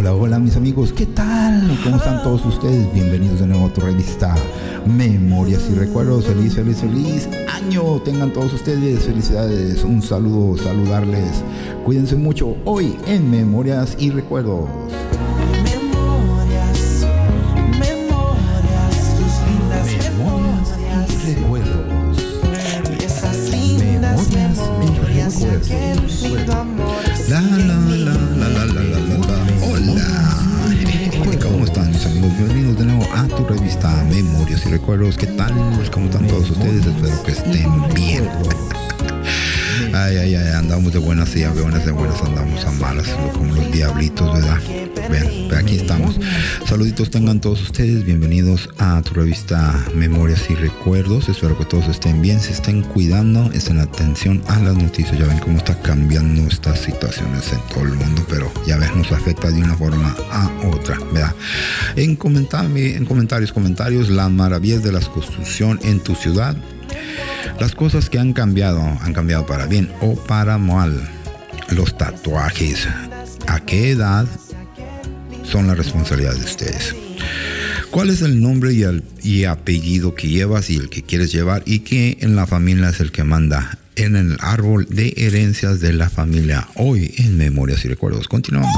Hola, 0.00 0.14
hola 0.14 0.38
mis 0.38 0.54
amigos, 0.54 0.92
¿qué 0.92 1.06
tal? 1.06 1.76
¿Cómo 1.82 1.96
están 1.96 2.22
todos 2.22 2.46
ustedes? 2.46 2.94
Bienvenidos 2.94 3.40
de 3.40 3.48
nuevo 3.48 3.66
a 3.66 3.72
tu 3.72 3.80
revista 3.80 4.32
Memorias 4.86 5.68
y 5.72 5.74
Recuerdos. 5.74 6.24
Feliz, 6.24 6.54
feliz, 6.54 6.76
feliz 6.76 7.28
año. 7.52 8.00
Tengan 8.02 8.32
todos 8.32 8.52
ustedes 8.52 9.02
felicidades. 9.02 9.82
Un 9.82 10.00
saludo, 10.00 10.56
saludarles. 10.56 11.42
Cuídense 11.84 12.14
mucho 12.14 12.56
hoy 12.64 12.96
en 13.08 13.28
Memorias 13.28 13.96
y 13.98 14.10
Recuerdos. 14.10 14.68
Y 34.68 34.70
Recuerdos. 34.70 35.16
¿Qué 35.16 35.26
tal? 35.26 35.54
¿Cómo 35.92 36.06
están 36.06 36.26
todos 36.26 36.50
ustedes? 36.50 36.86
Espero 36.86 37.22
que 37.22 37.32
estén 37.32 37.94
bien. 37.94 38.28
Ay, 40.00 40.16
ay, 40.16 40.34
ay, 40.36 40.52
andamos 40.54 40.92
de 40.92 41.00
buenas 41.00 41.34
y 41.34 41.42
a 41.42 41.50
buenas 41.50 41.84
de 41.84 41.90
buenas 41.90 42.22
andamos 42.22 42.64
a 42.64 42.70
malas, 42.72 43.08
como 43.34 43.52
los 43.54 43.72
diablitos, 43.72 44.32
¿verdad? 44.32 44.58
Vean, 45.10 45.54
aquí 45.58 45.74
estamos. 45.74 46.20
Saluditos 46.66 47.10
tengan 47.10 47.40
todos 47.40 47.60
ustedes, 47.62 48.04
bienvenidos 48.04 48.68
a 48.78 49.02
tu 49.02 49.14
revista 49.14 49.74
Memorias 49.96 50.44
y 50.50 50.54
Recuerdos. 50.54 51.28
Espero 51.28 51.58
que 51.58 51.64
todos 51.64 51.88
estén 51.88 52.22
bien, 52.22 52.40
se 52.40 52.52
estén 52.52 52.82
cuidando, 52.82 53.50
estén 53.52 53.80
atención 53.80 54.40
a 54.46 54.60
las 54.60 54.76
noticias. 54.76 55.18
Ya 55.18 55.26
ven 55.26 55.40
cómo 55.40 55.58
está 55.58 55.74
cambiando 55.82 56.42
estas 56.46 56.78
situaciones 56.78 57.52
en 57.52 57.60
todo 57.74 57.82
el 57.82 57.94
mundo, 57.94 58.24
pero 58.30 58.52
ya 58.66 58.76
ven, 58.76 58.96
nos 58.96 59.10
afecta 59.10 59.50
de 59.50 59.60
una 59.60 59.74
forma 59.76 60.14
a 60.30 60.48
otra, 60.68 60.96
¿verdad? 61.12 61.34
En, 61.96 62.16
comentar- 62.16 62.70
en 62.76 63.04
comentarios, 63.04 63.52
comentarios, 63.52 64.08
las 64.10 64.30
maravillas 64.30 64.82
de 64.84 64.92
la 64.92 65.00
construcción 65.00 65.80
en 65.82 65.98
tu 66.00 66.14
ciudad. 66.14 66.56
Las 67.60 67.74
cosas 67.74 68.08
que 68.08 68.18
han 68.18 68.32
cambiado, 68.32 68.80
han 68.80 69.12
cambiado 69.12 69.46
para 69.46 69.66
bien 69.66 69.90
o 70.00 70.14
para 70.14 70.58
mal. 70.58 71.08
Los 71.70 71.98
tatuajes. 71.98 72.86
¿A 73.46 73.60
qué 73.60 73.90
edad 73.90 74.26
son 75.42 75.66
la 75.66 75.74
responsabilidad 75.74 76.34
de 76.34 76.44
ustedes? 76.44 76.94
¿Cuál 77.90 78.10
es 78.10 78.22
el 78.22 78.40
nombre 78.40 78.72
y, 78.72 78.82
el, 78.82 79.02
apellido 79.46 80.14
que 80.14 80.28
llevas 80.28 80.70
y 80.70 80.76
el 80.76 80.88
que 80.88 81.02
quieres 81.02 81.32
llevar 81.32 81.62
y 81.66 81.80
que 81.80 82.18
en 82.20 82.36
la 82.36 82.46
familia 82.46 82.90
es 82.90 83.00
el 83.00 83.12
que 83.12 83.24
manda 83.24 83.78
en 83.96 84.14
el 84.14 84.36
árbol 84.40 84.86
de 84.90 85.14
herencias 85.16 85.80
de 85.80 85.92
la 85.94 86.10
familia? 86.10 86.68
Hoy 86.74 87.14
en 87.16 87.36
Memorias 87.38 87.84
y 87.84 87.88
Recuerdos. 87.88 88.28
Continuamos. 88.28 88.70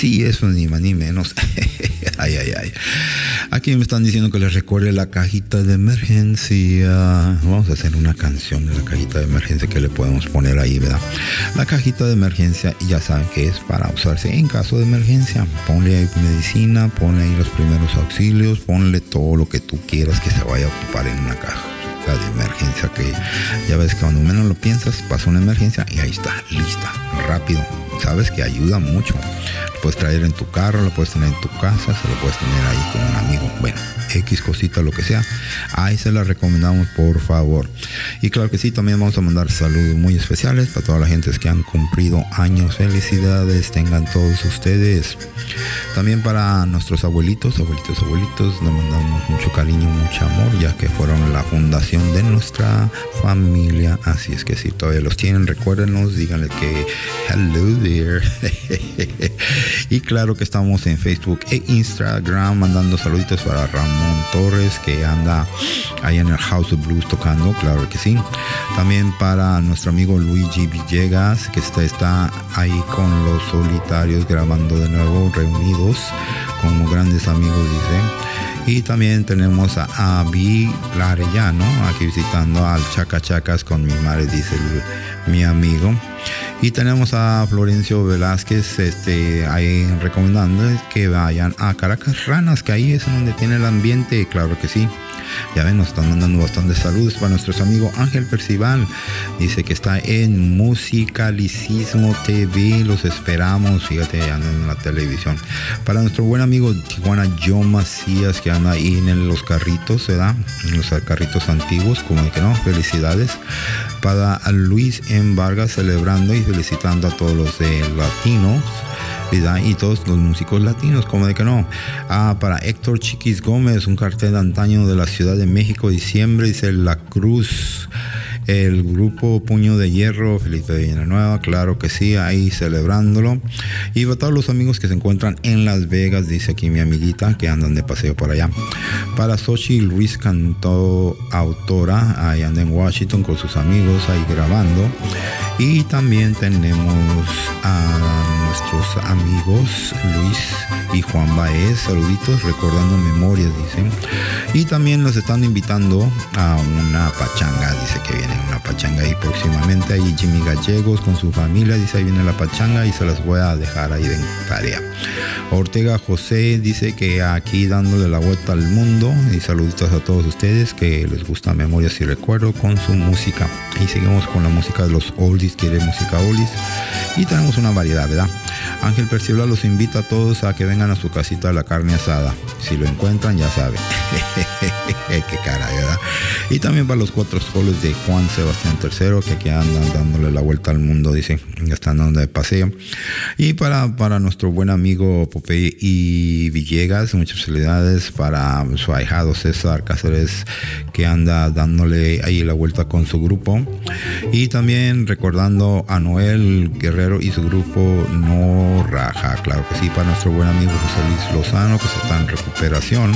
Así 0.00 0.24
es, 0.24 0.42
ni 0.42 0.66
más 0.66 0.80
ni 0.80 0.94
menos. 0.94 1.34
ay, 2.18 2.34
ay, 2.34 2.52
ay. 2.58 2.72
Aquí 3.50 3.76
me 3.76 3.82
están 3.82 4.02
diciendo 4.02 4.30
que 4.30 4.38
les 4.38 4.54
recuerde 4.54 4.92
la 4.92 5.10
cajita 5.10 5.62
de 5.62 5.74
emergencia. 5.74 6.90
Vamos 7.42 7.68
a 7.68 7.74
hacer 7.74 7.94
una 7.94 8.14
canción 8.14 8.64
de 8.64 8.74
la 8.74 8.82
cajita 8.82 9.18
de 9.18 9.26
emergencia 9.26 9.68
que 9.68 9.78
le 9.78 9.90
podemos 9.90 10.26
poner 10.26 10.58
ahí, 10.58 10.78
¿verdad? 10.78 10.98
La 11.54 11.66
cajita 11.66 12.06
de 12.06 12.14
emergencia, 12.14 12.74
ya 12.88 12.98
saben 12.98 13.26
que 13.34 13.46
es 13.46 13.58
para 13.68 13.90
usarse 13.90 14.34
en 14.34 14.48
caso 14.48 14.78
de 14.78 14.84
emergencia. 14.84 15.46
Ponle 15.66 15.94
ahí 15.94 16.08
medicina, 16.22 16.88
ponle 16.88 17.24
ahí 17.24 17.36
los 17.36 17.48
primeros 17.48 17.94
auxilios, 17.96 18.60
ponle 18.60 19.02
todo 19.02 19.36
lo 19.36 19.50
que 19.50 19.60
tú 19.60 19.78
quieras 19.86 20.18
que 20.20 20.30
se 20.30 20.42
vaya 20.44 20.64
a 20.64 20.68
ocupar 20.68 21.06
en 21.08 21.18
una 21.18 21.34
caja 21.34 21.66
de 22.06 22.26
emergencia 22.42 22.88
que 22.92 23.12
ya 23.68 23.76
ves 23.76 23.94
que 23.94 24.00
cuando 24.00 24.20
menos 24.20 24.46
lo 24.46 24.54
piensas 24.54 24.96
pasa 25.08 25.30
una 25.30 25.38
emergencia 25.38 25.86
y 25.90 26.00
ahí 26.00 26.10
está, 26.10 26.34
lista, 26.50 26.92
rápido. 27.28 27.64
Sabes 28.02 28.30
que 28.30 28.42
ayuda 28.42 28.78
mucho. 28.78 29.14
Puedes 29.82 29.98
traer 29.98 30.22
en 30.24 30.32
tu 30.32 30.50
carro, 30.50 30.82
lo 30.82 30.90
puedes 30.90 31.12
tener 31.12 31.28
en 31.28 31.40
tu 31.40 31.48
casa, 31.58 31.94
se 31.94 32.08
lo 32.08 32.14
puedes 32.20 32.38
tener 32.38 32.66
ahí 32.66 32.92
con 32.92 33.02
un 33.02 33.16
amigo. 33.16 33.52
Bueno, 33.60 33.78
X 34.14 34.42
cosita, 34.42 34.82
lo 34.82 34.90
que 34.90 35.02
sea. 35.02 35.24
Ahí 35.72 35.96
se 35.96 36.12
la 36.12 36.24
recomendamos, 36.24 36.88
por 36.88 37.20
favor. 37.20 37.68
Y 38.20 38.30
claro 38.30 38.50
que 38.50 38.58
sí, 38.58 38.70
también 38.70 38.98
vamos 39.00 39.16
a 39.16 39.20
mandar 39.20 39.50
saludos 39.50 39.96
muy 39.96 40.16
especiales 40.16 40.68
para 40.68 40.84
todas 40.84 41.00
las 41.00 41.10
gentes 41.10 41.38
que 41.38 41.48
han 41.48 41.62
cumplido 41.62 42.24
años. 42.32 42.76
Felicidades 42.76 43.70
tengan 43.70 44.04
todos 44.12 44.44
ustedes. 44.44 45.16
También 45.94 46.22
para 46.22 46.66
nuestros 46.66 47.04
abuelitos, 47.04 47.58
abuelitos, 47.58 47.98
abuelitos, 48.00 48.62
nos 48.62 48.72
mandamos 48.72 49.28
mucho 49.28 49.50
cariño, 49.52 49.88
mucho 49.88 50.24
amor, 50.24 50.58
ya 50.60 50.76
que 50.76 50.88
fueron 50.88 51.32
la 51.32 51.42
fundación 51.42 52.12
de 52.12 52.22
nuestra 52.22 52.90
familia. 53.22 53.98
Así 54.04 54.32
es 54.32 54.44
que 54.44 54.56
si 54.56 54.70
todavía 54.70 55.00
los 55.00 55.16
tienen, 55.16 55.46
recuérdenos, 55.46 56.16
díganle 56.16 56.48
que 56.48 56.86
hello 57.28 57.76
there. 57.82 58.20
y 59.88 60.00
claro 60.00 60.34
que 60.34 60.44
estamos 60.44 60.86
en 60.86 60.98
Facebook 60.98 61.40
e 61.50 61.62
Instagram 61.66 62.58
mandando 62.58 62.96
saluditos 62.98 63.42
para 63.42 63.66
Ramón 63.66 64.24
Torres 64.32 64.78
que 64.84 65.04
anda 65.04 65.46
ahí 66.02 66.18
en 66.18 66.28
el 66.28 66.36
House 66.36 66.72
of 66.72 66.86
Blues 66.86 67.06
tocando, 67.08 67.52
claro 67.54 67.88
que 67.88 67.98
sí. 67.98 68.16
También 68.76 69.12
para 69.18 69.60
nuestro 69.60 69.90
amigo 69.90 70.18
Luigi 70.18 70.66
Villegas 70.66 71.48
que 71.48 71.60
está, 71.60 71.82
está 71.82 72.30
ahí 72.54 72.82
con 72.94 73.24
los 73.24 73.42
solitarios 73.44 74.26
grabando 74.26 74.78
de 74.78 74.88
nuevo, 74.88 75.32
reunidos 75.34 75.98
como 76.60 76.88
grandes 76.90 77.28
amigos, 77.28 77.64
dice. 77.64 78.39
Y 78.66 78.82
también 78.82 79.24
tenemos 79.24 79.78
a 79.78 80.20
Avi 80.20 80.72
Larellano 80.96 81.64
aquí 81.88 82.06
visitando 82.06 82.64
al 82.64 82.80
Chaca 82.94 83.20
Chacas 83.20 83.64
con 83.64 83.84
mi 83.84 83.94
madre, 84.04 84.26
dice 84.26 84.56
mi 85.26 85.44
amigo. 85.44 85.94
Y 86.62 86.70
tenemos 86.70 87.14
a 87.14 87.46
Florencio 87.48 88.04
Velázquez 88.04 88.78
este, 88.78 89.46
ahí 89.46 89.86
recomendando 90.00 90.62
que 90.92 91.08
vayan 91.08 91.54
a 91.58 91.74
Caracas 91.74 92.26
Ranas, 92.26 92.62
que 92.62 92.72
ahí 92.72 92.92
es 92.92 93.06
donde 93.06 93.32
tiene 93.32 93.56
el 93.56 93.64
ambiente, 93.64 94.28
claro 94.28 94.58
que 94.60 94.68
sí. 94.68 94.86
Ya 95.54 95.64
ven, 95.64 95.76
nos 95.76 95.88
están 95.88 96.08
mandando 96.08 96.42
bastantes 96.42 96.78
saludos 96.78 97.14
para 97.14 97.30
nuestros 97.30 97.60
amigos 97.60 97.92
Ángel 97.96 98.26
Percival. 98.26 98.86
Dice 99.38 99.64
que 99.64 99.72
está 99.72 99.98
en 99.98 100.56
Musicalicismo 100.56 102.14
TV. 102.24 102.84
Los 102.84 103.04
esperamos. 103.04 103.86
Fíjate, 103.86 104.22
andan 104.30 104.54
en 104.54 104.66
la 104.66 104.74
televisión. 104.76 105.36
Para 105.84 106.00
nuestro 106.00 106.24
buen 106.24 106.42
amigo 106.42 106.74
Tijuana 106.74 107.28
John 107.44 107.70
Macías, 107.70 108.40
que 108.40 108.50
anda 108.50 108.72
ahí 108.72 108.98
en 108.98 109.28
los 109.28 109.42
carritos, 109.42 110.06
¿verdad? 110.06 110.34
En 110.64 110.76
los 110.76 110.86
carritos 111.04 111.48
antiguos, 111.48 112.00
como 112.00 112.30
que 112.32 112.40
no, 112.40 112.54
felicidades. 112.54 113.30
Para 114.02 114.40
Luis 114.52 115.02
M. 115.10 115.34
Vargas 115.34 115.72
celebrando 115.72 116.34
y 116.34 116.42
felicitando 116.42 117.08
a 117.08 117.16
todos 117.16 117.36
los 117.36 117.58
de 117.58 117.80
latinos. 117.96 118.62
¿Verdad? 119.30 119.60
Y 119.64 119.74
todos 119.74 120.06
los 120.06 120.18
músicos 120.18 120.60
latinos, 120.60 121.06
como 121.06 121.26
de 121.26 121.34
que 121.34 121.44
no. 121.44 121.66
Ah, 122.08 122.36
para 122.40 122.58
Héctor 122.58 122.98
Chiquis 122.98 123.42
Gómez, 123.42 123.86
un 123.86 123.96
cartel 123.96 124.32
de 124.32 124.38
antaño 124.38 124.86
de 124.86 124.96
la 124.96 125.06
Ciudad 125.06 125.36
de 125.36 125.46
México, 125.46 125.90
diciembre, 125.90 126.48
dice 126.48 126.72
La 126.72 126.96
Cruz. 126.96 127.88
El 128.46 128.82
grupo 128.82 129.42
Puño 129.44 129.76
de 129.76 129.90
Hierro, 129.90 130.38
Felipe 130.38 130.76
Villanueva, 130.76 131.40
claro 131.40 131.78
que 131.78 131.88
sí, 131.88 132.16
ahí 132.16 132.50
celebrándolo. 132.50 133.40
Y 133.94 134.04
para 134.06 134.16
todos 134.16 134.32
los 134.32 134.48
amigos 134.48 134.80
que 134.80 134.88
se 134.88 134.94
encuentran 134.94 135.36
en 135.42 135.64
Las 135.64 135.88
Vegas, 135.88 136.28
dice 136.28 136.52
aquí 136.52 136.70
mi 136.70 136.80
amiguita, 136.80 137.36
que 137.38 137.48
andan 137.48 137.74
de 137.74 137.82
paseo 137.82 138.14
por 138.14 138.30
allá. 138.30 138.50
Para 139.16 139.36
Sochi 139.38 139.80
Luis 139.80 140.18
Cantó, 140.18 141.16
autora, 141.30 142.30
ahí 142.30 142.42
anda 142.42 142.62
en 142.62 142.72
Washington 142.72 143.22
con 143.22 143.36
sus 143.36 143.56
amigos, 143.56 144.08
ahí 144.08 144.24
grabando. 144.28 144.88
Y 145.58 145.82
también 145.84 146.34
tenemos 146.34 147.26
a 147.62 148.46
nuestros 148.46 149.04
amigos 149.04 149.94
Luis 150.16 150.38
y 150.92 151.02
Juan 151.02 151.36
Baez, 151.36 151.80
saluditos, 151.80 152.42
recordando 152.42 152.96
memorias, 152.96 153.50
dicen. 153.64 153.90
Y 154.54 154.64
también 154.64 155.04
los 155.04 155.16
están 155.16 155.44
invitando 155.44 156.10
a 156.36 156.56
una 156.56 157.10
pachanga, 157.10 157.72
dice 157.80 158.00
que 158.06 158.16
viene 158.16 158.29
una 158.48 158.62
pachanga 158.62 159.02
ahí 159.02 159.14
próximamente. 159.20 159.94
Ahí 159.94 160.14
Jimmy 160.18 160.44
Gallegos 160.44 161.00
con 161.00 161.16
su 161.16 161.32
familia, 161.32 161.76
dice 161.76 161.98
ahí 161.98 162.04
viene 162.04 162.24
la 162.24 162.36
pachanga 162.36 162.86
y 162.86 162.92
se 162.92 163.04
las 163.04 163.24
voy 163.24 163.40
a 163.40 163.56
dejar 163.56 163.92
ahí 163.92 164.06
de 164.06 164.18
tarea. 164.48 164.80
Ortega 165.50 165.98
José 165.98 166.58
dice 166.58 166.94
que 166.94 167.22
aquí 167.22 167.66
dándole 167.66 168.08
la 168.08 168.18
vuelta 168.18 168.52
al 168.52 168.62
mundo 168.68 169.12
y 169.32 169.40
saluditos 169.40 169.92
a 169.92 170.00
todos 170.00 170.26
ustedes 170.26 170.74
que 170.74 171.06
les 171.06 171.26
gusta 171.26 171.54
Memorias 171.54 172.00
y 172.00 172.04
Recuerdo 172.04 172.52
con 172.52 172.76
su 172.76 172.92
música. 172.92 173.48
Y 173.82 173.88
seguimos 173.88 174.26
con 174.28 174.42
la 174.42 174.48
música 174.48 174.84
de 174.84 174.92
los 174.92 175.12
oldies, 175.16 175.56
quiere 175.56 175.78
música 175.80 176.18
oldies. 176.18 176.50
Y 177.16 177.26
tenemos 177.26 177.58
una 177.58 177.70
variedad, 177.70 178.08
¿verdad? 178.08 178.28
Ángel 178.82 179.06
Percival 179.06 179.48
los 179.48 179.64
invita 179.64 180.00
a 180.00 180.02
todos 180.02 180.44
a 180.44 180.54
que 180.54 180.64
vengan 180.64 180.90
a 180.90 180.96
su 180.96 181.10
casita 181.10 181.50
a 181.50 181.52
la 181.52 181.64
carne 181.64 181.94
asada. 181.94 182.34
Si 182.60 182.76
lo 182.76 182.86
encuentran, 182.86 183.38
ya 183.38 183.48
saben. 183.50 183.80
Qué 185.08 185.36
cara, 185.44 185.66
¿verdad? 185.74 185.98
Y 186.50 186.58
también 186.58 186.86
para 186.86 186.98
los 186.98 187.10
cuatro 187.10 187.40
soles 187.40 187.82
de 187.82 187.92
Juan 187.92 188.28
Sebastián 188.28 188.78
III, 188.82 189.20
que 189.24 189.32
aquí 189.32 189.48
andan 189.48 189.92
dándole 189.92 190.30
la 190.30 190.40
vuelta 190.40 190.70
al 190.70 190.78
mundo, 190.78 191.12
dicen, 191.12 191.40
ya 191.64 191.74
están 191.74 191.98
dando 191.98 192.20
de 192.20 192.28
paseo. 192.28 192.72
Y 193.36 193.54
para, 193.54 193.96
para 193.96 194.18
nuestro 194.18 194.50
buen 194.50 194.70
amigo 194.70 195.28
Popeye 195.28 195.76
y 195.80 196.50
Villegas, 196.50 197.14
muchas 197.14 197.44
felicidades 197.44 198.10
para 198.12 198.64
su 198.76 198.92
ahijado 198.92 199.34
César 199.34 199.84
Cáceres, 199.84 200.46
que 200.92 201.06
anda 201.06 201.50
dándole 201.50 202.20
ahí 202.24 202.42
la 202.42 202.52
vuelta 202.52 202.86
con 202.86 203.06
su 203.06 203.20
grupo. 203.20 203.60
Y 204.32 204.48
también 204.48 205.06
recordando 205.06 205.84
a 205.88 206.00
Noel 206.00 206.70
Guerrero 206.78 207.20
y 207.20 207.30
su 207.30 207.42
grupo 207.42 207.80
No 208.12 208.86
Raja, 208.88 209.36
claro 209.42 209.64
que 209.68 209.76
sí, 209.76 209.88
para 209.90 210.04
nuestro 210.04 210.30
buen 210.30 210.48
amigo 210.48 210.72
José 210.72 211.08
Luis 211.08 211.34
Lozano, 211.34 211.78
que 211.78 211.86
está 211.86 212.20
en 212.20 212.28
recuperación. 212.28 213.12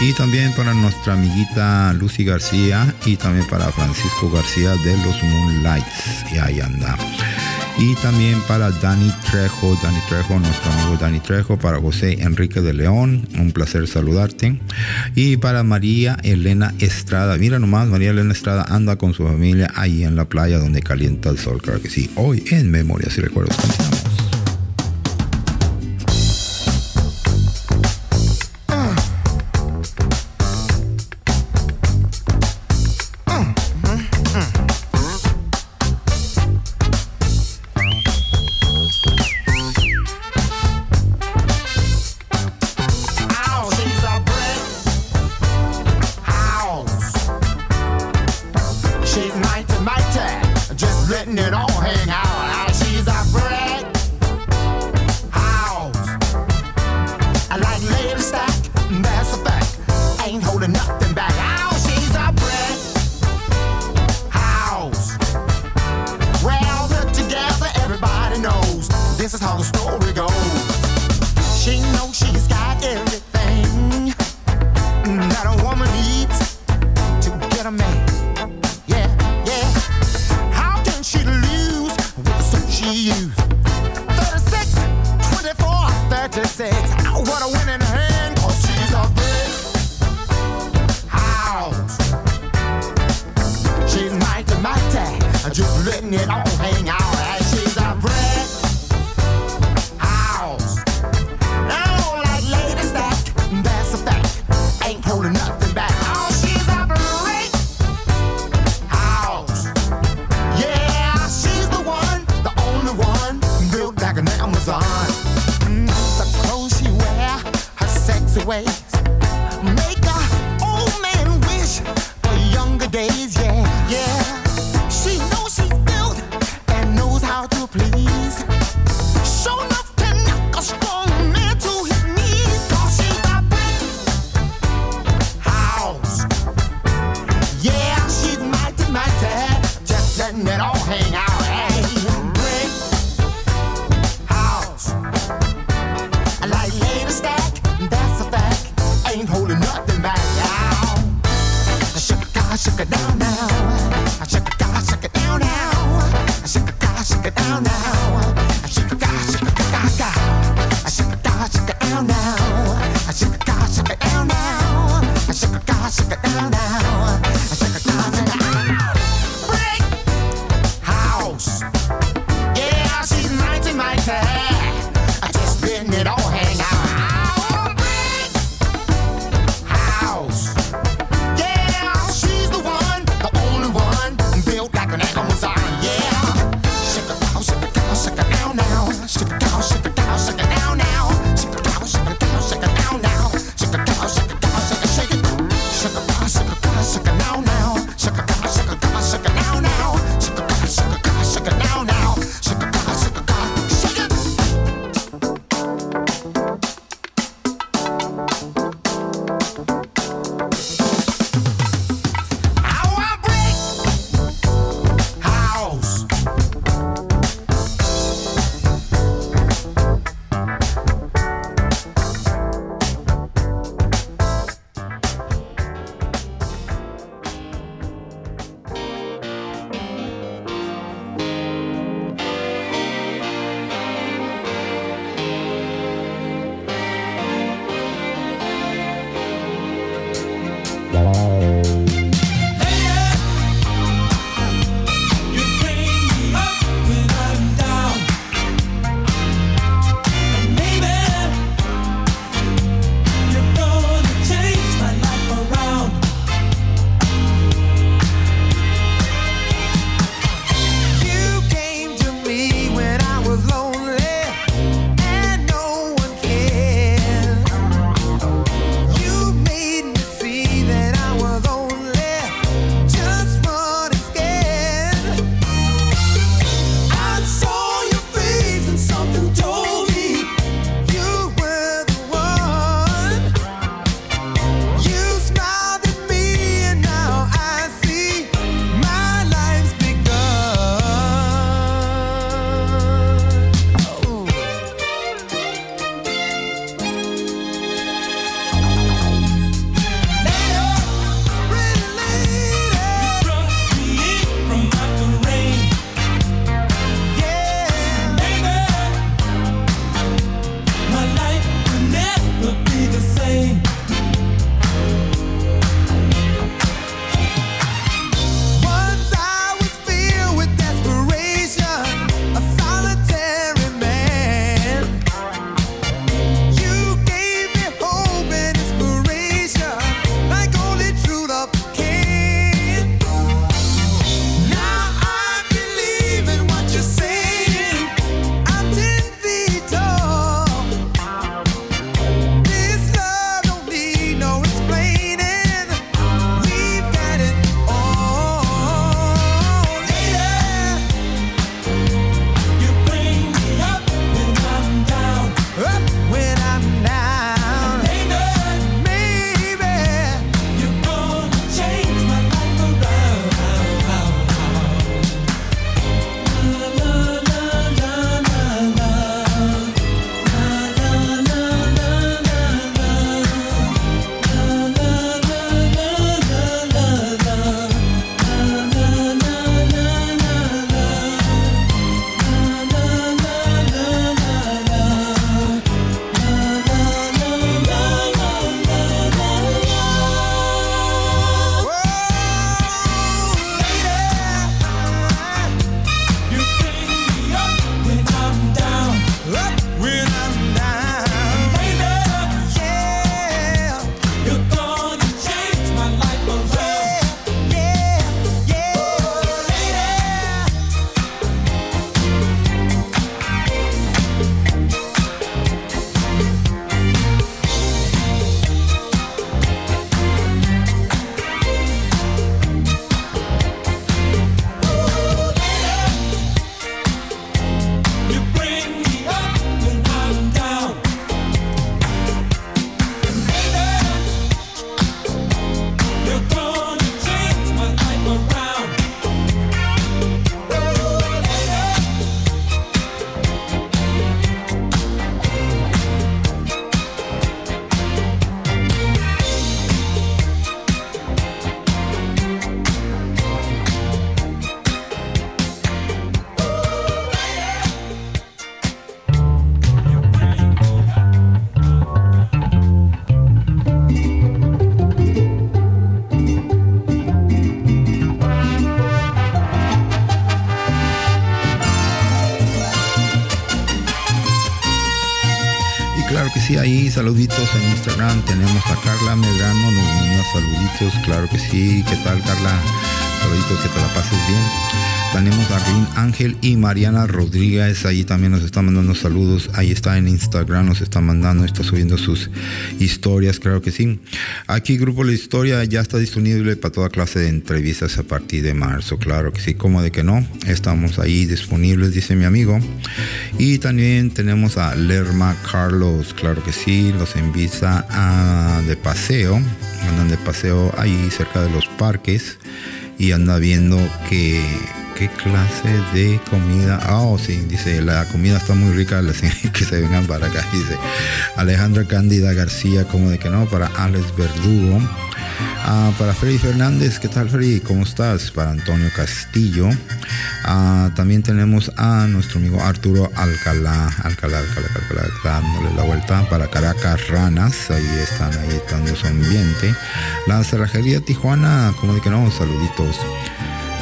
Y 0.00 0.12
también 0.12 0.52
para 0.52 0.74
nuestra 0.74 1.14
amiguita 1.14 1.92
Lucy 1.94 2.24
García 2.24 2.94
y 3.06 3.16
también 3.16 3.46
para 3.46 3.72
Francisco 3.72 4.30
García 4.30 4.70
de 4.84 4.96
los 4.98 5.22
Moonlights. 5.22 6.32
Y 6.34 6.38
ahí 6.38 6.60
anda. 6.60 6.96
Y 7.78 7.94
también 7.96 8.40
para 8.42 8.70
Dani 8.70 9.10
Trejo, 9.30 9.78
Dani 9.82 9.98
Trejo, 10.08 10.38
nuestro 10.38 10.72
amigo 10.72 10.96
Dani 10.98 11.20
Trejo, 11.20 11.58
para 11.58 11.78
José 11.78 12.22
Enrique 12.22 12.60
de 12.60 12.74
León, 12.74 13.28
un 13.38 13.52
placer 13.52 13.86
saludarte. 13.88 14.58
Y 15.14 15.38
para 15.38 15.62
María 15.62 16.18
Elena 16.22 16.74
Estrada, 16.78 17.36
mira 17.38 17.58
nomás, 17.58 17.88
María 17.88 18.10
Elena 18.10 18.32
Estrada 18.32 18.66
anda 18.68 18.96
con 18.96 19.14
su 19.14 19.26
familia 19.26 19.70
ahí 19.74 20.04
en 20.04 20.16
la 20.16 20.26
playa 20.26 20.58
donde 20.58 20.82
calienta 20.82 21.30
el 21.30 21.38
sol, 21.38 21.60
claro 21.60 21.80
que 21.80 21.90
sí. 21.90 22.10
Hoy 22.16 22.44
en 22.50 22.70
Memorias 22.70 23.16
y 23.18 23.22
Recuerdos 23.22 23.56
continuamos. 23.56 24.15
Ahí 476.66 476.90
saluditos 476.90 477.54
en 477.54 477.70
Instagram. 477.70 478.22
Tenemos 478.22 478.66
a 478.66 478.74
Carla 478.80 479.14
Medrano, 479.14 479.70
nos 479.70 479.84
manda 479.84 480.24
saluditos, 480.32 480.94
claro 481.04 481.28
que 481.28 481.38
sí. 481.38 481.84
¿Qué 481.88 481.96
tal, 481.96 482.20
Carla? 482.22 482.60
Saluditos, 483.20 483.60
que 483.60 483.68
te 483.68 483.80
la 483.80 483.88
pases 483.94 484.18
bien. 484.26 484.95
Tenemos 485.16 485.50
a 485.50 485.58
Rin 485.60 485.86
Ángel 485.94 486.36
y 486.42 486.56
Mariana 486.56 487.06
Rodríguez. 487.06 487.86
Ahí 487.86 488.04
también 488.04 488.32
nos 488.32 488.42
está 488.42 488.60
mandando 488.60 488.94
saludos. 488.94 489.48
Ahí 489.54 489.72
está 489.72 489.96
en 489.96 490.08
Instagram, 490.08 490.66
nos 490.66 490.82
está 490.82 491.00
mandando, 491.00 491.46
está 491.46 491.64
subiendo 491.64 491.96
sus 491.96 492.28
historias, 492.78 493.40
claro 493.40 493.62
que 493.62 493.72
sí. 493.72 493.98
Aquí 494.46 494.76
Grupo 494.76 495.04
La 495.04 495.12
Historia 495.12 495.64
ya 495.64 495.80
está 495.80 495.96
disponible 495.96 496.54
para 496.56 496.70
toda 496.70 496.90
clase 496.90 497.20
de 497.20 497.28
entrevistas 497.28 497.96
a 497.96 498.02
partir 498.02 498.42
de 498.42 498.52
marzo, 498.52 498.98
claro 498.98 499.32
que 499.32 499.40
sí. 499.40 499.54
Como 499.54 499.80
de 499.80 499.90
que 499.90 500.04
no, 500.04 500.22
estamos 500.46 500.98
ahí 500.98 501.24
disponibles, 501.24 501.94
dice 501.94 502.14
mi 502.14 502.26
amigo. 502.26 502.60
Y 503.38 503.56
también 503.56 504.10
tenemos 504.10 504.58
a 504.58 504.74
Lerma 504.74 505.34
Carlos, 505.50 506.12
claro 506.12 506.44
que 506.44 506.52
sí, 506.52 506.92
los 506.98 507.16
invita 507.16 507.86
a, 507.88 508.60
de 508.68 508.76
paseo. 508.76 509.36
Andan 509.88 510.08
de 510.10 510.18
paseo 510.18 510.74
ahí 510.76 511.08
cerca 511.10 511.40
de 511.40 511.48
los 511.48 511.66
parques 511.78 512.38
y 512.98 513.12
anda 513.12 513.38
viendo 513.38 513.78
que 514.10 514.42
qué 514.96 515.08
clase 515.08 515.68
de 515.92 516.18
comida. 516.30 516.80
Ah, 516.82 517.00
oh, 517.00 517.18
sí, 517.18 517.44
dice, 517.48 517.82
la 517.82 518.06
comida 518.06 518.38
está 518.38 518.54
muy 518.54 518.72
rica, 518.72 519.02
que 519.52 519.64
se 519.64 519.80
vengan 519.80 520.06
para 520.06 520.26
acá. 520.26 520.44
Dice 520.52 520.76
Alejandra 521.36 521.84
Cándida 521.84 522.32
García, 522.32 522.84
como 522.84 523.10
de 523.10 523.18
que 523.18 523.28
no, 523.28 523.46
para 523.46 523.66
Alex 523.66 524.16
Verdugo. 524.16 524.80
Ah, 525.68 525.92
para 525.98 526.14
Freddy 526.14 526.38
Fernández, 526.38 526.98
¿qué 526.98 527.08
tal 527.08 527.28
Freddy? 527.28 527.60
¿Cómo 527.60 527.82
estás? 527.82 528.30
Para 528.30 528.50
Antonio 528.50 528.88
Castillo. 528.96 529.68
Ah, 530.44 530.90
también 530.94 531.22
tenemos 531.22 531.70
a 531.76 532.06
nuestro 532.06 532.38
amigo 532.38 532.62
Arturo 532.62 533.10
Alcalá, 533.16 533.88
Alcalá, 534.02 534.38
Alcalá, 534.38 534.68
Alcalá, 534.74 535.08
dándole 535.24 535.74
la 535.74 535.82
vuelta 535.82 536.26
para 536.30 536.48
Caracas 536.48 537.08
Ranas, 537.08 537.70
ahí 537.70 537.86
están, 538.02 538.32
ahí 538.38 538.56
están 538.56 538.86
su 538.96 539.06
ambiente. 539.06 539.74
La 540.26 540.42
cerrajería 540.42 541.00
Tijuana, 541.00 541.74
como 541.80 541.94
de 541.94 542.00
que 542.00 542.10
no, 542.10 542.30
saluditos. 542.30 543.00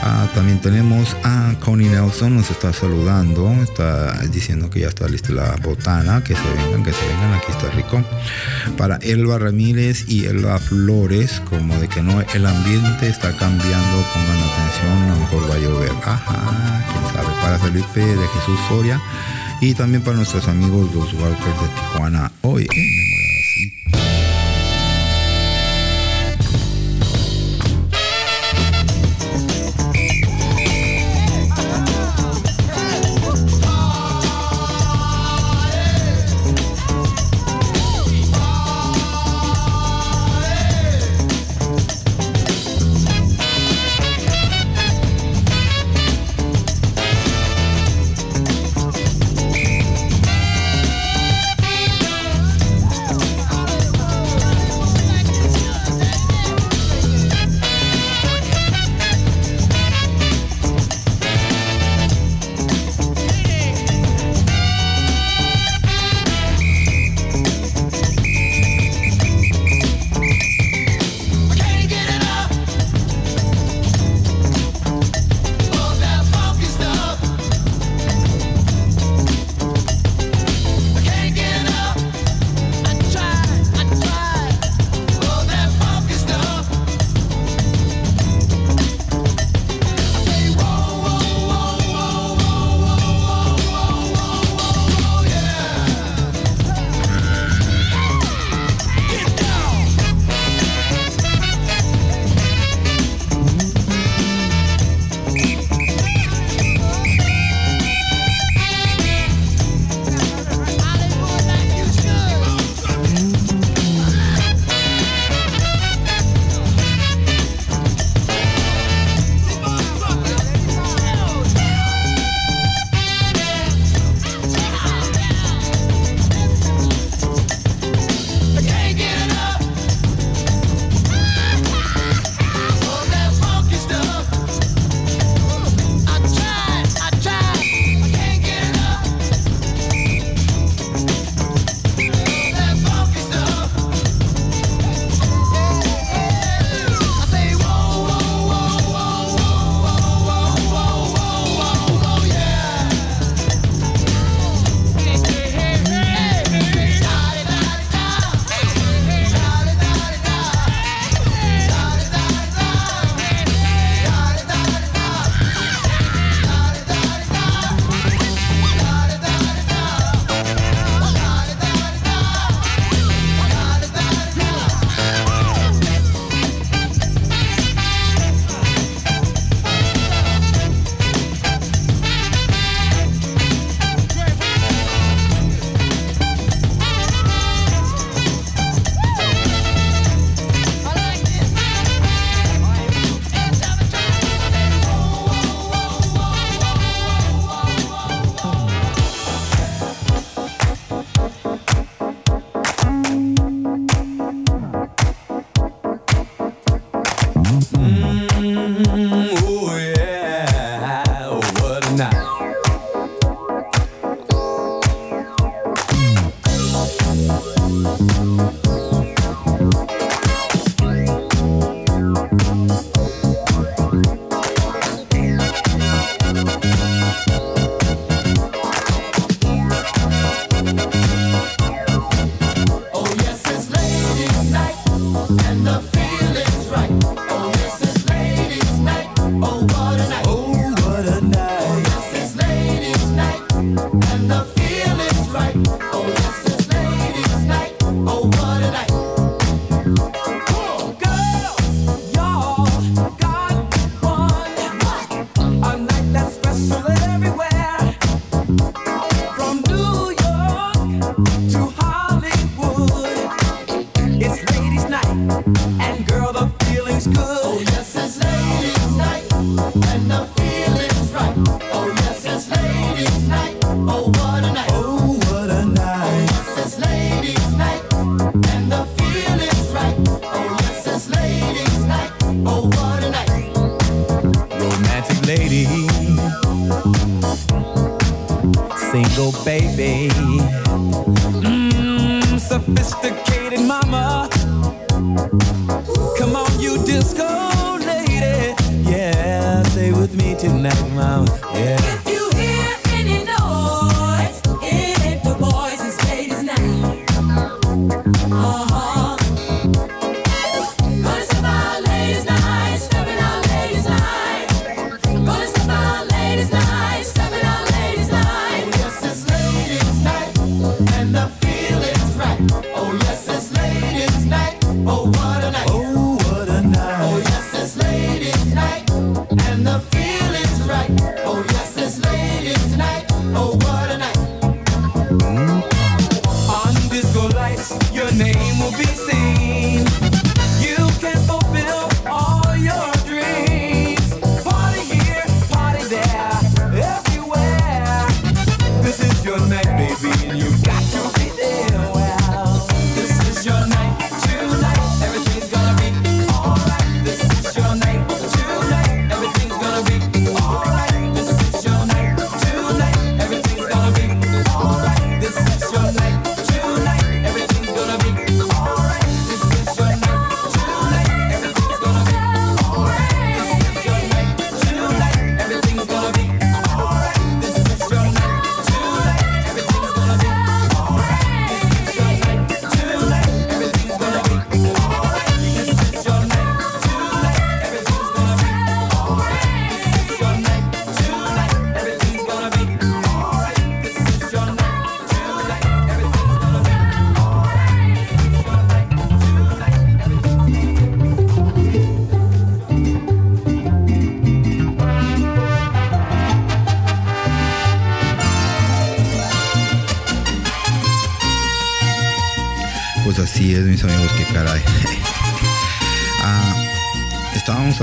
Ah, 0.07 0.29
también 0.35 0.61
tenemos 0.61 1.17
a 1.25 1.55
Connie 1.61 1.89
Nelson, 1.89 2.37
nos 2.37 2.51
está 2.51 2.75
saludando, 2.75 3.51
está 3.63 4.13
diciendo 4.27 4.69
que 4.69 4.81
ya 4.81 4.89
está 4.89 5.09
lista 5.09 5.33
la 5.33 5.57
botana, 5.63 6.23
que 6.23 6.35
se 6.35 6.43
vengan, 6.43 6.85
que 6.85 6.93
se 6.93 7.09
vengan, 7.09 7.33
aquí 7.33 7.51
está 7.51 7.71
rico. 7.71 8.05
Para 8.77 8.97
Elba 8.97 9.39
Ramírez 9.39 10.05
y 10.07 10.27
Elba 10.27 10.59
Flores, 10.59 11.41
como 11.49 11.75
de 11.79 11.89
que 11.89 12.03
no, 12.03 12.21
el 12.21 12.45
ambiente 12.45 13.09
está 13.09 13.35
cambiando, 13.39 14.05
pongan 14.13 14.39
atención, 14.43 15.03
a 15.05 15.09
lo 15.09 15.21
mejor 15.21 15.51
va 15.51 15.55
a 15.55 15.59
llover. 15.59 15.93
Ajá, 16.05 16.85
quién 16.93 17.15
sabe. 17.15 17.35
Para 17.41 17.59
Felipe 17.59 18.01
de 18.01 18.29
Jesús 18.29 18.61
Soria 18.69 19.01
y 19.63 19.73
también 19.73 20.03
para 20.03 20.19
nuestros 20.19 20.47
amigos 20.49 20.95
los 20.95 21.15
Walkers 21.15 21.61
de 21.63 21.69
Tijuana, 21.69 22.31
hoy 22.43 22.67
night, 22.67 23.24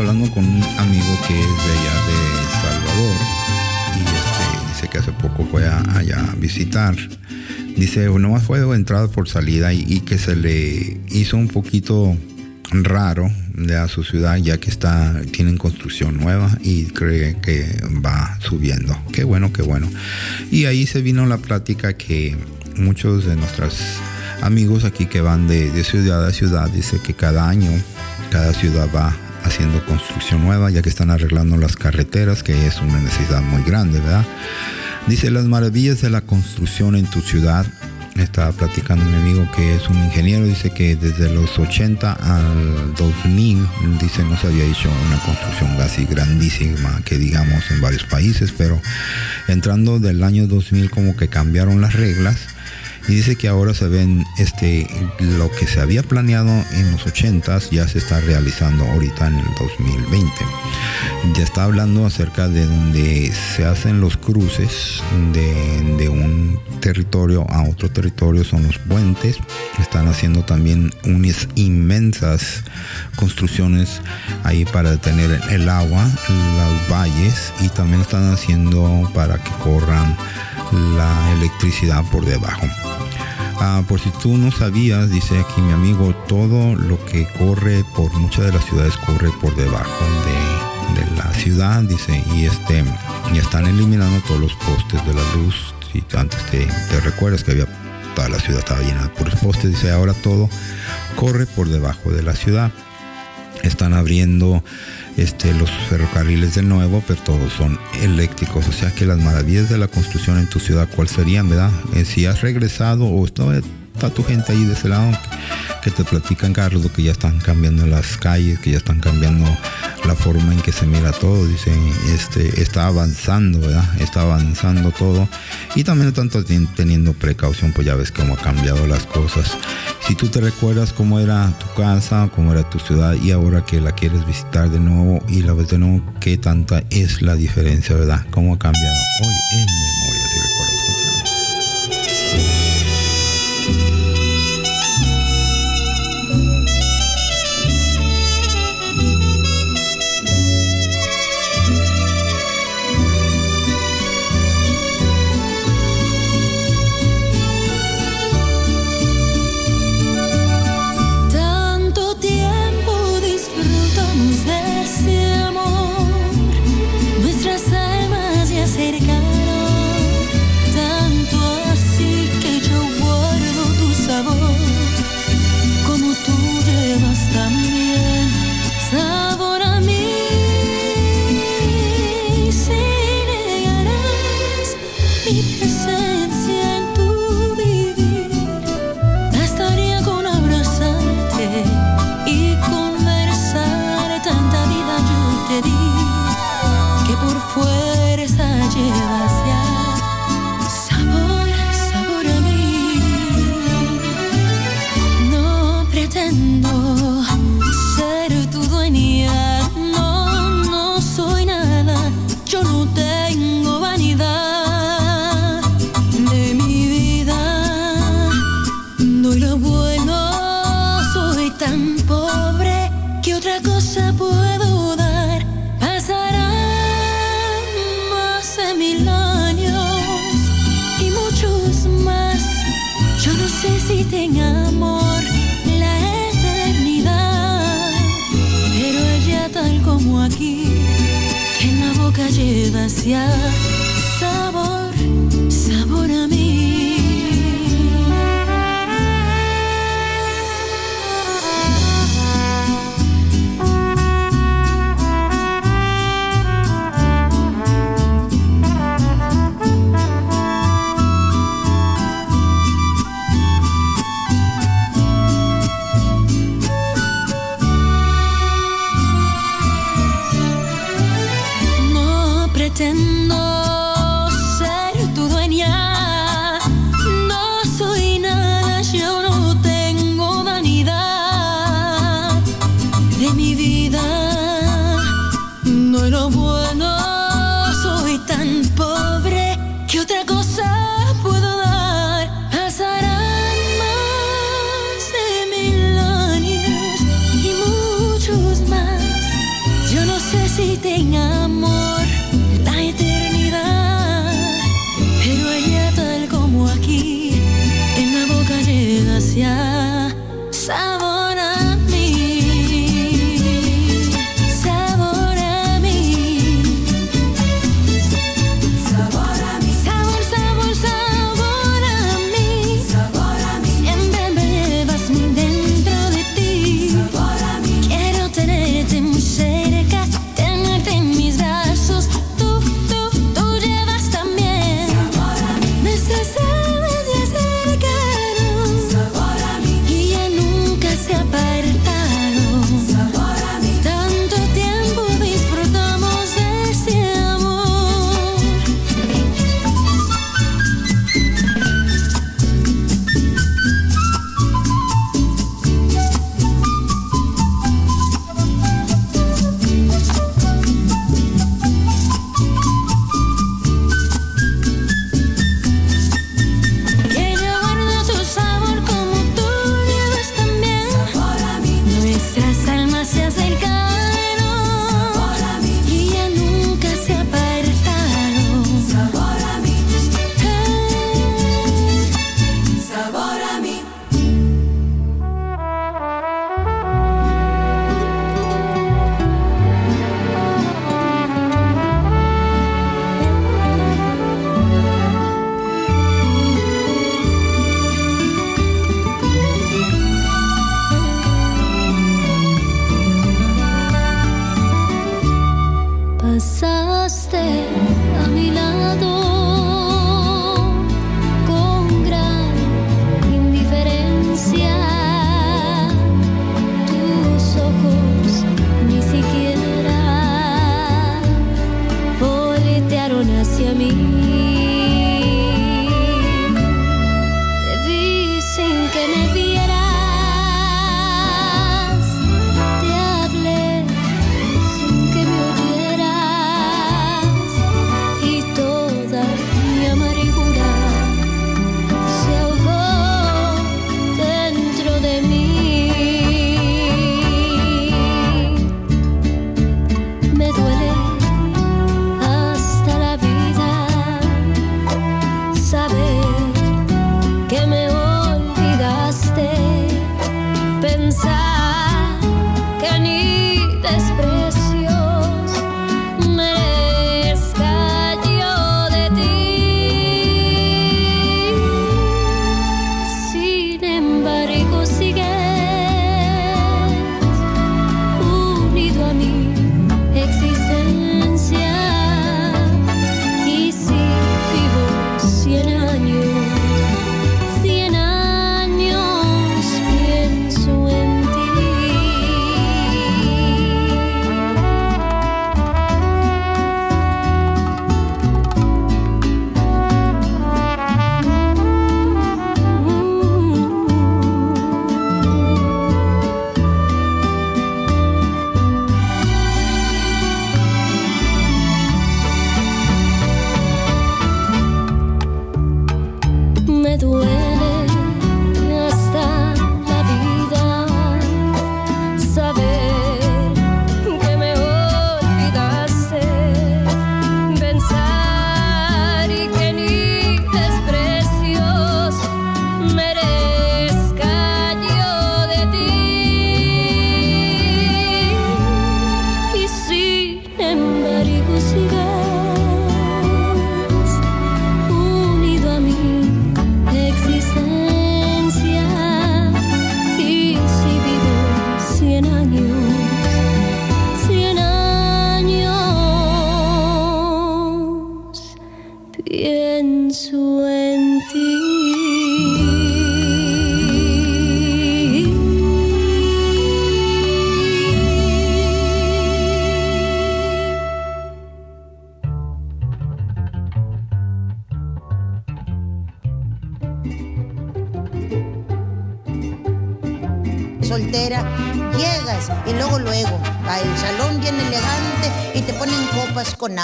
hablando 0.01 0.31
con 0.31 0.43
un 0.43 0.63
amigo 0.79 1.19
que 1.27 1.39
es 1.39 1.47
de 1.47 1.71
allá 1.77 1.95
de 2.07 2.17
Salvador 2.59 3.15
y 3.95 3.99
este, 4.01 4.67
dice 4.69 4.87
que 4.89 4.97
hace 4.97 5.11
poco 5.11 5.45
fue 5.51 5.67
allá 5.67 6.25
a 6.31 6.35
visitar. 6.37 6.95
Dice, 7.77 8.07
no 8.07 8.39
fue 8.39 8.59
de 8.59 8.75
entrada 8.75 9.07
por 9.09 9.29
salida 9.29 9.73
y, 9.73 9.99
que 9.99 10.17
se 10.17 10.35
le 10.35 10.99
hizo 11.11 11.37
un 11.37 11.49
poquito 11.49 12.17
raro 12.71 13.29
de 13.53 13.75
a 13.75 13.87
su 13.87 14.03
ciudad 14.03 14.37
ya 14.37 14.57
que 14.57 14.71
está 14.71 15.21
tienen 15.31 15.57
construcción 15.57 16.17
nueva 16.17 16.57
y 16.63 16.85
cree 16.85 17.39
que 17.41 17.67
va 18.03 18.37
subiendo 18.39 18.97
qué 19.11 19.25
bueno 19.25 19.51
qué 19.51 19.61
bueno 19.61 19.89
y 20.51 20.65
ahí 20.65 20.87
se 20.87 21.01
vino 21.01 21.25
la 21.25 21.37
plática 21.37 21.93
que 21.97 22.37
muchos 22.77 23.25
de 23.25 23.35
nuestros 23.35 23.77
amigos 24.41 24.85
aquí 24.85 25.05
que 25.05 25.19
van 25.19 25.49
de, 25.49 25.69
de 25.69 25.83
ciudad 25.83 26.25
a 26.25 26.31
ciudad 26.31 26.69
dice 26.69 26.97
que 27.05 27.13
cada 27.13 27.49
año 27.49 27.69
cada 28.31 28.53
ciudad 28.53 28.87
va 28.95 29.13
haciendo 29.51 29.85
construcción 29.85 30.45
nueva, 30.45 30.71
ya 30.71 30.81
que 30.81 30.87
están 30.87 31.11
arreglando 31.11 31.57
las 31.57 31.75
carreteras, 31.75 32.41
que 32.41 32.67
es 32.67 32.79
una 32.79 33.01
necesidad 33.01 33.41
muy 33.41 33.61
grande, 33.63 33.99
¿verdad? 33.99 34.25
Dice, 35.07 35.29
las 35.29 35.43
maravillas 35.43 35.99
de 35.99 36.09
la 36.09 36.21
construcción 36.21 36.95
en 36.95 37.05
tu 37.05 37.19
ciudad. 37.21 37.65
Estaba 38.15 38.51
platicando 38.53 39.03
mi 39.03 39.15
amigo 39.15 39.49
que 39.55 39.75
es 39.75 39.89
un 39.89 39.97
ingeniero, 40.03 40.45
dice 40.45 40.69
que 40.69 40.95
desde 40.95 41.33
los 41.33 41.59
80 41.59 42.13
al 42.13 42.93
2000, 42.95 43.67
dice, 43.99 44.23
no 44.23 44.37
se 44.37 44.47
había 44.47 44.63
hecho 44.63 44.89
una 45.07 45.17
construcción 45.19 45.81
así 45.81 46.05
grandísima 46.05 47.01
que 47.03 47.17
digamos 47.17 47.69
en 47.71 47.81
varios 47.81 48.05
países, 48.05 48.53
pero 48.57 48.81
entrando 49.49 49.99
del 49.99 50.23
año 50.23 50.47
2000 50.47 50.89
como 50.91 51.17
que 51.17 51.27
cambiaron 51.27 51.81
las 51.81 51.93
reglas 51.93 52.37
y 53.07 53.15
dice 53.15 53.35
que 53.35 53.47
ahora 53.47 53.73
se 53.73 53.87
ven 53.87 54.23
este 54.37 54.87
lo 55.19 55.49
que 55.51 55.67
se 55.67 55.79
había 55.79 56.03
planeado 56.03 56.49
en 56.71 56.91
los 56.91 57.05
80s 57.05 57.69
ya 57.69 57.87
se 57.87 57.97
está 57.97 58.19
realizando 58.21 58.85
ahorita 58.85 59.27
en 59.27 59.35
el 59.35 59.45
2020 59.59 60.31
ya 61.35 61.43
está 61.43 61.63
hablando 61.63 62.05
acerca 62.05 62.47
de 62.47 62.65
donde 62.65 63.31
se 63.55 63.65
hacen 63.65 64.01
los 64.01 64.17
cruces 64.17 65.01
de, 65.33 65.97
de 65.97 66.09
un 66.09 66.59
territorio 66.81 67.45
a 67.49 67.63
otro 67.63 67.89
territorio 67.89 68.43
son 68.43 68.63
los 68.63 68.77
puentes. 68.79 69.37
Están 69.79 70.07
haciendo 70.07 70.43
también 70.43 70.91
unas 71.05 71.47
inmensas 71.55 72.63
construcciones 73.15 74.01
ahí 74.43 74.65
para 74.65 74.91
detener 74.91 75.39
el 75.49 75.69
agua 75.69 76.03
los 76.27 76.89
valles 76.91 77.53
y 77.61 77.69
también 77.69 78.01
están 78.01 78.33
haciendo 78.33 79.09
para 79.13 79.41
que 79.41 79.51
corran 79.63 80.17
la 80.71 81.33
electricidad 81.33 82.03
por 82.11 82.25
debajo. 82.25 82.67
Ah, 83.59 83.83
por 83.87 83.99
si 83.99 84.09
tú 84.21 84.37
no 84.37 84.51
sabías, 84.51 85.09
dice 85.09 85.39
aquí 85.39 85.61
mi 85.61 85.71
amigo, 85.71 86.15
todo 86.27 86.75
lo 86.75 87.03
que 87.05 87.27
corre 87.37 87.83
por 87.95 88.11
muchas 88.13 88.45
de 88.45 88.53
las 88.53 88.65
ciudades 88.65 88.97
corre 88.97 89.29
por 89.39 89.55
debajo 89.55 90.05
de, 90.25 91.15
la 91.15 91.31
ciudad, 91.33 91.81
dice, 91.83 92.23
y 92.35 92.45
este, 92.45 92.83
y 93.33 93.37
están 93.37 93.65
eliminando 93.65 94.19
todos 94.27 94.39
los 94.39 94.53
postes 94.53 95.05
de 95.05 95.13
la 95.13 95.21
luz. 95.35 95.73
Si 95.91 96.03
antes 96.15 96.43
te, 96.47 96.65
te 96.65 96.99
recuerdas 97.01 97.43
que 97.43 97.51
había 97.51 97.67
toda 98.15 98.29
la 98.29 98.39
ciudad 98.39 98.59
estaba 98.59 98.81
llena 98.81 99.11
por 99.13 99.29
postes, 99.39 99.71
dice 99.71 99.91
ahora 99.91 100.13
todo 100.13 100.49
corre 101.15 101.45
por 101.45 101.69
debajo 101.69 102.11
de 102.11 102.23
la 102.23 102.33
ciudad. 102.33 102.71
Están 103.63 103.93
abriendo 103.93 104.63
este, 105.17 105.53
los 105.53 105.69
ferrocarriles 105.89 106.55
de 106.55 106.63
nuevo, 106.63 107.03
pero 107.07 107.21
todos 107.21 107.53
son 107.53 107.79
eléctricos. 108.01 108.67
O 108.67 108.71
sea 108.71 108.93
que 108.93 109.05
las 109.05 109.19
maravillas 109.19 109.69
de 109.69 109.77
la 109.77 109.87
construcción 109.87 110.37
en 110.37 110.47
tu 110.47 110.59
ciudad, 110.59 110.87
¿cuál 110.95 111.07
serían, 111.07 111.49
verdad? 111.49 111.71
Eh, 111.95 112.05
si 112.05 112.25
has 112.25 112.41
regresado 112.41 113.05
o 113.05 113.19
está, 113.93 114.09
tu 114.09 114.23
gente 114.23 114.51
ahí 114.51 114.63
de 114.65 114.73
ese 114.73 114.89
lado, 114.89 115.11
que 115.83 115.91
te 115.91 116.03
platican, 116.03 116.53
Carlos, 116.53 116.85
que 116.91 117.03
ya 117.03 117.11
están 117.11 117.39
cambiando 117.39 117.85
las 117.87 118.17
calles, 118.17 118.59
que 118.59 118.71
ya 118.71 118.77
están 118.77 118.99
cambiando 118.99 119.45
la 120.05 120.15
forma 120.15 120.53
en 120.53 120.61
que 120.61 120.71
se 120.71 120.85
mira 120.85 121.11
todo. 121.11 121.47
Dicen, 121.47 121.77
este, 122.13 122.61
está 122.61 122.87
avanzando, 122.87 123.59
¿verdad? 123.59 123.83
Está 123.99 124.21
avanzando 124.21 124.91
todo. 124.91 125.27
Y 125.75 125.83
también 125.83 126.09
están 126.09 126.29
teniendo 126.75 127.13
precaución, 127.13 127.73
pues 127.73 127.87
ya 127.87 127.95
ves 127.95 128.11
cómo 128.11 128.35
ha 128.35 128.37
cambiado 128.37 128.85
las 128.87 129.05
cosas. 129.05 129.57
Si 130.07 130.15
tú 130.15 130.27
te 130.27 130.41
recuerdas 130.41 130.93
cómo 130.93 131.19
era 131.19 131.51
tu 131.57 131.81
casa, 131.81 132.29
cómo 132.35 132.53
era 132.53 132.69
tu 132.69 132.79
ciudad 132.79 133.15
y 133.15 133.31
ahora 133.31 133.65
que 133.65 133.79
la 133.81 133.93
quieres 133.93 134.25
visitar 134.25 134.69
de 134.69 134.79
nuevo 134.79 135.23
y 135.27 135.41
la 135.41 135.53
ves 135.53 135.69
de 135.69 135.79
nuevo, 135.79 136.03
qué 136.19 136.37
tanta 136.37 136.83
es 136.89 137.21
la 137.21 137.35
diferencia, 137.35 137.95
¿verdad? 137.95 138.25
¿Cómo 138.31 138.53
ha 138.53 138.59
cambiado 138.59 138.95
hoy 139.23 139.33
en 139.59 139.80
otra 290.11 290.25
cosa 290.25 290.80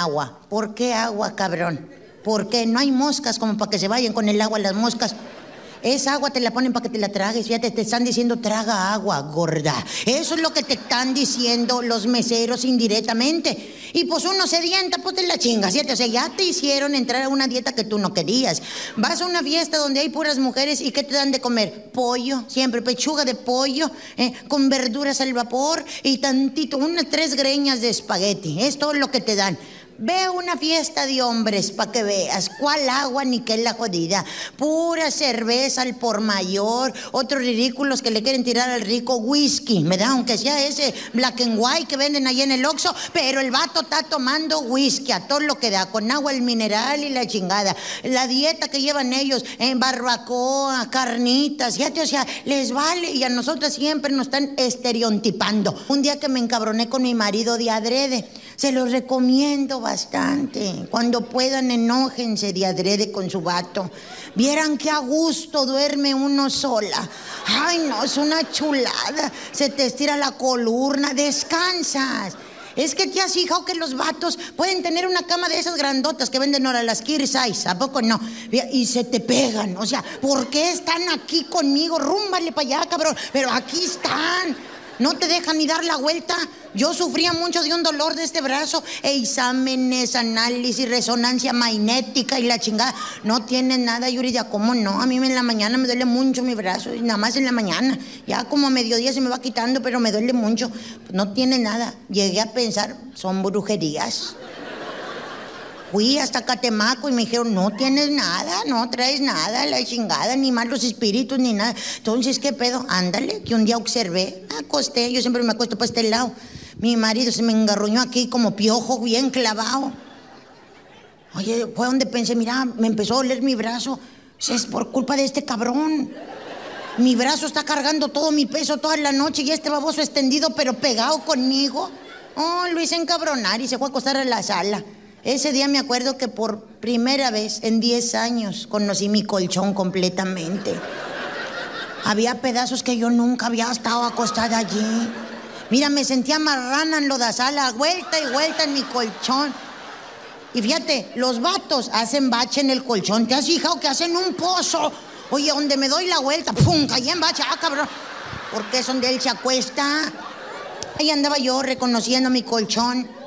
agua. 0.08 0.40
¿Por 0.48 0.74
qué 0.74 0.94
agua, 0.94 1.36
cabrón? 1.36 1.88
¿Por 2.24 2.48
qué? 2.48 2.66
No 2.66 2.78
hay 2.78 2.90
moscas 2.90 3.38
como 3.38 3.56
para 3.56 3.70
que 3.70 3.78
se 3.78 3.88
vayan 3.88 4.12
con 4.12 4.28
el 4.28 4.40
agua 4.40 4.58
las 4.58 4.74
moscas. 4.74 5.14
Esa 5.82 6.14
agua 6.14 6.30
te 6.30 6.40
la 6.40 6.50
ponen 6.50 6.72
para 6.72 6.82
que 6.82 6.88
te 6.88 6.98
la 6.98 7.08
tragues. 7.08 7.46
Fíjate, 7.46 7.70
te 7.70 7.82
están 7.82 8.04
diciendo 8.04 8.38
traga 8.38 8.92
agua, 8.92 9.20
gorda. 9.20 9.74
Eso 10.06 10.34
es 10.34 10.40
lo 10.40 10.52
que 10.52 10.62
te 10.62 10.74
están 10.74 11.14
diciendo 11.14 11.82
los 11.82 12.06
meseros 12.06 12.64
indirectamente. 12.64 13.76
Y 13.92 14.04
pues 14.04 14.24
uno 14.24 14.46
se 14.46 14.60
dienta, 14.60 14.98
pues 14.98 15.14
te 15.14 15.26
la 15.26 15.38
chingas. 15.38 15.74
O 15.74 15.96
sea, 15.96 16.06
ya 16.06 16.30
te 16.36 16.42
hicieron 16.42 16.94
entrar 16.94 17.22
a 17.22 17.28
una 17.28 17.46
dieta 17.46 17.74
que 17.74 17.84
tú 17.84 17.98
no 17.98 18.12
querías. 18.12 18.60
Vas 18.96 19.20
a 19.20 19.26
una 19.26 19.42
fiesta 19.42 19.78
donde 19.78 20.00
hay 20.00 20.08
puras 20.08 20.38
mujeres 20.38 20.80
y 20.80 20.90
¿qué 20.90 21.04
te 21.04 21.14
dan 21.14 21.30
de 21.30 21.40
comer? 21.40 21.90
Pollo, 21.92 22.44
siempre 22.48 22.82
pechuga 22.82 23.24
de 23.24 23.34
pollo, 23.34 23.90
eh, 24.16 24.32
con 24.48 24.68
verduras 24.68 25.20
al 25.20 25.32
vapor 25.32 25.84
y 26.02 26.18
tantito, 26.18 26.76
unas 26.78 27.08
tres 27.08 27.34
greñas 27.34 27.80
de 27.80 27.90
espagueti. 27.90 28.60
Es 28.62 28.78
todo 28.78 28.94
lo 28.94 29.10
que 29.10 29.20
te 29.20 29.36
dan. 29.36 29.56
Ve 30.00 30.28
una 30.28 30.56
fiesta 30.56 31.06
de 31.06 31.22
hombres 31.22 31.72
para 31.72 31.90
que 31.90 32.04
veas 32.04 32.52
cuál 32.60 32.88
agua 32.88 33.24
ni 33.24 33.40
qué 33.40 33.54
es 33.54 33.62
la 33.64 33.74
jodida. 33.74 34.24
Pura 34.56 35.10
cerveza 35.10 35.82
al 35.82 35.96
por 35.96 36.20
mayor. 36.20 36.92
Otros 37.10 37.40
ridículos 37.42 38.00
que 38.00 38.12
le 38.12 38.22
quieren 38.22 38.44
tirar 38.44 38.70
al 38.70 38.82
rico 38.82 39.16
whisky, 39.16 39.82
¿verdad? 39.82 40.10
Aunque 40.10 40.38
sea 40.38 40.64
ese 40.64 40.94
black 41.14 41.40
and 41.40 41.56
white 41.58 41.88
que 41.88 41.96
venden 41.96 42.28
ahí 42.28 42.42
en 42.42 42.52
el 42.52 42.64
Oxxo. 42.64 42.94
Pero 43.12 43.40
el 43.40 43.50
vato 43.50 43.80
está 43.80 44.04
tomando 44.04 44.60
whisky 44.60 45.10
a 45.10 45.26
todo 45.26 45.40
lo 45.40 45.58
que 45.58 45.68
da, 45.68 45.86
con 45.86 46.08
agua 46.12 46.30
el 46.30 46.42
mineral 46.42 47.02
y 47.02 47.08
la 47.08 47.26
chingada. 47.26 47.74
La 48.04 48.28
dieta 48.28 48.68
que 48.68 48.80
llevan 48.80 49.12
ellos 49.12 49.44
en 49.58 49.80
barbacoa, 49.80 50.90
carnitas, 50.90 51.76
fíjate, 51.76 52.02
o 52.02 52.06
sea, 52.06 52.24
les 52.44 52.70
vale. 52.70 53.10
Y 53.10 53.24
a 53.24 53.30
nosotras 53.30 53.74
siempre 53.74 54.12
nos 54.12 54.28
están 54.28 54.54
estereotipando. 54.58 55.74
Un 55.88 56.02
día 56.02 56.20
que 56.20 56.28
me 56.28 56.38
encabroné 56.38 56.88
con 56.88 57.02
mi 57.02 57.16
marido 57.16 57.58
de 57.58 57.70
adrede. 57.72 58.28
Se 58.58 58.72
los 58.72 58.90
recomiendo 58.90 59.78
bastante. 59.78 60.88
Cuando 60.90 61.20
puedan, 61.20 61.70
enójense 61.70 62.52
de 62.52 62.66
adrede 62.66 63.12
con 63.12 63.30
su 63.30 63.40
vato. 63.40 63.88
Vieran 64.34 64.76
qué 64.76 64.90
a 64.90 64.98
gusto 64.98 65.64
duerme 65.64 66.12
uno 66.12 66.50
sola. 66.50 67.08
Ay, 67.46 67.86
no, 67.88 68.02
es 68.02 68.16
una 68.16 68.50
chulada. 68.50 69.30
Se 69.52 69.68
te 69.68 69.86
estira 69.86 70.16
la 70.16 70.32
columna, 70.32 71.14
descansas. 71.14 72.34
Es 72.74 72.96
que 72.96 73.06
te 73.06 73.20
has 73.20 73.32
fijado 73.32 73.64
que 73.64 73.76
los 73.76 73.96
vatos 73.96 74.36
pueden 74.56 74.82
tener 74.82 75.06
una 75.06 75.22
cama 75.22 75.48
de 75.48 75.60
esas 75.60 75.76
grandotas 75.76 76.28
que 76.28 76.40
venden 76.40 76.66
ahora 76.66 76.82
las 76.82 77.02
Kir 77.02 77.28
Size, 77.28 77.68
¿a 77.68 77.78
poco 77.78 78.02
no? 78.02 78.20
Y 78.72 78.86
se 78.86 79.04
te 79.04 79.20
pegan, 79.20 79.76
o 79.76 79.86
sea, 79.86 80.02
¿por 80.20 80.48
qué 80.48 80.72
están 80.72 81.08
aquí 81.10 81.44
conmigo? 81.44 82.00
Rúmbale 82.00 82.50
para 82.50 82.66
allá, 82.66 82.88
cabrón. 82.88 83.16
Pero 83.32 83.52
aquí 83.52 83.84
están. 83.84 84.77
No 84.98 85.14
te 85.14 85.28
dejan 85.28 85.58
ni 85.58 85.66
dar 85.66 85.84
la 85.84 85.96
vuelta. 85.96 86.36
Yo 86.74 86.92
sufría 86.92 87.32
mucho 87.32 87.62
de 87.62 87.72
un 87.72 87.82
dolor 87.82 88.14
de 88.14 88.24
este 88.24 88.40
brazo. 88.40 88.82
E 89.02 89.16
exámenes, 89.16 90.16
análisis, 90.16 90.88
resonancia 90.88 91.52
magnética 91.52 92.38
y 92.38 92.44
la 92.44 92.58
chingada. 92.58 92.94
No 93.24 93.44
tiene 93.44 93.78
nada, 93.78 94.08
Yuridia. 94.08 94.50
¿Cómo 94.50 94.74
no? 94.74 95.00
A 95.00 95.06
mí 95.06 95.16
en 95.16 95.34
la 95.34 95.42
mañana 95.42 95.78
me 95.78 95.86
duele 95.86 96.04
mucho 96.04 96.42
mi 96.42 96.54
brazo. 96.54 96.94
Y 96.94 97.00
nada 97.00 97.16
más 97.16 97.36
en 97.36 97.44
la 97.44 97.52
mañana. 97.52 97.98
Ya 98.26 98.44
como 98.44 98.66
a 98.66 98.70
mediodía 98.70 99.12
se 99.12 99.20
me 99.20 99.30
va 99.30 99.40
quitando, 99.40 99.82
pero 99.82 100.00
me 100.00 100.12
duele 100.12 100.32
mucho. 100.32 100.70
No 101.12 101.32
tiene 101.32 101.58
nada. 101.58 101.94
Llegué 102.08 102.40
a 102.40 102.52
pensar, 102.52 102.96
son 103.14 103.42
brujerías. 103.42 104.34
Fui 105.90 106.18
hasta 106.18 106.44
Catemaco 106.44 107.08
y 107.08 107.12
me 107.12 107.22
dijeron, 107.22 107.54
no 107.54 107.70
tienes 107.70 108.10
nada, 108.10 108.64
no 108.66 108.90
traes 108.90 109.20
nada, 109.20 109.64
la 109.64 109.82
chingada, 109.82 110.36
ni 110.36 110.52
malos 110.52 110.84
espíritus, 110.84 111.38
ni 111.38 111.54
nada. 111.54 111.74
Entonces, 111.96 112.38
¿qué 112.38 112.52
pedo? 112.52 112.84
Ándale, 112.90 113.42
que 113.42 113.54
un 113.54 113.64
día 113.64 113.78
observé, 113.78 114.44
acosté, 114.58 115.10
yo 115.10 115.22
siempre 115.22 115.42
me 115.42 115.52
acuesto 115.52 115.78
para 115.78 115.86
este 115.86 116.02
lado. 116.02 116.32
Mi 116.78 116.96
marido 116.96 117.32
se 117.32 117.42
me 117.42 117.52
engarruñó 117.52 118.02
aquí 118.02 118.28
como 118.28 118.54
piojo, 118.54 119.00
bien 119.00 119.30
clavado. 119.30 119.92
Oye, 121.34 121.66
fue 121.74 121.86
donde 121.86 122.04
pensé, 122.04 122.36
mira, 122.36 122.66
me 122.66 122.86
empezó 122.86 123.14
a 123.14 123.18
oler 123.18 123.40
mi 123.42 123.54
brazo. 123.54 123.98
Es 124.38 124.66
por 124.66 124.92
culpa 124.92 125.16
de 125.16 125.24
este 125.24 125.44
cabrón. 125.44 126.12
Mi 126.98 127.16
brazo 127.16 127.46
está 127.46 127.64
cargando 127.64 128.08
todo 128.08 128.30
mi 128.30 128.44
peso 128.44 128.76
toda 128.76 128.96
la 128.96 129.12
noche 129.12 129.42
y 129.42 129.52
este 129.52 129.70
baboso 129.70 130.02
extendido, 130.02 130.54
pero 130.54 130.74
pegado 130.74 131.20
conmigo. 131.20 131.90
Oh, 132.36 132.66
lo 132.72 132.80
hice 132.80 132.96
encabronar 132.96 133.60
y 133.60 133.68
se 133.68 133.78
fue 133.78 133.88
a 133.88 133.90
acostar 133.90 134.16
en 134.16 134.28
la 134.28 134.42
sala. 134.42 134.84
Ese 135.28 135.52
día 135.52 135.68
me 135.68 135.78
acuerdo 135.78 136.16
que 136.16 136.28
por 136.28 136.62
primera 136.80 137.30
vez 137.30 137.58
en 137.62 137.80
10 137.80 138.14
años 138.14 138.66
conocí 138.66 139.10
mi 139.10 139.24
colchón 139.24 139.74
completamente. 139.74 140.72
Había 142.06 142.40
pedazos 142.40 142.82
que 142.82 142.96
yo 142.96 143.10
nunca 143.10 143.44
había 143.44 143.70
estado 143.70 144.04
acostada 144.04 144.56
allí. 144.56 145.12
Mira, 145.68 145.90
me 145.90 146.04
sentía 146.04 146.38
marrana 146.38 146.96
en 146.96 147.08
lo 147.08 147.18
de 147.18 147.30
sala, 147.34 147.72
vuelta 147.72 148.18
y 148.18 148.32
vuelta 148.32 148.64
en 148.64 148.72
mi 148.72 148.80
colchón. 148.84 149.52
Y 150.54 150.62
fíjate, 150.62 151.12
los 151.16 151.42
vatos 151.42 151.90
hacen 151.92 152.30
bache 152.30 152.62
en 152.62 152.70
el 152.70 152.82
colchón. 152.82 153.26
¿Te 153.26 153.34
has 153.34 153.44
fijado 153.44 153.78
que 153.78 153.88
hacen 153.88 154.16
un 154.16 154.32
pozo? 154.32 154.90
Oye, 155.30 155.50
donde 155.50 155.76
me 155.76 155.90
doy 155.90 156.06
la 156.06 156.20
vuelta, 156.20 156.54
¡pum! 156.54 156.86
Caí 156.86 157.10
en 157.10 157.20
bache, 157.20 157.42
ah, 157.46 157.58
cabrón. 157.60 157.86
Porque 158.50 158.78
es 158.78 158.86
donde 158.86 159.10
él 159.10 159.20
se 159.20 159.28
acuesta. 159.28 160.10
Ahí 160.98 161.10
andaba 161.10 161.36
yo 161.36 161.60
reconociendo 161.60 162.30
mi 162.30 162.44
colchón 162.44 163.17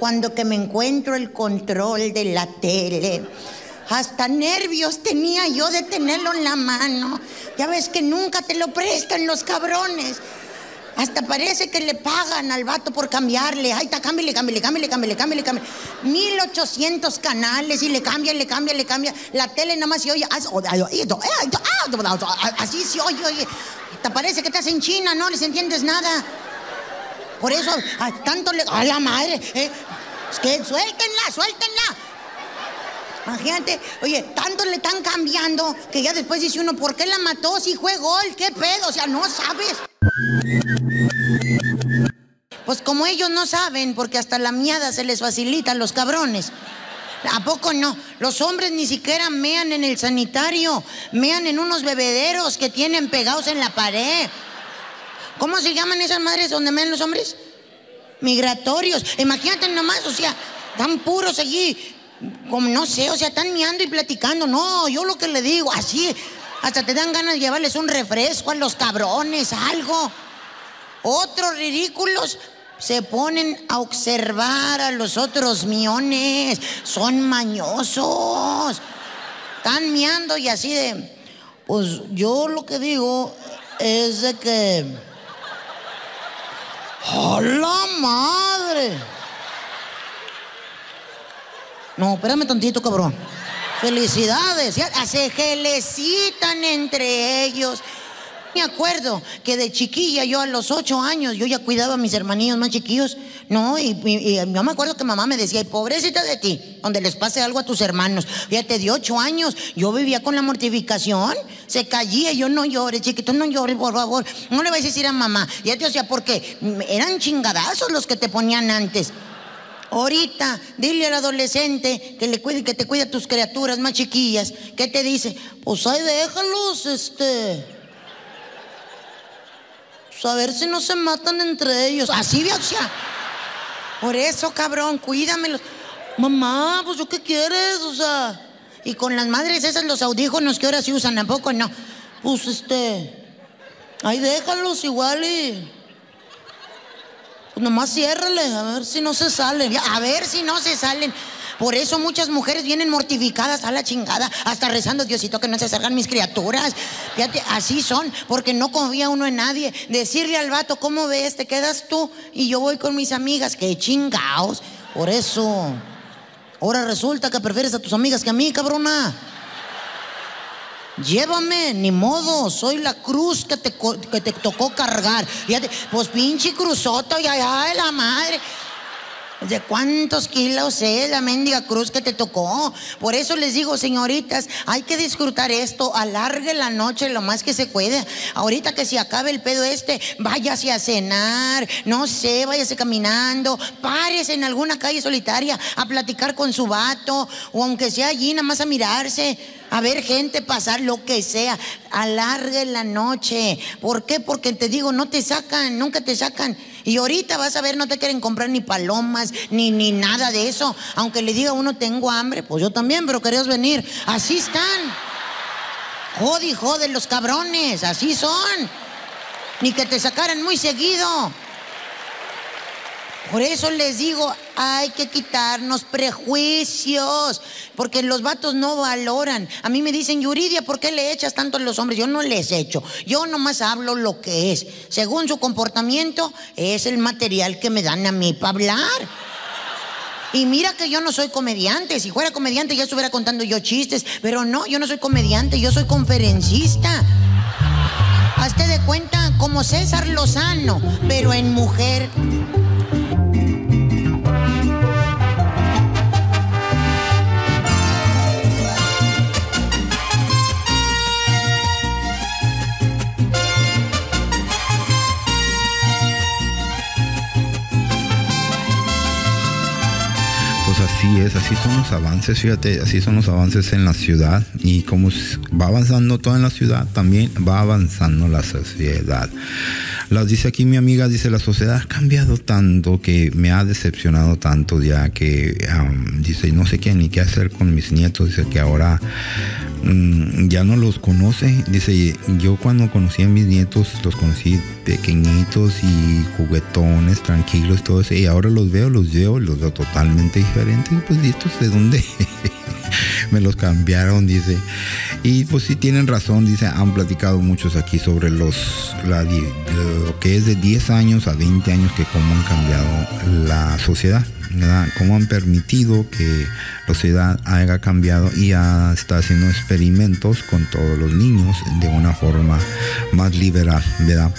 cuando 0.00 0.34
que 0.34 0.44
me 0.44 0.56
encuentro 0.56 1.14
el 1.14 1.32
control 1.32 2.12
de 2.12 2.24
la 2.24 2.46
tele. 2.46 3.22
Hasta 3.90 4.28
nervios 4.28 5.02
tenía 5.02 5.46
yo 5.48 5.68
de 5.70 5.82
tenerlo 5.82 6.32
en 6.32 6.42
la 6.42 6.56
mano. 6.56 7.20
Ya 7.58 7.66
ves 7.66 7.88
que 7.88 8.02
nunca 8.02 8.40
te 8.40 8.54
lo 8.54 8.72
prestan 8.72 9.26
los 9.26 9.44
cabrones. 9.44 10.16
Hasta 10.96 11.22
parece 11.22 11.70
que 11.70 11.80
le 11.80 11.94
pagan 11.94 12.50
al 12.50 12.64
vato 12.64 12.92
por 12.92 13.08
cambiarle. 13.08 13.72
Ay, 13.72 13.86
está, 13.86 14.00
cámbiale, 14.00 14.32
cámbiale, 14.32 14.60
cámbiale, 14.60 14.88
cámbiale, 14.88 15.16
cámbiale, 15.16 15.44
cámbiale. 15.44 15.68
1800 16.02 17.18
canales 17.18 17.82
y 17.82 17.88
le 17.88 18.00
cambia, 18.00 18.32
le 18.32 18.46
cambia, 18.46 18.74
le 18.74 18.84
cambia. 18.84 19.14
La 19.32 19.48
tele 19.48 19.74
nada 19.76 19.86
más 19.86 20.02
se 20.02 20.12
oye. 20.12 20.26
Así 22.58 22.84
se 22.84 23.00
oye, 23.00 23.24
oye. 23.24 23.46
Hasta 23.96 24.12
parece 24.12 24.40
que 24.40 24.48
estás 24.48 24.66
en 24.66 24.80
China, 24.80 25.14
no 25.14 25.28
les 25.30 25.42
entiendes 25.42 25.82
nada. 25.82 26.24
Por 27.40 27.52
eso, 27.52 27.70
a 27.98 28.12
tanto 28.22 28.52
le. 28.52 28.62
¡A 28.70 28.84
la 28.84 29.00
madre! 29.00 29.40
¿eh? 29.54 29.70
Es 30.30 30.38
que 30.38 30.64
suéltenla, 30.64 31.32
suéltenla. 31.32 31.96
Imagínate, 33.26 33.78
oye, 34.02 34.22
tanto 34.34 34.64
le 34.64 34.76
están 34.76 35.02
cambiando 35.02 35.76
que 35.92 36.02
ya 36.02 36.12
después 36.12 36.40
dice 36.40 36.60
uno, 36.60 36.74
¿por 36.74 36.96
qué 36.96 37.06
la 37.06 37.18
mató 37.18 37.60
si 37.60 37.74
fue 37.76 37.96
gol? 37.98 38.34
¿Qué 38.36 38.50
pedo? 38.50 38.88
O 38.88 38.92
sea, 38.92 39.06
no 39.06 39.22
sabes. 39.28 39.76
Pues 42.66 42.82
como 42.82 43.06
ellos 43.06 43.30
no 43.30 43.46
saben, 43.46 43.94
porque 43.94 44.18
hasta 44.18 44.38
la 44.38 44.52
miada 44.52 44.92
se 44.92 45.04
les 45.04 45.20
facilita 45.20 45.72
a 45.72 45.74
los 45.74 45.92
cabrones. 45.92 46.52
¿A 47.32 47.44
poco 47.44 47.72
no? 47.72 47.96
Los 48.18 48.40
hombres 48.40 48.72
ni 48.72 48.86
siquiera 48.86 49.28
mean 49.28 49.72
en 49.72 49.84
el 49.84 49.98
sanitario, 49.98 50.82
mean 51.12 51.46
en 51.46 51.58
unos 51.58 51.82
bebederos 51.82 52.56
que 52.56 52.70
tienen 52.70 53.10
pegados 53.10 53.46
en 53.46 53.60
la 53.60 53.70
pared. 53.70 54.28
¿Cómo 55.40 55.58
se 55.58 55.72
llaman 55.72 56.02
esas 56.02 56.20
madres 56.20 56.50
donde 56.50 56.70
mean 56.70 56.90
los 56.90 57.00
hombres? 57.00 57.34
Migratorios. 58.20 59.02
Imagínate 59.16 59.68
nomás, 59.68 60.06
o 60.06 60.12
sea, 60.12 60.36
tan 60.76 60.98
puros 60.98 61.38
allí, 61.38 61.96
como 62.50 62.68
no 62.68 62.84
sé, 62.84 63.10
o 63.10 63.16
sea, 63.16 63.28
están 63.28 63.50
meando 63.54 63.82
y 63.82 63.86
platicando. 63.86 64.46
No, 64.46 64.86
yo 64.88 65.02
lo 65.02 65.16
que 65.16 65.28
le 65.28 65.40
digo, 65.40 65.72
así, 65.72 66.14
hasta 66.60 66.84
te 66.84 66.92
dan 66.92 67.10
ganas 67.14 67.34
de 67.34 67.40
llevarles 67.40 67.74
un 67.74 67.88
refresco 67.88 68.50
a 68.50 68.54
los 68.54 68.74
cabrones, 68.74 69.54
algo. 69.54 70.12
Otros 71.02 71.56
ridículos 71.56 72.38
se 72.78 73.00
ponen 73.00 73.64
a 73.70 73.78
observar 73.78 74.82
a 74.82 74.90
los 74.90 75.16
otros 75.16 75.64
miones. 75.64 76.60
Son 76.84 77.18
mañosos. 77.18 78.78
Están 79.56 79.90
miando 79.90 80.36
y 80.36 80.50
así 80.50 80.74
de. 80.74 81.16
Pues 81.66 82.02
yo 82.10 82.46
lo 82.46 82.66
que 82.66 82.78
digo 82.78 83.34
es 83.78 84.20
de 84.20 84.34
que. 84.34 85.09
¡A 87.06 87.40
la 87.40 87.86
madre! 88.00 88.98
No, 91.96 92.14
espérame 92.14 92.46
tantito, 92.46 92.80
cabrón. 92.80 93.14
Felicidades. 93.80 94.74
Se 95.06 95.30
gelecitan 95.30 96.62
entre 96.64 97.44
ellos. 97.44 97.82
Me 98.54 98.62
acuerdo 98.62 99.22
que 99.44 99.56
de 99.56 99.70
chiquilla, 99.70 100.24
yo 100.24 100.40
a 100.40 100.46
los 100.46 100.70
ocho 100.70 101.00
años, 101.00 101.36
yo 101.36 101.46
ya 101.46 101.60
cuidaba 101.60 101.94
a 101.94 101.96
mis 101.96 102.14
hermanillos 102.14 102.58
más 102.58 102.70
chiquillos, 102.70 103.16
¿no? 103.48 103.78
Y, 103.78 103.94
yo 104.52 104.62
me 104.62 104.72
acuerdo 104.72 104.96
que 104.96 105.04
mamá 105.04 105.26
me 105.26 105.36
decía, 105.36 105.60
"Ay, 105.60 105.66
pobrecita 105.66 106.22
de 106.24 106.36
ti, 106.36 106.78
donde 106.82 107.00
les 107.00 107.14
pase 107.14 107.40
algo 107.40 107.60
a 107.60 107.64
tus 107.64 107.80
hermanos. 107.80 108.26
Fíjate, 108.48 108.78
de 108.78 108.90
ocho 108.90 109.20
años, 109.20 109.56
yo 109.76 109.92
vivía 109.92 110.20
con 110.22 110.34
la 110.34 110.42
mortificación, 110.42 111.34
se 111.66 111.86
callía, 111.86 112.32
yo 112.32 112.48
no 112.48 112.64
llores, 112.64 113.02
chiquito, 113.02 113.32
no 113.32 113.44
llores, 113.44 113.76
por 113.76 113.94
favor. 113.94 114.24
No 114.50 114.62
le 114.62 114.70
vais 114.70 114.84
a 114.84 114.88
decir 114.88 115.06
a 115.06 115.12
mamá. 115.12 115.46
Fíjate, 115.46 115.86
o 115.86 115.90
sea, 115.90 116.08
porque 116.08 116.58
eran 116.88 117.18
chingadazos 117.20 117.92
los 117.92 118.06
que 118.06 118.16
te 118.16 118.28
ponían 118.28 118.70
antes. 118.70 119.12
Ahorita, 119.90 120.60
dile 120.76 121.06
al 121.06 121.14
adolescente 121.14 122.16
que 122.18 122.28
le 122.28 122.40
cuide, 122.40 122.62
que 122.62 122.74
te 122.74 122.86
cuide 122.86 123.02
a 123.02 123.10
tus 123.10 123.26
criaturas 123.26 123.78
más 123.78 123.92
chiquillas. 123.92 124.52
¿Qué 124.76 124.88
te 124.88 125.02
dice? 125.02 125.36
Pues 125.64 125.86
ahí 125.86 126.00
déjalos, 126.02 126.86
este. 126.86 127.79
Pues 130.20 130.32
a 130.32 130.36
ver 130.36 130.52
si 130.52 130.66
no 130.66 130.80
se 130.80 130.94
matan 130.96 131.40
entre 131.40 131.86
ellos. 131.88 132.10
Así, 132.10 132.46
o 132.50 132.62
sea. 132.62 132.90
Por 134.00 134.16
eso, 134.16 134.52
cabrón, 134.52 134.98
cuídamelos. 134.98 135.60
Mamá, 136.18 136.82
pues 136.84 136.98
yo 136.98 137.08
qué 137.08 137.22
quieres, 137.22 137.78
o 137.80 137.94
sea. 137.94 138.48
Y 138.84 138.94
con 138.94 139.16
las 139.16 139.26
madres 139.26 139.64
esas 139.64 139.84
los 139.84 140.02
audífonos 140.02 140.58
que 140.58 140.66
ahora 140.66 140.82
sí 140.82 140.92
usan, 140.92 141.18
¿a 141.18 141.24
poco 141.24 141.52
no? 141.52 141.70
Pues 142.22 142.46
este. 142.46 143.16
Ahí 144.02 144.18
déjalos 144.18 144.84
igual 144.84 145.24
y. 145.24 145.70
Pues 147.54 147.64
nomás 147.64 147.90
ciérrale, 147.90 148.54
a 148.54 148.62
ver 148.62 148.84
si 148.84 149.00
no 149.00 149.14
se 149.14 149.30
salen. 149.30 149.74
A 149.76 150.00
ver 150.00 150.26
si 150.26 150.42
no 150.42 150.58
se 150.58 150.76
salen. 150.76 151.12
Por 151.60 151.74
eso 151.74 151.98
muchas 151.98 152.30
mujeres 152.30 152.64
vienen 152.64 152.88
mortificadas 152.88 153.64
a 153.64 153.70
la 153.70 153.84
chingada, 153.84 154.30
hasta 154.46 154.70
rezando, 154.70 155.04
Diosito, 155.04 155.38
que 155.40 155.46
no 155.46 155.58
se 155.58 155.68
salgan 155.68 155.94
mis 155.94 156.08
criaturas. 156.08 156.72
Fíjate, 157.14 157.42
así 157.50 157.82
son, 157.82 158.10
porque 158.28 158.54
no 158.54 158.72
confía 158.72 159.10
uno 159.10 159.26
en 159.26 159.36
nadie. 159.36 159.74
Decirle 159.90 160.38
al 160.38 160.48
vato, 160.48 160.76
¿cómo 160.76 161.06
ves? 161.06 161.36
Te 161.36 161.46
quedas 161.46 161.84
tú 161.86 162.10
y 162.32 162.48
yo 162.48 162.60
voy 162.60 162.78
con 162.78 162.96
mis 162.96 163.12
amigas. 163.12 163.56
¡Qué 163.56 163.76
chingaos! 163.76 164.62
Por 164.94 165.10
eso. 165.10 165.74
Ahora 166.62 166.86
resulta 166.86 167.30
que 167.30 167.40
prefieres 167.40 167.74
a 167.74 167.78
tus 167.78 167.92
amigas 167.92 168.24
que 168.24 168.30
a 168.30 168.32
mí, 168.32 168.50
cabrona. 168.52 169.14
Llévame, 171.04 171.74
ni 171.74 171.90
modo, 171.90 172.50
soy 172.50 172.78
la 172.78 172.94
cruz 172.94 173.44
que 173.44 173.58
te, 173.58 173.74
que 174.10 174.20
te 174.20 174.32
tocó 174.32 174.70
cargar. 174.70 175.26
Fíjate, 175.26 175.70
pues 175.90 176.08
pinche 176.08 176.54
cruzota, 176.54 177.20
y 177.20 177.26
ay, 177.26 177.76
la 177.76 177.92
madre. 177.92 178.40
¿De 179.40 179.58
cuántos 179.58 180.28
kilos 180.28 180.82
es 180.82 181.08
la 181.08 181.22
mendiga 181.22 181.62
cruz 181.62 181.90
que 181.90 182.02
te 182.02 182.12
tocó? 182.12 182.74
Por 182.98 183.14
eso 183.14 183.36
les 183.36 183.54
digo, 183.54 183.78
señoritas, 183.78 184.46
hay 184.66 184.82
que 184.82 184.98
disfrutar 184.98 185.50
esto, 185.50 185.96
alargue 185.96 186.52
la 186.52 186.68
noche 186.68 187.08
lo 187.08 187.22
más 187.22 187.42
que 187.42 187.54
se 187.54 187.64
pueda. 187.64 188.04
Ahorita 188.34 188.74
que 188.74 188.84
se 188.84 188.98
acabe 188.98 189.30
el 189.30 189.40
pedo 189.40 189.64
este, 189.64 189.98
váyase 190.18 190.70
a 190.70 190.78
cenar, 190.78 191.66
no 191.86 192.06
sé, 192.06 192.44
váyase 192.44 192.76
caminando, 192.76 193.58
párese 193.80 194.34
en 194.34 194.44
alguna 194.44 194.78
calle 194.78 195.00
solitaria 195.00 195.58
a 195.76 195.86
platicar 195.86 196.34
con 196.34 196.52
su 196.52 196.66
vato, 196.66 197.26
o 197.52 197.64
aunque 197.64 197.90
sea 197.90 198.08
allí, 198.08 198.34
nada 198.34 198.42
más 198.42 198.60
a 198.60 198.66
mirarse, 198.66 199.38
a 199.70 199.80
ver 199.80 200.02
gente 200.02 200.42
pasar, 200.42 200.82
lo 200.82 201.02
que 201.04 201.22
sea. 201.22 201.58
Alargue 201.90 202.66
la 202.66 202.84
noche. 202.84 203.58
¿Por 203.80 204.04
qué? 204.04 204.20
Porque 204.20 204.52
te 204.52 204.68
digo, 204.68 204.92
no 204.92 205.08
te 205.08 205.22
sacan, 205.22 205.78
nunca 205.78 206.02
te 206.02 206.14
sacan. 206.14 206.58
Y 206.84 206.96
ahorita 206.96 207.36
vas 207.36 207.56
a 207.56 207.60
ver, 207.60 207.76
no 207.76 207.86
te 207.86 207.98
quieren 207.98 208.20
comprar 208.20 208.48
ni 208.48 208.60
palomas, 208.60 209.32
ni, 209.50 209.70
ni 209.70 209.92
nada 209.92 210.30
de 210.30 210.48
eso. 210.48 210.74
Aunque 210.96 211.22
le 211.22 211.32
diga 211.32 211.52
uno, 211.52 211.76
tengo 211.76 212.10
hambre, 212.10 212.42
pues 212.42 212.62
yo 212.62 212.70
también, 212.70 213.06
pero 213.06 213.20
querías 213.20 213.46
venir. 213.46 213.84
Así 214.06 214.38
están. 214.38 214.80
Jode 216.18 216.46
y 216.46 216.54
jode 216.54 216.88
los 216.88 217.06
cabrones, 217.06 217.84
así 217.84 218.14
son. 218.14 218.70
Ni 219.60 219.72
que 219.72 219.86
te 219.86 220.00
sacaran 220.00 220.42
muy 220.42 220.56
seguido. 220.56 221.32
Por 223.30 223.42
eso 223.42 223.70
les 223.70 223.98
digo, 223.98 224.34
hay 224.56 224.90
que 224.90 225.08
quitarnos 225.08 225.84
prejuicios, 225.84 227.40
porque 227.76 228.02
los 228.02 228.22
vatos 228.22 228.54
no 228.56 228.76
valoran. 228.76 229.48
A 229.62 229.68
mí 229.68 229.82
me 229.82 229.92
dicen, 229.92 230.20
Yuridia, 230.20 230.62
¿por 230.62 230.80
qué 230.80 230.90
le 230.90 231.12
echas 231.12 231.34
tanto 231.34 231.56
a 231.56 231.60
los 231.60 231.78
hombres? 231.78 231.96
Yo 231.96 232.08
no 232.08 232.22
les 232.22 232.50
echo, 232.50 232.82
yo 233.06 233.26
nomás 233.26 233.62
hablo 233.62 233.94
lo 233.94 234.20
que 234.20 234.50
es. 234.50 234.66
Según 234.88 235.28
su 235.28 235.38
comportamiento, 235.38 236.32
es 236.56 236.86
el 236.86 236.98
material 236.98 237.60
que 237.60 237.70
me 237.70 237.84
dan 237.84 238.04
a 238.04 238.10
mí 238.10 238.32
para 238.32 238.50
hablar. 238.50 239.08
Y 240.32 240.46
mira 240.46 240.72
que 240.72 240.90
yo 240.90 241.00
no 241.00 241.12
soy 241.12 241.28
comediante, 241.28 242.00
si 242.00 242.10
fuera 242.10 242.32
comediante 242.32 242.74
ya 242.74 242.84
estuviera 242.84 243.10
contando 243.10 243.44
yo 243.44 243.60
chistes, 243.60 244.04
pero 244.22 244.44
no, 244.44 244.66
yo 244.66 244.80
no 244.80 244.88
soy 244.88 244.98
comediante, 244.98 245.60
yo 245.60 245.70
soy 245.70 245.86
conferencista. 245.86 247.04
Hazte 248.36 248.66
de 248.66 248.80
cuenta 248.80 249.32
como 249.38 249.62
César 249.62 250.08
Lozano, 250.08 250.80
pero 251.06 251.32
en 251.32 251.52
mujer. 251.52 252.08
Pues 270.80 270.92
así 270.92 271.20
es, 271.20 271.36
así 271.36 271.54
son 271.56 271.76
los 271.76 271.92
avances, 271.92 272.38
fíjate, 272.38 272.80
así 272.80 273.02
son 273.02 273.16
los 273.16 273.28
avances 273.28 273.74
en 273.74 273.84
la 273.84 273.92
ciudad 273.92 274.46
y 274.60 274.80
como 274.84 275.10
va 275.60 275.66
avanzando 275.66 276.16
todo 276.18 276.36
en 276.36 276.42
la 276.42 276.48
ciudad, 276.48 276.86
también 276.94 277.30
va 277.46 277.60
avanzando 277.60 278.28
la 278.28 278.42
sociedad. 278.42 279.28
Las 280.08 280.28
dice 280.28 280.48
aquí 280.48 280.64
mi 280.64 280.78
amiga, 280.78 281.06
dice, 281.06 281.28
la 281.28 281.38
sociedad 281.38 281.76
ha 281.76 281.86
cambiado 281.86 282.38
tanto 282.38 283.02
que 283.02 283.30
me 283.34 283.52
ha 283.52 283.62
decepcionado 283.66 284.36
tanto 284.38 284.80
ya 284.82 285.10
que, 285.10 285.68
dice, 286.20 286.50
no 286.50 286.64
sé 286.64 286.78
qué 286.78 286.94
ni 286.94 287.10
qué 287.10 287.20
hacer 287.20 287.50
con 287.50 287.74
mis 287.74 287.92
nietos, 287.92 288.28
dice 288.28 288.46
que 288.48 288.58
ahora 288.58 289.02
ya 290.48 290.64
no 290.64 290.76
los 290.76 290.98
conoce, 290.98 291.64
dice, 291.68 292.14
yo 292.38 292.56
cuando 292.56 292.90
conocí 292.90 293.22
a 293.22 293.28
mis 293.28 293.46
nietos, 293.46 293.94
los 294.04 294.16
conocí 294.16 294.60
pequeñitos 294.84 295.82
y 295.82 296.24
juguetones, 296.36 297.22
tranquilos, 297.22 297.82
todo 297.82 298.00
eso, 298.00 298.14
y 298.14 298.26
ahora 298.26 298.50
los 298.50 298.70
veo, 298.70 298.90
los 298.90 299.12
veo, 299.12 299.40
los 299.40 299.60
veo 299.60 299.72
totalmente 299.72 300.40
diferentes, 300.40 301.02
pues, 301.06 301.24
¿y 301.24 301.28
estos 301.28 301.58
de 301.60 301.68
dónde? 301.68 302.04
me 303.30 303.40
los 303.40 303.56
cambiaron, 303.56 304.26
dice. 304.26 304.58
Y 305.22 305.44
pues 305.44 305.64
sí 305.64 305.76
tienen 305.76 306.06
razón, 306.06 306.46
dice, 306.46 306.66
han 306.66 306.94
platicado 306.94 307.40
muchos 307.40 307.76
aquí 307.76 307.98
sobre 307.98 308.30
los 308.30 308.94
la 309.06 309.22
lo 309.22 310.18
que 310.18 310.36
es 310.36 310.46
de 310.46 310.56
10 310.56 310.90
años 310.90 311.28
a 311.28 311.34
20 311.34 311.72
años 311.72 311.92
que 311.92 312.04
cómo 312.04 312.34
han 312.34 312.42
cambiado 312.42 313.46
la 313.46 313.78
sociedad, 313.78 314.24
¿verdad? 314.52 314.88
Cómo 314.98 315.16
han 315.16 315.26
permitido 315.26 316.08
que 316.10 316.46
la 316.86 316.94
sociedad 316.94 317.40
haya 317.44 317.78
cambiado 317.80 318.30
y 318.36 318.52
ha- 318.52 318.92
está 318.92 319.18
haciendo 319.18 319.48
experimentos 319.48 320.42
con 320.44 320.64
todos 320.70 320.98
los 320.98 321.12
niños 321.12 321.56
de 321.80 321.88
una 321.88 322.12
forma 322.12 322.58
más 323.12 323.34
liberal, 323.34 323.82
¿verdad? 324.00 324.32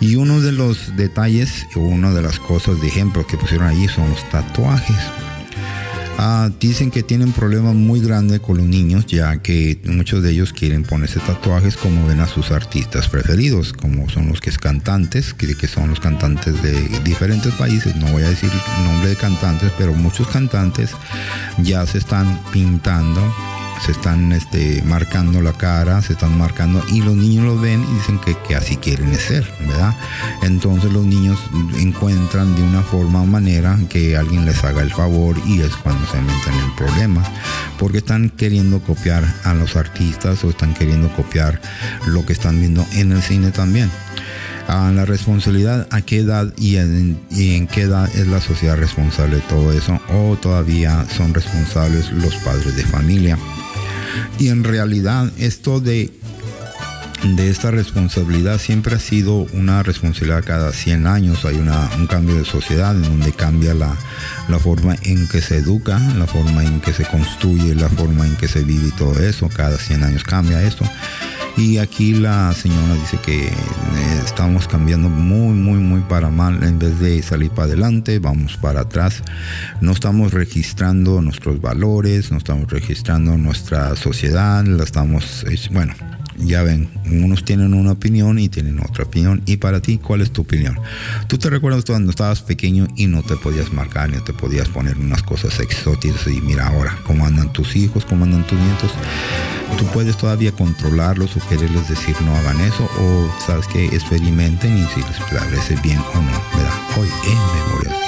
Y 0.00 0.16
uno 0.16 0.40
de 0.40 0.52
los 0.52 0.96
detalles, 0.96 1.66
una 1.74 2.12
de 2.12 2.22
las 2.22 2.38
cosas 2.38 2.80
de 2.80 2.88
ejemplo 2.88 3.26
que 3.26 3.36
pusieron 3.36 3.66
ahí 3.68 3.88
son 3.88 4.08
los 4.10 4.28
tatuajes. 4.30 4.96
Ah, 6.20 6.50
dicen 6.58 6.90
que 6.90 7.04
tienen 7.04 7.32
problemas 7.32 7.76
muy 7.76 8.00
grandes 8.00 8.40
con 8.40 8.56
los 8.56 8.66
niños, 8.66 9.06
ya 9.06 9.40
que 9.40 9.80
muchos 9.84 10.20
de 10.20 10.32
ellos 10.32 10.52
quieren 10.52 10.82
ponerse 10.82 11.20
tatuajes 11.20 11.76
como 11.76 12.08
ven 12.08 12.18
a 12.18 12.26
sus 12.26 12.50
artistas 12.50 13.08
preferidos, 13.08 13.72
como 13.72 14.10
son 14.10 14.26
los 14.28 14.40
que 14.40 14.50
es 14.50 14.58
cantantes, 14.58 15.32
que, 15.32 15.54
que 15.54 15.68
son 15.68 15.90
los 15.90 16.00
cantantes 16.00 16.60
de 16.60 16.72
diferentes 17.04 17.54
países. 17.54 17.94
No 17.94 18.08
voy 18.08 18.24
a 18.24 18.30
decir 18.30 18.50
nombre 18.84 19.10
de 19.10 19.14
cantantes, 19.16 19.70
pero 19.78 19.94
muchos 19.94 20.26
cantantes 20.26 20.90
ya 21.58 21.86
se 21.86 21.98
están 21.98 22.40
pintando 22.50 23.22
se 23.84 23.92
están 23.92 24.32
este, 24.32 24.82
marcando 24.82 25.40
la 25.40 25.52
cara, 25.52 26.02
se 26.02 26.14
están 26.14 26.36
marcando 26.36 26.82
y 26.92 27.00
los 27.00 27.14
niños 27.14 27.44
lo 27.44 27.60
ven 27.60 27.82
y 27.82 27.94
dicen 27.94 28.18
que, 28.18 28.36
que 28.46 28.54
así 28.54 28.76
quieren 28.76 29.14
ser, 29.14 29.50
¿verdad? 29.60 29.94
Entonces 30.42 30.92
los 30.92 31.04
niños 31.04 31.38
encuentran 31.78 32.54
de 32.56 32.62
una 32.62 32.82
forma 32.82 33.22
o 33.22 33.26
manera 33.26 33.78
que 33.88 34.16
alguien 34.16 34.44
les 34.44 34.62
haga 34.64 34.82
el 34.82 34.92
favor 34.92 35.36
y 35.46 35.60
es 35.60 35.74
cuando 35.76 36.06
se 36.06 36.20
meten 36.20 36.54
en 36.54 36.76
problemas, 36.76 37.28
porque 37.78 37.98
están 37.98 38.30
queriendo 38.30 38.80
copiar 38.80 39.24
a 39.44 39.54
los 39.54 39.76
artistas 39.76 40.42
o 40.44 40.50
están 40.50 40.74
queriendo 40.74 41.08
copiar 41.14 41.60
lo 42.06 42.24
que 42.26 42.32
están 42.32 42.58
viendo 42.58 42.86
en 42.92 43.12
el 43.12 43.22
cine 43.22 43.50
también. 43.50 43.90
Ah, 44.70 44.92
la 44.94 45.06
responsabilidad, 45.06 45.88
a 45.90 46.02
qué 46.02 46.18
edad 46.18 46.52
y 46.58 46.76
en, 46.76 47.18
y 47.30 47.54
en 47.54 47.66
qué 47.66 47.82
edad 47.82 48.06
es 48.14 48.26
la 48.26 48.38
sociedad 48.42 48.76
responsable 48.76 49.36
de 49.36 49.42
todo 49.42 49.72
eso, 49.72 49.98
o 50.12 50.36
todavía 50.36 51.06
son 51.16 51.32
responsables 51.32 52.12
los 52.12 52.34
padres 52.36 52.76
de 52.76 52.82
familia. 52.82 53.38
Y 54.38 54.48
en 54.48 54.64
realidad 54.64 55.32
esto 55.38 55.80
de, 55.80 56.10
de 57.24 57.50
esta 57.50 57.70
responsabilidad 57.70 58.58
siempre 58.58 58.94
ha 58.94 58.98
sido 58.98 59.46
una 59.52 59.82
responsabilidad 59.82 60.44
cada 60.44 60.72
100 60.72 61.06
años. 61.06 61.44
Hay 61.44 61.56
una, 61.56 61.90
un 61.98 62.06
cambio 62.06 62.36
de 62.36 62.44
sociedad 62.44 62.94
en 62.94 63.02
donde 63.02 63.32
cambia 63.32 63.74
la, 63.74 63.96
la 64.48 64.58
forma 64.58 64.94
en 65.02 65.28
que 65.28 65.40
se 65.40 65.58
educa, 65.58 65.98
la 66.16 66.26
forma 66.26 66.64
en 66.64 66.80
que 66.80 66.92
se 66.92 67.04
construye, 67.04 67.74
la 67.74 67.88
forma 67.88 68.26
en 68.26 68.36
que 68.36 68.46
se 68.46 68.62
vive 68.62 68.88
y 68.88 68.92
todo 68.92 69.18
eso. 69.20 69.48
Cada 69.48 69.76
100 69.78 70.04
años 70.04 70.24
cambia 70.24 70.62
eso. 70.62 70.84
Y 71.56 71.78
aquí 71.78 72.14
la 72.14 72.54
señora 72.54 72.94
dice 72.94 73.18
que 73.18 73.48
eh, 73.48 73.52
estamos 74.24 74.68
cambiando 74.68 75.08
muy, 75.08 75.54
muy, 75.54 75.78
muy 75.78 76.00
para 76.02 76.30
mal. 76.30 76.62
En 76.62 76.78
vez 76.78 77.00
de 77.00 77.20
salir 77.20 77.50
para 77.50 77.64
adelante, 77.64 78.20
vamos 78.20 78.56
para 78.56 78.82
atrás. 78.82 79.24
No 79.80 79.90
estamos 79.90 80.32
registrando 80.32 81.20
nuestros 81.20 81.60
valores, 81.60 82.30
no 82.30 82.38
estamos 82.38 82.70
registrando 82.70 83.36
nuestra 83.36 83.96
sociedad, 83.96 84.64
la 84.64 84.84
estamos, 84.84 85.44
bueno, 85.72 85.94
ya 86.38 86.62
ven, 86.62 86.88
unos 87.06 87.44
tienen 87.44 87.74
una 87.74 87.92
opinión 87.92 88.38
y 88.38 88.48
tienen 88.48 88.80
otra 88.80 89.04
opinión. 89.04 89.42
Y 89.46 89.56
para 89.58 89.80
ti, 89.80 89.98
¿cuál 89.98 90.20
es 90.20 90.30
tu 90.30 90.42
opinión? 90.42 90.78
¿Tú 91.26 91.38
te 91.38 91.50
recuerdas 91.50 91.84
cuando 91.84 92.10
estabas 92.10 92.42
pequeño 92.42 92.86
y 92.96 93.06
no 93.06 93.22
te 93.22 93.36
podías 93.36 93.72
marcar 93.72 94.10
ni 94.10 94.18
te 94.20 94.32
podías 94.32 94.68
poner 94.68 94.96
unas 94.98 95.22
cosas 95.22 95.58
exóticas 95.60 96.26
y 96.26 96.40
mira 96.40 96.68
ahora 96.68 96.98
cómo 97.04 97.26
andan 97.26 97.52
tus 97.52 97.76
hijos, 97.76 98.04
cómo 98.04 98.24
andan 98.24 98.46
tus 98.46 98.58
nietos? 98.58 98.92
Tú 99.78 99.84
puedes 99.86 100.16
todavía 100.16 100.52
controlarlos 100.52 101.36
o 101.36 101.48
quererles 101.48 101.88
decir 101.88 102.16
no 102.22 102.34
hagan 102.34 102.60
eso 102.60 102.84
o 102.98 103.32
sabes 103.44 103.66
que 103.66 103.86
experimenten 103.86 104.76
y 104.78 104.84
si 104.86 105.00
les 105.00 105.18
parece 105.30 105.76
bien 105.82 105.98
o 105.98 106.20
no, 106.20 106.42
¿verdad? 106.56 106.72
Hoy 106.96 107.08
en 107.26 107.88
Memorias 107.88 108.07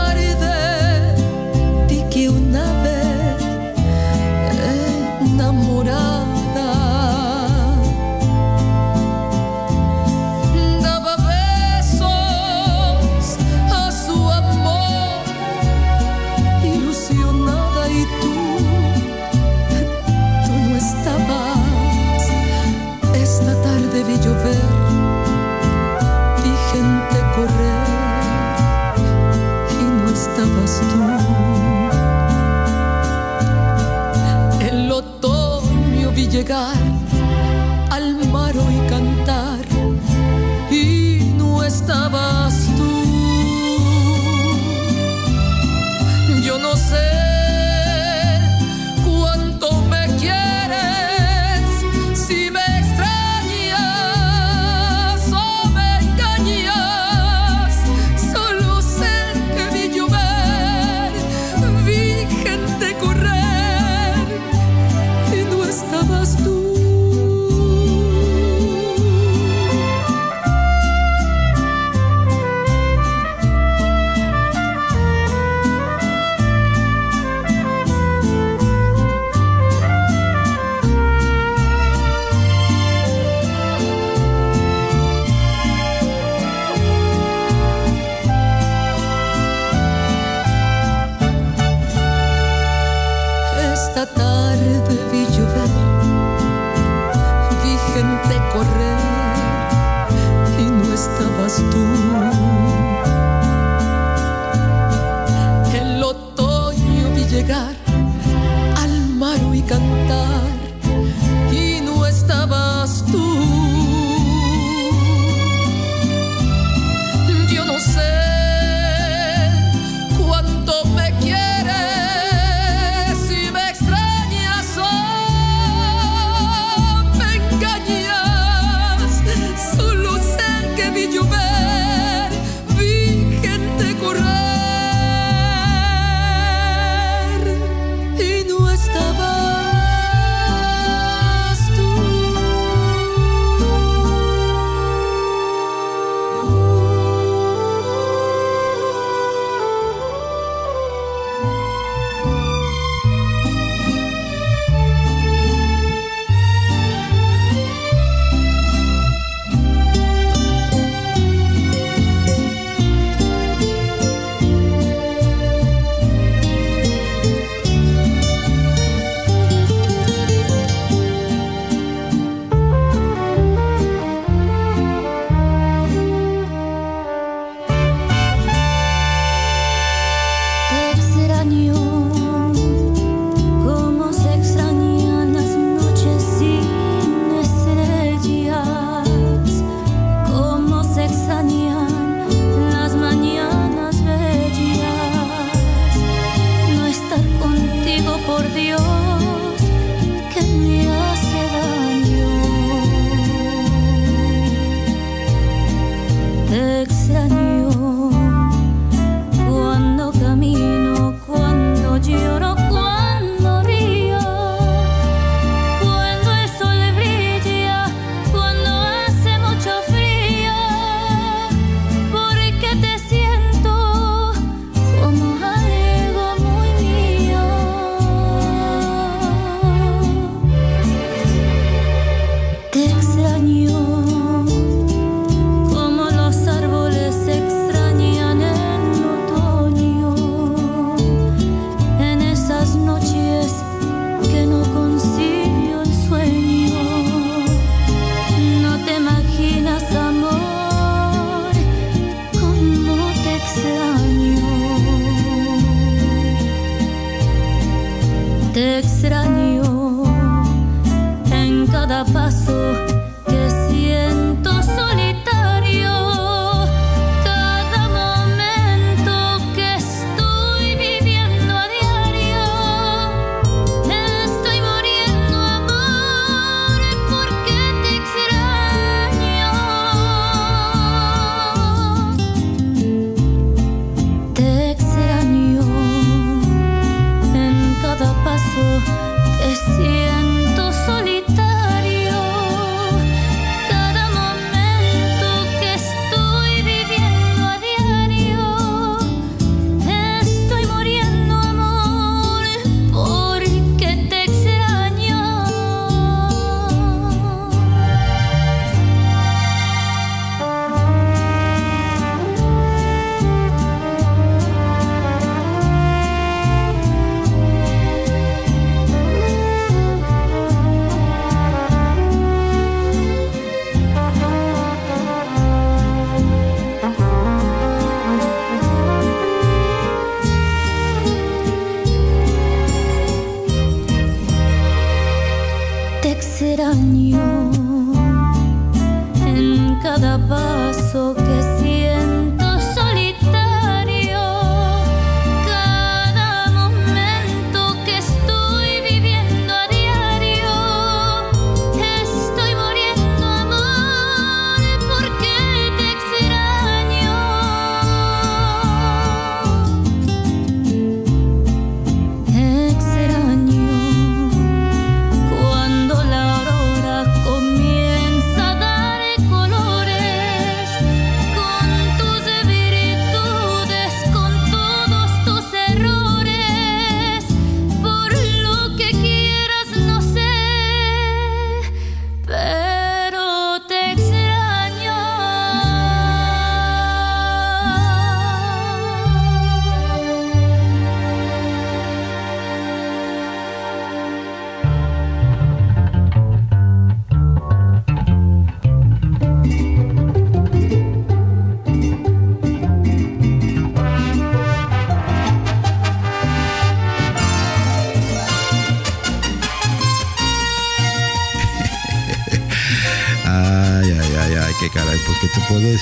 God. 36.43 36.80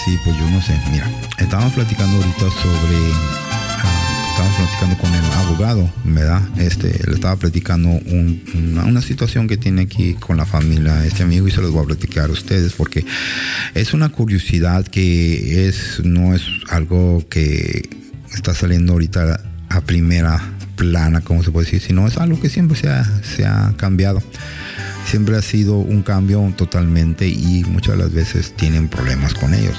¿Qué 0.06 0.12
te 0.12 0.18
puedo 0.18 0.18
decir? 0.18 0.20
Pues 0.24 0.38
yo 0.38 0.50
no 0.50 0.62
sé. 0.62 0.80
Mira, 0.92 1.10
estábamos 1.38 1.74
platicando 1.74 2.18
ahorita 2.18 2.40
sobre. 2.62 2.98
ah, 3.82 4.30
estábamos 4.32 4.58
platicando 4.58 4.98
con 4.98 5.16
el 5.16 5.32
abogado, 5.34 5.94
¿verdad? 6.06 6.42
Este, 6.58 7.00
le 7.08 7.14
estaba 7.16 7.36
platicando 7.36 7.90
un- 7.90 8.44
una, 8.86 9.02
situación 9.02 9.48
que 9.48 9.58
tiene 9.58 9.84
aquí 9.84 10.14
con 10.14 10.38
la 10.38 10.46
familia, 10.46 11.06
este 11.06 11.24
amigo, 11.24 11.48
y 11.48 11.52
se 11.52 11.62
los 11.62 11.72
voy 11.72 11.84
a 11.84 11.88
platicar 11.88 12.30
a 12.30 12.34
ustedes 12.34 12.74
porque 12.74 13.06
es 13.74 13.94
una 13.94 14.10
curiosidad 14.10 14.86
que 14.86 15.68
es, 15.68 16.02
no 16.04 16.36
es 16.36 16.44
algo 16.70 17.24
que 17.30 17.90
está 18.34 18.54
saliendo 18.54 18.94
ahorita 18.94 19.42
a 19.70 19.82
primera 19.82 20.40
plana, 20.76 21.22
como 21.22 21.44
se 21.44 21.52
puede 21.52 21.66
decir, 21.66 21.82
sino 21.82 22.08
es 22.08 22.18
algo 22.18 22.40
que 22.40 22.50
siempre 22.50 22.78
se 22.78 23.46
ha 23.46 23.74
cambiado 23.78 24.22
siempre 25.10 25.38
ha 25.38 25.42
sido 25.42 25.74
un 25.74 26.04
cambio 26.04 26.54
totalmente 26.56 27.28
y 27.28 27.64
muchas 27.68 27.98
las 27.98 28.14
veces 28.14 28.54
tienen 28.56 28.88
problemas 28.88 29.34
con 29.34 29.56
ellos. 29.56 29.76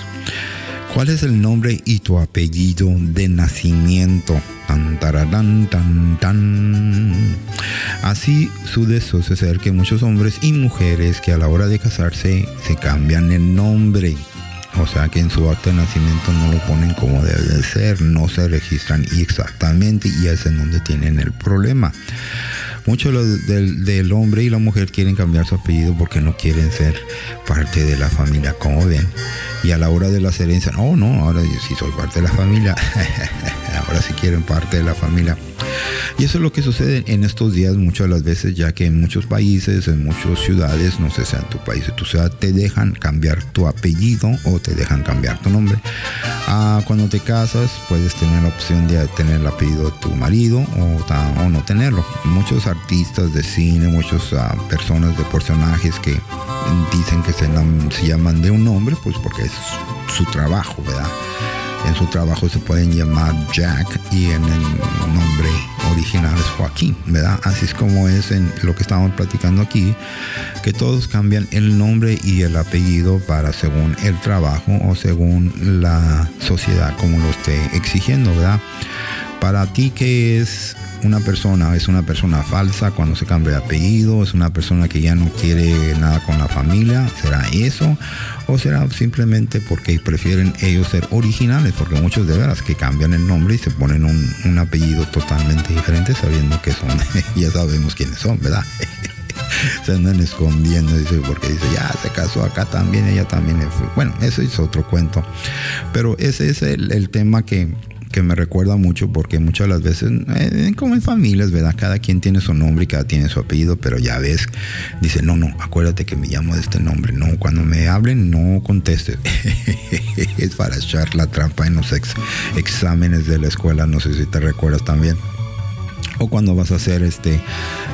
¿Cuál 0.93 1.09
es 1.09 1.23
el 1.23 1.41
nombre 1.41 1.81
y 1.85 2.01
tu 2.01 2.19
apellido 2.19 2.89
de 2.99 3.29
nacimiento? 3.29 4.41
Tan, 4.67 4.99
tararán, 4.99 5.69
tan, 5.71 6.19
tan. 6.19 7.15
Así 8.03 8.51
suele 8.65 9.01
ser 9.01 9.61
que 9.61 9.71
muchos 9.71 10.03
hombres 10.03 10.39
y 10.43 10.53
mujeres 10.53 11.21
que 11.21 11.31
a 11.31 11.39
la 11.39 11.47
hora 11.47 11.69
de 11.69 11.79
casarse 11.79 12.49
se 12.67 12.75
cambian 12.75 13.31
el 13.31 13.55
nombre. 13.55 14.17
O 14.79 14.87
sea 14.89 15.09
que 15.09 15.21
en 15.21 15.31
su 15.31 15.49
acta 15.49 15.71
de 15.71 15.77
nacimiento 15.77 16.33
no 16.33 16.53
lo 16.53 16.59
ponen 16.67 16.93
como 16.95 17.23
debe 17.23 17.41
de 17.41 17.63
ser, 17.63 18.03
no 18.03 18.29
se 18.29 18.49
registran 18.49 19.07
exactamente 19.17 20.09
y 20.09 20.27
es 20.27 20.45
en 20.47 20.59
donde 20.59 20.81
tienen 20.81 21.21
el 21.21 21.31
problema. 21.31 21.93
Muchos 22.87 23.47
del, 23.47 23.85
del 23.85 24.13
hombre 24.13 24.45
y 24.45 24.51
la 24.51 24.59
mujer 24.59 24.91
quieren 24.91 25.15
cambiar 25.15 25.47
su 25.47 25.55
apellido 25.55 25.95
porque 25.99 26.21
no 26.21 26.37
quieren 26.37 26.71
ser 26.71 26.95
parte 27.47 27.85
de 27.85 27.97
la 27.97 28.09
familia, 28.09 28.55
como 28.55 28.87
ven. 28.87 29.07
Y 29.63 29.73
a 29.73 29.79
la 29.79 29.91
hora 29.91 30.09
de 30.09 30.21
las 30.21 30.41
herencias, 30.41 30.75
oh 30.79 30.97
no, 30.97 31.25
ahora 31.25 31.43
sí 31.43 31.75
soy 31.79 31.91
parte 31.93 32.21
de 32.21 32.29
la 32.29 32.35
familia. 32.35 32.75
ahora 33.87 34.01
sí 34.03 34.13
quieren 34.15 34.43
parte 34.43 34.79
de 34.79 34.83
la 34.83 34.95
familia. 34.95 35.37
Y 36.19 36.25
eso 36.25 36.39
es 36.39 36.43
lo 36.43 36.53
que 36.53 36.63
sucede 36.63 37.05
en 37.07 37.25
estos 37.25 37.55
días 37.55 37.77
muchas 37.77 38.07
de 38.07 38.15
las 38.15 38.23
veces, 38.23 38.55
ya 38.55 38.73
que 38.73 38.87
en 38.87 39.01
muchos 39.01 39.27
países, 39.27 39.89
en 39.89 40.05
muchas 40.05 40.39
ciudades, 40.41 41.01
no 41.01 41.11
sé 41.11 41.25
si 41.25 41.37
en 41.37 41.45
tu 41.45 41.59
país 41.59 41.89
o 41.89 41.95
tu 41.95 42.05
ciudad, 42.05 42.31
te 42.31 42.53
dejan 42.53 42.93
cambiar 42.93 43.43
tu 43.43 43.67
apellido 43.67 44.31
o 44.45 44.59
te 44.59 44.75
dejan 44.75 45.03
cambiar 45.03 45.41
tu 45.41 45.49
nombre. 45.49 45.79
Ah, 46.47 46.83
cuando 46.87 47.09
te 47.09 47.21
casas, 47.21 47.71
puedes 47.89 48.15
tener 48.17 48.43
la 48.43 48.49
opción 48.49 48.87
de 48.87 49.07
tener 49.17 49.41
el 49.41 49.47
apellido 49.47 49.91
de 49.91 49.99
tu 50.01 50.11
marido 50.11 50.59
o, 50.59 51.43
o 51.43 51.49
no 51.49 51.65
tenerlo. 51.65 52.05
Muchos 52.25 52.67
artistas 52.71 53.33
de 53.35 53.43
cine, 53.43 53.89
muchas 53.89 54.35
personas 54.69 55.17
de 55.19 55.25
personajes 55.25 55.99
que 56.01 56.19
dicen 56.93 57.23
que 57.23 57.33
se, 57.33 57.49
se 57.91 58.07
llaman 58.07 58.41
de 58.43 58.51
un 58.51 58.65
nombre, 58.65 58.97
pues 59.03 59.17
porque 59.19 59.43
es 59.43 59.53
su 60.17 60.25
trabajo, 60.27 60.83
¿verdad? 60.87 61.09
En 61.87 61.95
su 61.95 62.07
trabajo 62.07 62.49
se 62.49 62.59
pueden 62.59 62.93
llamar 62.93 63.35
Jack 63.53 64.01
y 64.13 64.27
en 64.27 64.45
el 64.45 64.63
nombre 65.15 65.49
original 65.91 66.35
es 66.37 66.45
Joaquín, 66.57 66.97
¿verdad? 67.07 67.41
Así 67.43 67.65
es 67.65 67.75
como 67.75 68.09
es 68.09 68.31
en 68.31 68.53
lo 68.63 68.75
que 68.75 68.83
estamos 68.83 69.13
platicando 69.13 69.63
aquí, 69.63 69.95
que 70.63 70.73
todos 70.73 71.09
cambian 71.09 71.49
el 71.53 71.79
nombre 71.79 72.19
y 72.23 72.43
el 72.43 72.57
apellido 72.57 73.19
para 73.21 73.53
según 73.53 73.97
el 74.03 74.19
trabajo 74.21 74.79
o 74.87 74.95
según 74.95 75.81
la 75.81 76.29
sociedad 76.39 76.97
como 76.99 77.19
lo 77.19 77.31
esté 77.31 77.59
exigiendo, 77.75 78.31
¿verdad? 78.31 78.61
Para 79.41 79.67
ti, 79.73 79.91
¿qué 79.91 80.39
es 80.41 80.77
una 81.03 81.21
persona? 81.21 81.75
¿Es 81.75 81.89
una 81.89 82.03
persona 82.03 82.43
falsa 82.43 82.91
cuando 82.91 83.17
se 83.17 83.27
cambia 83.27 83.53
de 83.53 83.59
apellido? 83.59 84.23
¿Es 84.23 84.35
una 84.35 84.53
persona 84.53 84.89
que 84.89 85.01
ya 85.01 85.15
no 85.15 85.29
quiere 85.31 85.95
nada 85.99 86.23
con 86.25 86.39
la 86.39 86.49
familia? 86.49 87.09
¿Será 87.21 87.47
eso? 87.53 87.97
¿O 88.47 88.59
será 88.59 88.89
simplemente 88.91 89.61
porque 89.61 89.99
prefieren 89.99 90.53
ellos 90.61 90.89
ser 90.89 91.07
originales? 91.11 91.73
Porque 91.77 92.01
muchos 92.01 92.27
de 92.27 92.37
veras 92.37 92.63
que 92.63 92.75
cambian 92.75 93.13
el 93.13 93.27
nombre 93.27 93.55
y 93.55 93.59
se 93.59 93.71
ponen 93.71 94.05
un, 94.05 94.35
un 94.45 94.59
apellido 94.59 95.07
totalmente 95.07 95.73
diferente 95.73 96.15
sabiendo 96.15 96.61
que 96.63 96.73
son, 96.73 96.91
ya 97.37 97.51
sabemos 97.51 97.95
quiénes 97.95 98.19
son, 98.19 98.39
¿verdad? 98.41 98.65
se 99.85 99.93
andan 99.93 100.21
escondiendo, 100.21 100.97
dice, 100.97 101.21
porque 101.27 101.49
dice, 101.49 101.67
ya 101.75 101.91
se 102.03 102.09
casó 102.11 102.45
acá 102.45 102.65
también, 102.65 103.07
ella 103.09 103.27
también. 103.27 103.61
Bueno, 103.95 104.15
eso 104.21 104.43
es 104.43 104.59
otro 104.59 104.87
cuento. 104.87 105.25
Pero 105.93 106.17
ese 106.19 106.49
es 106.49 106.63
el 106.63 107.11
tema 107.11 107.45
que, 107.45 107.69
que 108.11 108.23
me 108.23 108.35
recuerda 108.35 108.77
mucho 108.77 109.13
porque 109.13 109.39
muchas 109.39 109.69
las 109.69 109.83
veces, 109.83 110.11
eh, 110.37 110.73
como 110.77 110.95
en 110.95 111.03
familias, 111.03 111.51
¿verdad? 111.53 111.75
Cada 111.77 111.99
quien 111.99 112.21
tiene 112.21 112.41
su 112.41 112.55
nombre 112.55 112.85
y 112.85 112.87
cada 112.87 113.05
tiene 113.05 113.29
su 113.29 113.41
apellido, 113.41 113.77
pero 113.77 113.99
ya 113.99 114.19
ves, 114.19 114.47
dice, 115.01 115.23
no, 115.23 115.37
no, 115.37 115.47
acuérdate 115.61 116.05
que 116.05 116.17
me 116.17 116.27
llamo 116.27 116.55
de 116.55 116.61
este 116.61 116.81
nombre. 116.81 117.13
No, 117.13 117.39
cuando 117.39 117.63
me 117.63 117.89
hablen, 117.89 118.31
no 118.31 118.63
contestes. 118.63 119.19
es 120.39 120.55
para 120.57 120.77
echar 120.77 121.15
la 121.15 121.27
trampa 121.29 121.67
en 121.67 121.75
los 121.77 121.93
ex- 121.93 122.15
exámenes 122.57 123.27
de 123.27 123.39
la 123.39 123.49
escuela, 123.49 123.87
no 123.87 124.01
sé 124.01 124.15
si 124.15 124.27
te 124.27 124.41
recuerdas 124.41 124.85
también 124.85 125.17
o 126.19 126.29
cuando 126.29 126.55
vas 126.55 126.71
a 126.71 126.75
hacer 126.75 127.03
este 127.03 127.41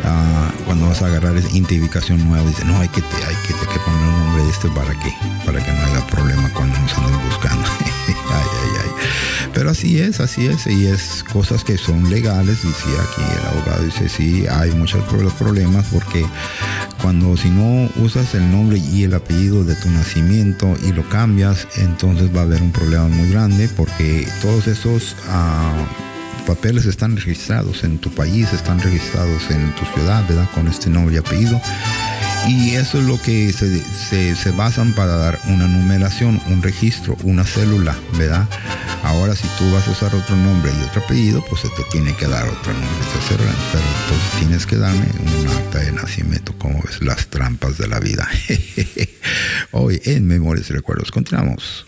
ah, 0.04 0.50
cuando 0.64 0.88
vas 0.88 1.00
a 1.00 1.06
agarrar 1.06 1.36
identificación 1.36 2.26
nueva 2.28 2.44
dice 2.48 2.64
no 2.64 2.76
hay 2.78 2.88
que 2.88 3.00
te, 3.00 3.06
hay 3.16 3.36
que, 3.46 3.54
hay 3.54 3.72
que 3.72 3.78
poner 3.84 4.00
un 4.02 4.18
nombre 4.18 4.42
de 4.42 4.50
este 4.50 4.68
para 4.70 4.90
que 4.98 5.12
para 5.44 5.64
que 5.64 5.70
no 5.72 5.78
haya 5.84 6.04
problema 6.08 6.50
cuando 6.52 6.76
nos 6.80 6.92
anden 6.98 7.20
buscando 7.24 7.62
ay 8.08 8.46
ay 8.64 8.70
ay 8.82 8.85
pero 9.56 9.70
así 9.70 9.98
es 9.98 10.20
así 10.20 10.46
es 10.46 10.66
y 10.66 10.86
es 10.86 11.24
cosas 11.32 11.64
que 11.64 11.78
son 11.78 12.10
legales 12.10 12.58
sí 12.58 12.68
aquí 12.68 13.22
el 13.40 13.46
abogado 13.46 13.84
dice 13.84 14.06
sí 14.10 14.44
hay 14.46 14.70
muchos 14.72 15.02
problemas 15.32 15.86
porque 15.90 16.26
cuando 17.00 17.38
si 17.38 17.48
no 17.48 17.90
usas 17.96 18.34
el 18.34 18.50
nombre 18.50 18.76
y 18.76 19.04
el 19.04 19.14
apellido 19.14 19.64
de 19.64 19.74
tu 19.74 19.88
nacimiento 19.88 20.74
y 20.86 20.92
lo 20.92 21.08
cambias 21.08 21.66
entonces 21.76 22.36
va 22.36 22.40
a 22.40 22.42
haber 22.42 22.60
un 22.60 22.70
problema 22.70 23.08
muy 23.08 23.30
grande 23.30 23.70
porque 23.74 24.28
todos 24.42 24.66
esos 24.66 25.16
ah, 25.30 25.72
papeles 26.46 26.86
están 26.86 27.16
registrados 27.16 27.84
en 27.84 27.98
tu 27.98 28.10
país, 28.10 28.52
están 28.52 28.80
registrados 28.80 29.42
en 29.50 29.74
tu 29.74 29.84
ciudad, 29.94 30.24
¿verdad? 30.28 30.48
Con 30.54 30.68
este 30.68 30.88
nombre 30.88 31.16
y 31.16 31.18
apellido. 31.18 31.60
Y 32.48 32.70
eso 32.76 33.00
es 33.00 33.04
lo 33.06 33.20
que 33.20 33.52
se, 33.52 33.82
se- 33.82 34.36
se 34.36 34.50
basan 34.52 34.92
para 34.94 35.16
dar 35.16 35.40
una 35.48 35.66
numeración, 35.66 36.40
un 36.46 36.62
registro, 36.62 37.16
una 37.24 37.44
célula, 37.44 37.96
¿verdad? 38.16 38.48
Ahora 39.02 39.34
si 39.34 39.46
tú 39.58 39.70
vas 39.72 39.86
a 39.88 39.90
usar 39.90 40.14
otro 40.14 40.36
nombre 40.36 40.70
y 40.72 40.82
otro 40.84 41.02
apellido, 41.02 41.44
pues 41.48 41.62
se 41.62 41.68
te 41.70 41.82
tiene 41.90 42.14
que 42.14 42.26
dar 42.26 42.44
otro 42.48 42.72
nombre, 42.72 42.88
esa 43.10 43.28
célula. 43.28 43.52
Pero 43.72 43.84
entonces 44.04 44.38
tienes 44.38 44.66
que 44.66 44.76
darme 44.76 45.06
un 45.40 45.48
acta 45.48 45.78
de 45.80 45.92
nacimiento, 45.92 46.56
como 46.58 46.80
ves, 46.82 47.02
las 47.02 47.26
trampas 47.26 47.78
de 47.78 47.88
la 47.88 47.98
vida. 48.00 48.28
Hoy 49.72 50.00
en 50.04 50.26
Memorias 50.26 50.70
y 50.70 50.72
Recuerdos, 50.72 51.10
continuamos. 51.10 51.84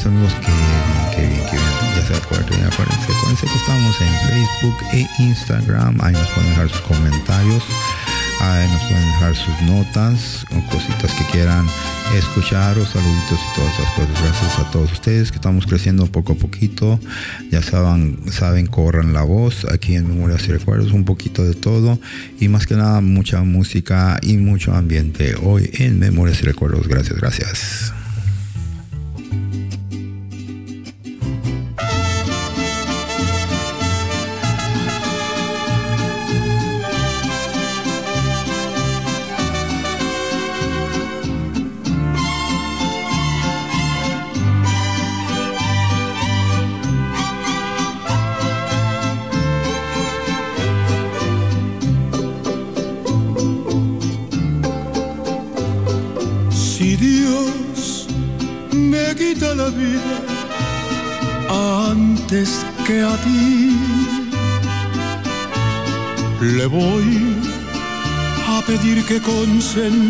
Mis 0.00 0.06
amigos, 0.06 0.34
que 0.34 0.50
bien, 0.50 1.10
que 1.14 1.20
bien, 1.28 1.50
que 1.50 1.56
bien. 1.56 1.94
Ya 1.96 2.06
se 2.06 2.14
acuerdan, 2.14 2.64
acuérdense, 2.64 3.12
acuérdense 3.12 3.46
que 3.46 3.56
estamos 3.56 4.00
en 4.00 4.14
Facebook 4.30 4.76
e 4.92 5.06
Instagram. 5.18 6.00
Ahí 6.00 6.14
nos 6.14 6.28
pueden 6.28 6.50
dejar 6.50 6.68
sus 6.70 6.80
comentarios, 6.80 7.62
ahí 8.40 8.68
nos 8.68 8.82
pueden 8.82 9.04
dejar 9.04 9.36
sus 9.36 9.62
notas 9.62 10.46
o 10.52 10.70
cositas 10.70 11.12
que 11.12 11.24
quieran 11.32 11.66
escuchar 12.16 12.78
o 12.78 12.86
saluditos 12.86 13.38
y 13.38 13.56
todas 13.56 13.74
esas 13.74 13.90
cosas. 13.92 14.22
Gracias 14.22 14.58
a 14.58 14.70
todos 14.70 14.92
ustedes 14.92 15.30
que 15.30 15.36
estamos 15.36 15.66
creciendo 15.66 16.06
poco 16.06 16.32
a 16.32 16.36
poquito. 16.36 16.98
Ya 17.50 17.62
saben, 17.62 18.20
saben, 18.30 18.68
corran 18.68 19.12
la 19.12 19.22
voz 19.22 19.66
aquí 19.66 19.96
en 19.96 20.08
Memorias 20.08 20.48
y 20.48 20.52
Recuerdos, 20.52 20.92
un 20.92 21.04
poquito 21.04 21.44
de 21.44 21.54
todo 21.54 21.98
y 22.38 22.48
más 22.48 22.66
que 22.66 22.74
nada 22.74 23.02
mucha 23.02 23.42
música 23.42 24.18
y 24.22 24.38
mucho 24.38 24.74
ambiente 24.74 25.34
hoy 25.42 25.68
en 25.74 25.98
Memorias 25.98 26.40
y 26.40 26.46
Recuerdos. 26.46 26.88
Gracias, 26.88 27.18
gracias. 27.18 27.99
Que 69.74 70.09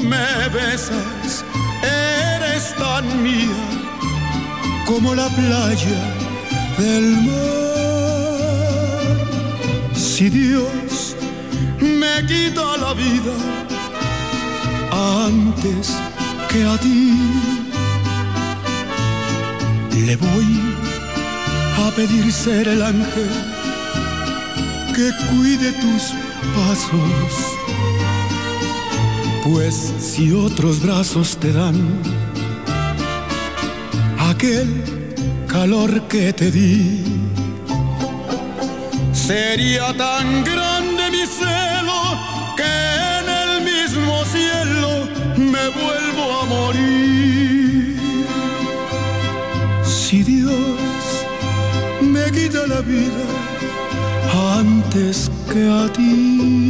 me 0.00 0.48
besas 0.52 1.44
eres 1.82 2.74
tan 2.76 3.22
mía 3.22 3.62
como 4.86 5.14
la 5.14 5.28
playa 5.28 6.00
del 6.78 7.16
mar. 7.26 7.66
Si 9.94 10.28
Dios 10.30 11.16
me 11.80 12.26
quita 12.26 12.76
la 12.78 12.94
vida 12.94 13.36
antes 15.26 15.94
que 16.48 16.64
a 16.64 16.78
ti, 16.78 17.18
le 20.06 20.16
voy 20.16 20.60
a 21.84 21.90
pedir 21.96 22.32
ser 22.32 22.68
el 22.68 22.82
ángel 22.82 23.30
que 24.94 25.10
cuide 25.28 25.72
tus 25.72 26.14
pasos 26.54 27.55
pues 29.48 29.94
si 30.00 30.32
otros 30.32 30.80
brazos 30.80 31.36
te 31.36 31.52
dan 31.52 31.76
aquel 34.18 34.82
calor 35.46 36.02
que 36.08 36.32
te 36.32 36.50
di, 36.50 37.04
sería 39.12 39.96
tan 39.96 40.42
grande 40.44 41.10
mi 41.10 41.24
celo 41.38 42.02
que 42.56 42.72
en 43.18 43.26
el 43.42 43.52
mismo 43.62 44.24
cielo 44.24 44.88
me 45.36 45.68
vuelvo 45.80 46.24
a 46.40 46.44
morir. 46.46 47.96
Si 49.84 50.22
Dios 50.22 50.78
me 52.00 52.30
quita 52.32 52.66
la 52.66 52.80
vida 52.80 53.24
antes 54.58 55.30
que 55.52 55.70
a 55.70 55.92
ti. 55.92 56.65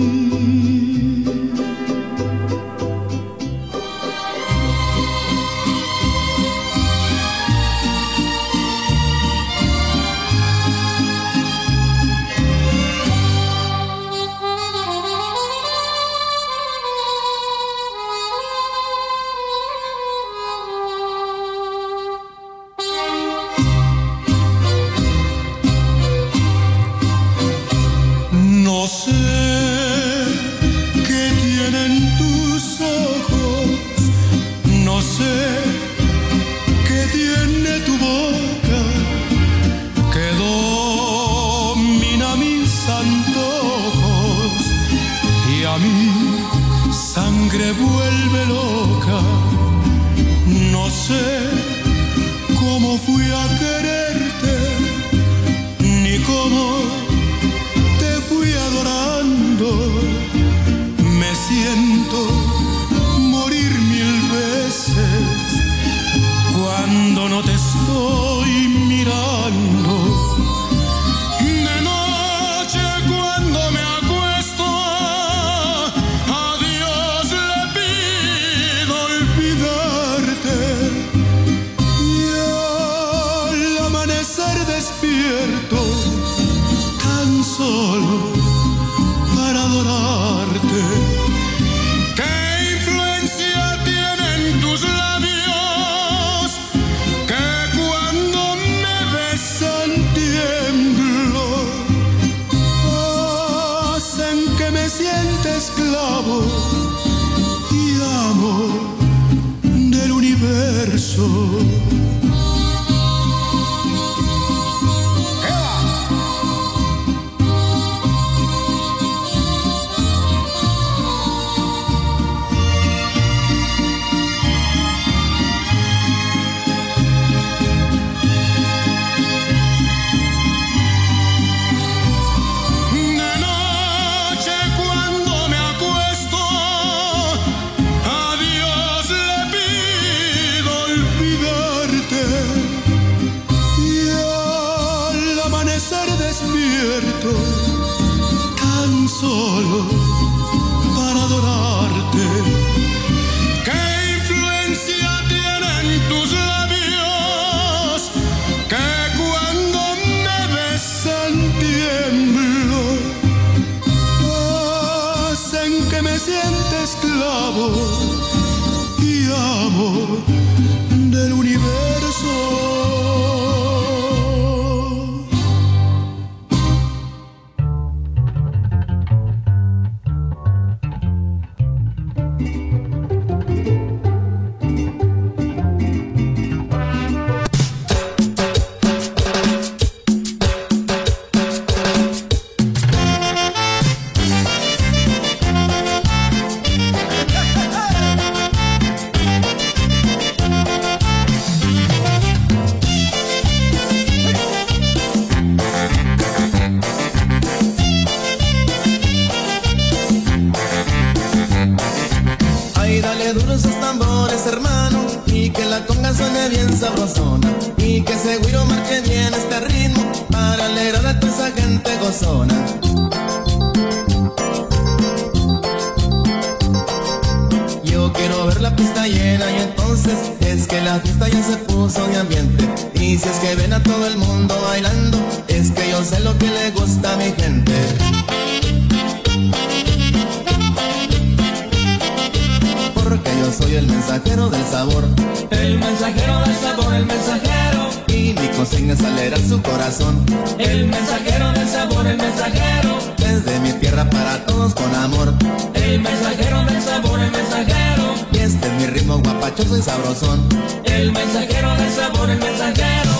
y 259.58 259.82
sabrosón. 259.82 260.46
El 260.84 261.12
mensajero 261.12 261.74
del 261.76 261.90
sabor, 261.90 262.28
el 262.28 262.38
mensajero. 262.38 263.10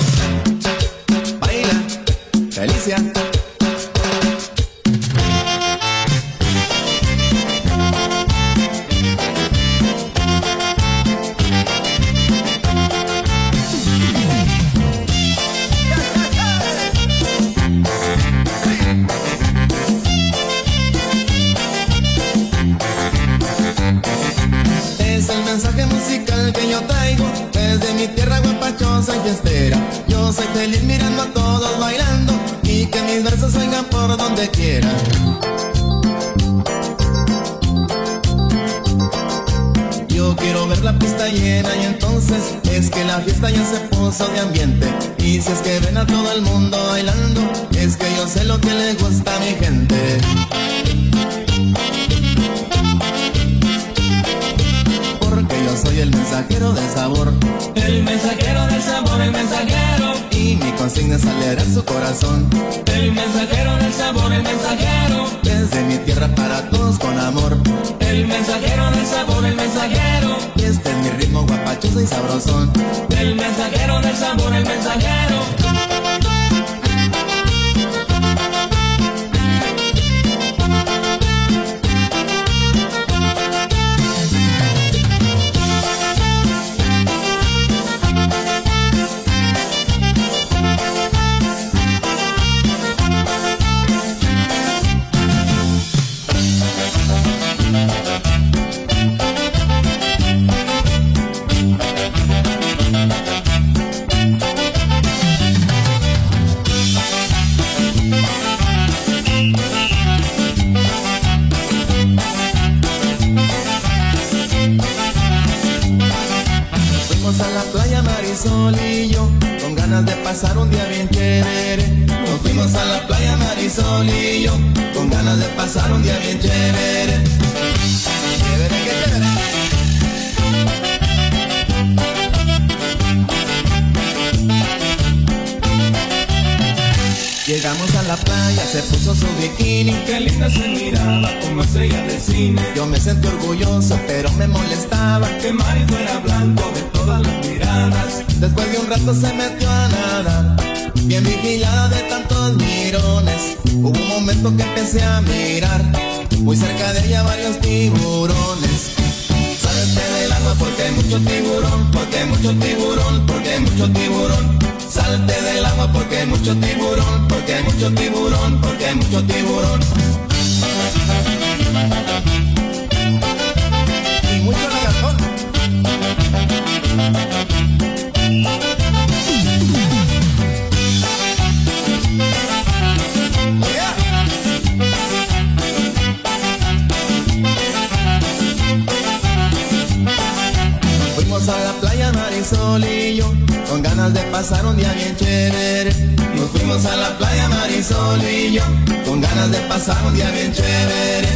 Baila, 1.40 1.82
delicia. 2.54 3.35
Yo 40.08 40.36
quiero 40.36 40.68
ver 40.68 40.84
la 40.84 40.96
pista 40.98 41.28
llena 41.28 41.68
y 41.76 41.86
entonces 41.86 42.54
es 42.70 42.90
que 42.90 43.04
la 43.04 43.18
fiesta 43.20 43.50
ya 43.50 43.64
se 43.64 43.80
puso 43.88 44.26
de 44.28 44.40
ambiente. 44.40 44.86
Y 45.18 45.40
si 45.40 45.50
es 45.50 45.58
que 45.60 45.80
ven 45.80 45.96
a 45.96 46.06
todo 46.06 46.32
el 46.32 46.42
mundo 46.42 46.78
bailando, 46.90 47.40
es 47.76 47.96
que 47.96 48.06
yo 48.16 48.28
sé 48.28 48.44
lo 48.44 48.60
que 48.60 48.72
le 48.72 48.94
gusta 48.94 49.34
a 49.34 49.40
mi 49.40 49.46
gente. 49.46 50.18
Porque 55.18 55.64
yo 55.64 55.76
soy 55.76 56.00
el 56.00 56.10
mensajero 56.10 56.72
del 56.72 56.88
sabor. 56.90 57.32
El 57.74 58.04
mensajero 58.04 58.66
del 58.66 58.82
sabor, 58.82 59.20
el 59.20 59.32
mensajero 59.32 60.05
mi 60.56 60.72
consigna 60.72 61.16
es 61.16 61.24
alegrar 61.24 61.66
su 61.66 61.84
corazón. 61.84 62.48
El 62.86 63.12
mensajero 63.12 63.76
del 63.76 63.92
sabor, 63.92 64.32
el 64.32 64.42
mensajero. 64.42 65.30
Desde 65.42 65.82
mi 65.84 65.98
tierra 65.98 66.28
para 66.34 66.68
todos 66.70 66.98
con 66.98 67.18
amor. 67.18 67.56
El 68.00 68.26
mensajero 68.26 68.90
del 68.90 69.06
sabor, 69.06 69.44
el 69.44 69.56
mensajero. 69.56 70.36
Y 70.56 70.64
Este 70.64 70.90
es 70.90 70.96
mi 70.96 71.10
ritmo 71.10 71.42
guapachoso 71.46 72.00
y 72.00 72.06
sabrosón. 72.06 72.72
El 73.10 73.34
mensajero 73.34 74.00
del 74.00 74.16
sabor, 74.16 74.54
el 74.54 74.64
mensajero. 74.66 75.65
Se 138.76 138.82
puso 138.92 139.14
su 139.14 139.26
bikini 139.40 139.92
Qué 140.06 140.20
linda 140.20 140.50
se 140.50 140.68
miraba 140.68 141.30
como 141.40 141.62
estrella 141.62 142.02
de 142.02 142.20
cine. 142.20 142.62
Yo 142.74 142.86
me 142.86 143.00
sentí 143.00 143.26
orgulloso, 143.28 143.98
pero 144.06 144.30
me 144.32 144.46
molestaba 144.46 145.28
Que 145.40 145.52
Mari 145.52 145.84
fuera 145.88 146.18
blanco 146.18 146.70
de 146.74 146.82
todas 146.92 147.22
las 147.22 147.46
miradas. 147.46 148.24
Después 148.38 148.70
de 148.72 148.78
un 148.78 148.86
rato 148.88 149.14
se 149.14 149.32
metió 149.32 149.70
a 149.70 149.88
nadar, 149.88 150.56
bien 151.04 151.24
vigilada 151.24 151.88
de 151.88 152.02
tantos 152.02 152.56
mirones. 152.56 153.56
Hubo 153.76 153.88
un 153.88 154.08
momento 154.08 154.54
que 154.54 154.62
empecé 154.62 155.02
a 155.02 155.22
mirar, 155.22 155.82
muy 156.40 156.56
cerca 156.56 156.92
de 156.92 157.06
ella 157.06 157.22
varios 157.22 157.58
tiburones. 157.60 158.92
Salte 159.62 160.20
del 160.20 160.32
agua 160.32 160.54
porque 160.58 160.82
hay 160.82 160.92
mucho 160.92 161.18
tiburón, 161.20 161.90
porque 161.92 162.18
hay 162.18 162.26
mucho 162.26 162.54
tiburón, 162.58 163.26
porque 163.26 163.50
hay 163.52 163.60
mucho 163.60 163.90
tiburón. 163.90 164.55
Salte 164.96 165.42
del 165.42 165.64
agua 165.66 165.92
porque 165.92 166.16
hay 166.16 166.26
mucho 166.26 166.56
tiburón, 166.56 167.28
porque 167.28 167.54
hay 167.54 167.64
mucho 167.64 167.92
tiburón, 167.92 168.60
porque 168.62 168.86
hay 168.86 168.94
mucho 168.94 169.22
tiburón. 169.24 169.80
Y 174.34 174.40
mucho 174.40 174.68
lagartón. 174.70 175.16
Pasar 194.36 194.66
un 194.66 194.76
día 194.76 194.92
bien 194.92 195.16
chévere 195.16 195.90
Nos 196.34 196.50
fuimos 196.50 196.84
a 196.84 196.94
la 196.94 197.16
playa 197.16 197.48
Marisol 197.48 198.22
y 198.22 198.52
yo 198.52 198.62
Con 199.06 199.22
ganas 199.22 199.50
de 199.50 199.58
pasar 199.60 199.96
un 200.04 200.14
día 200.14 200.30
bien 200.30 200.52
chévere. 200.52 201.28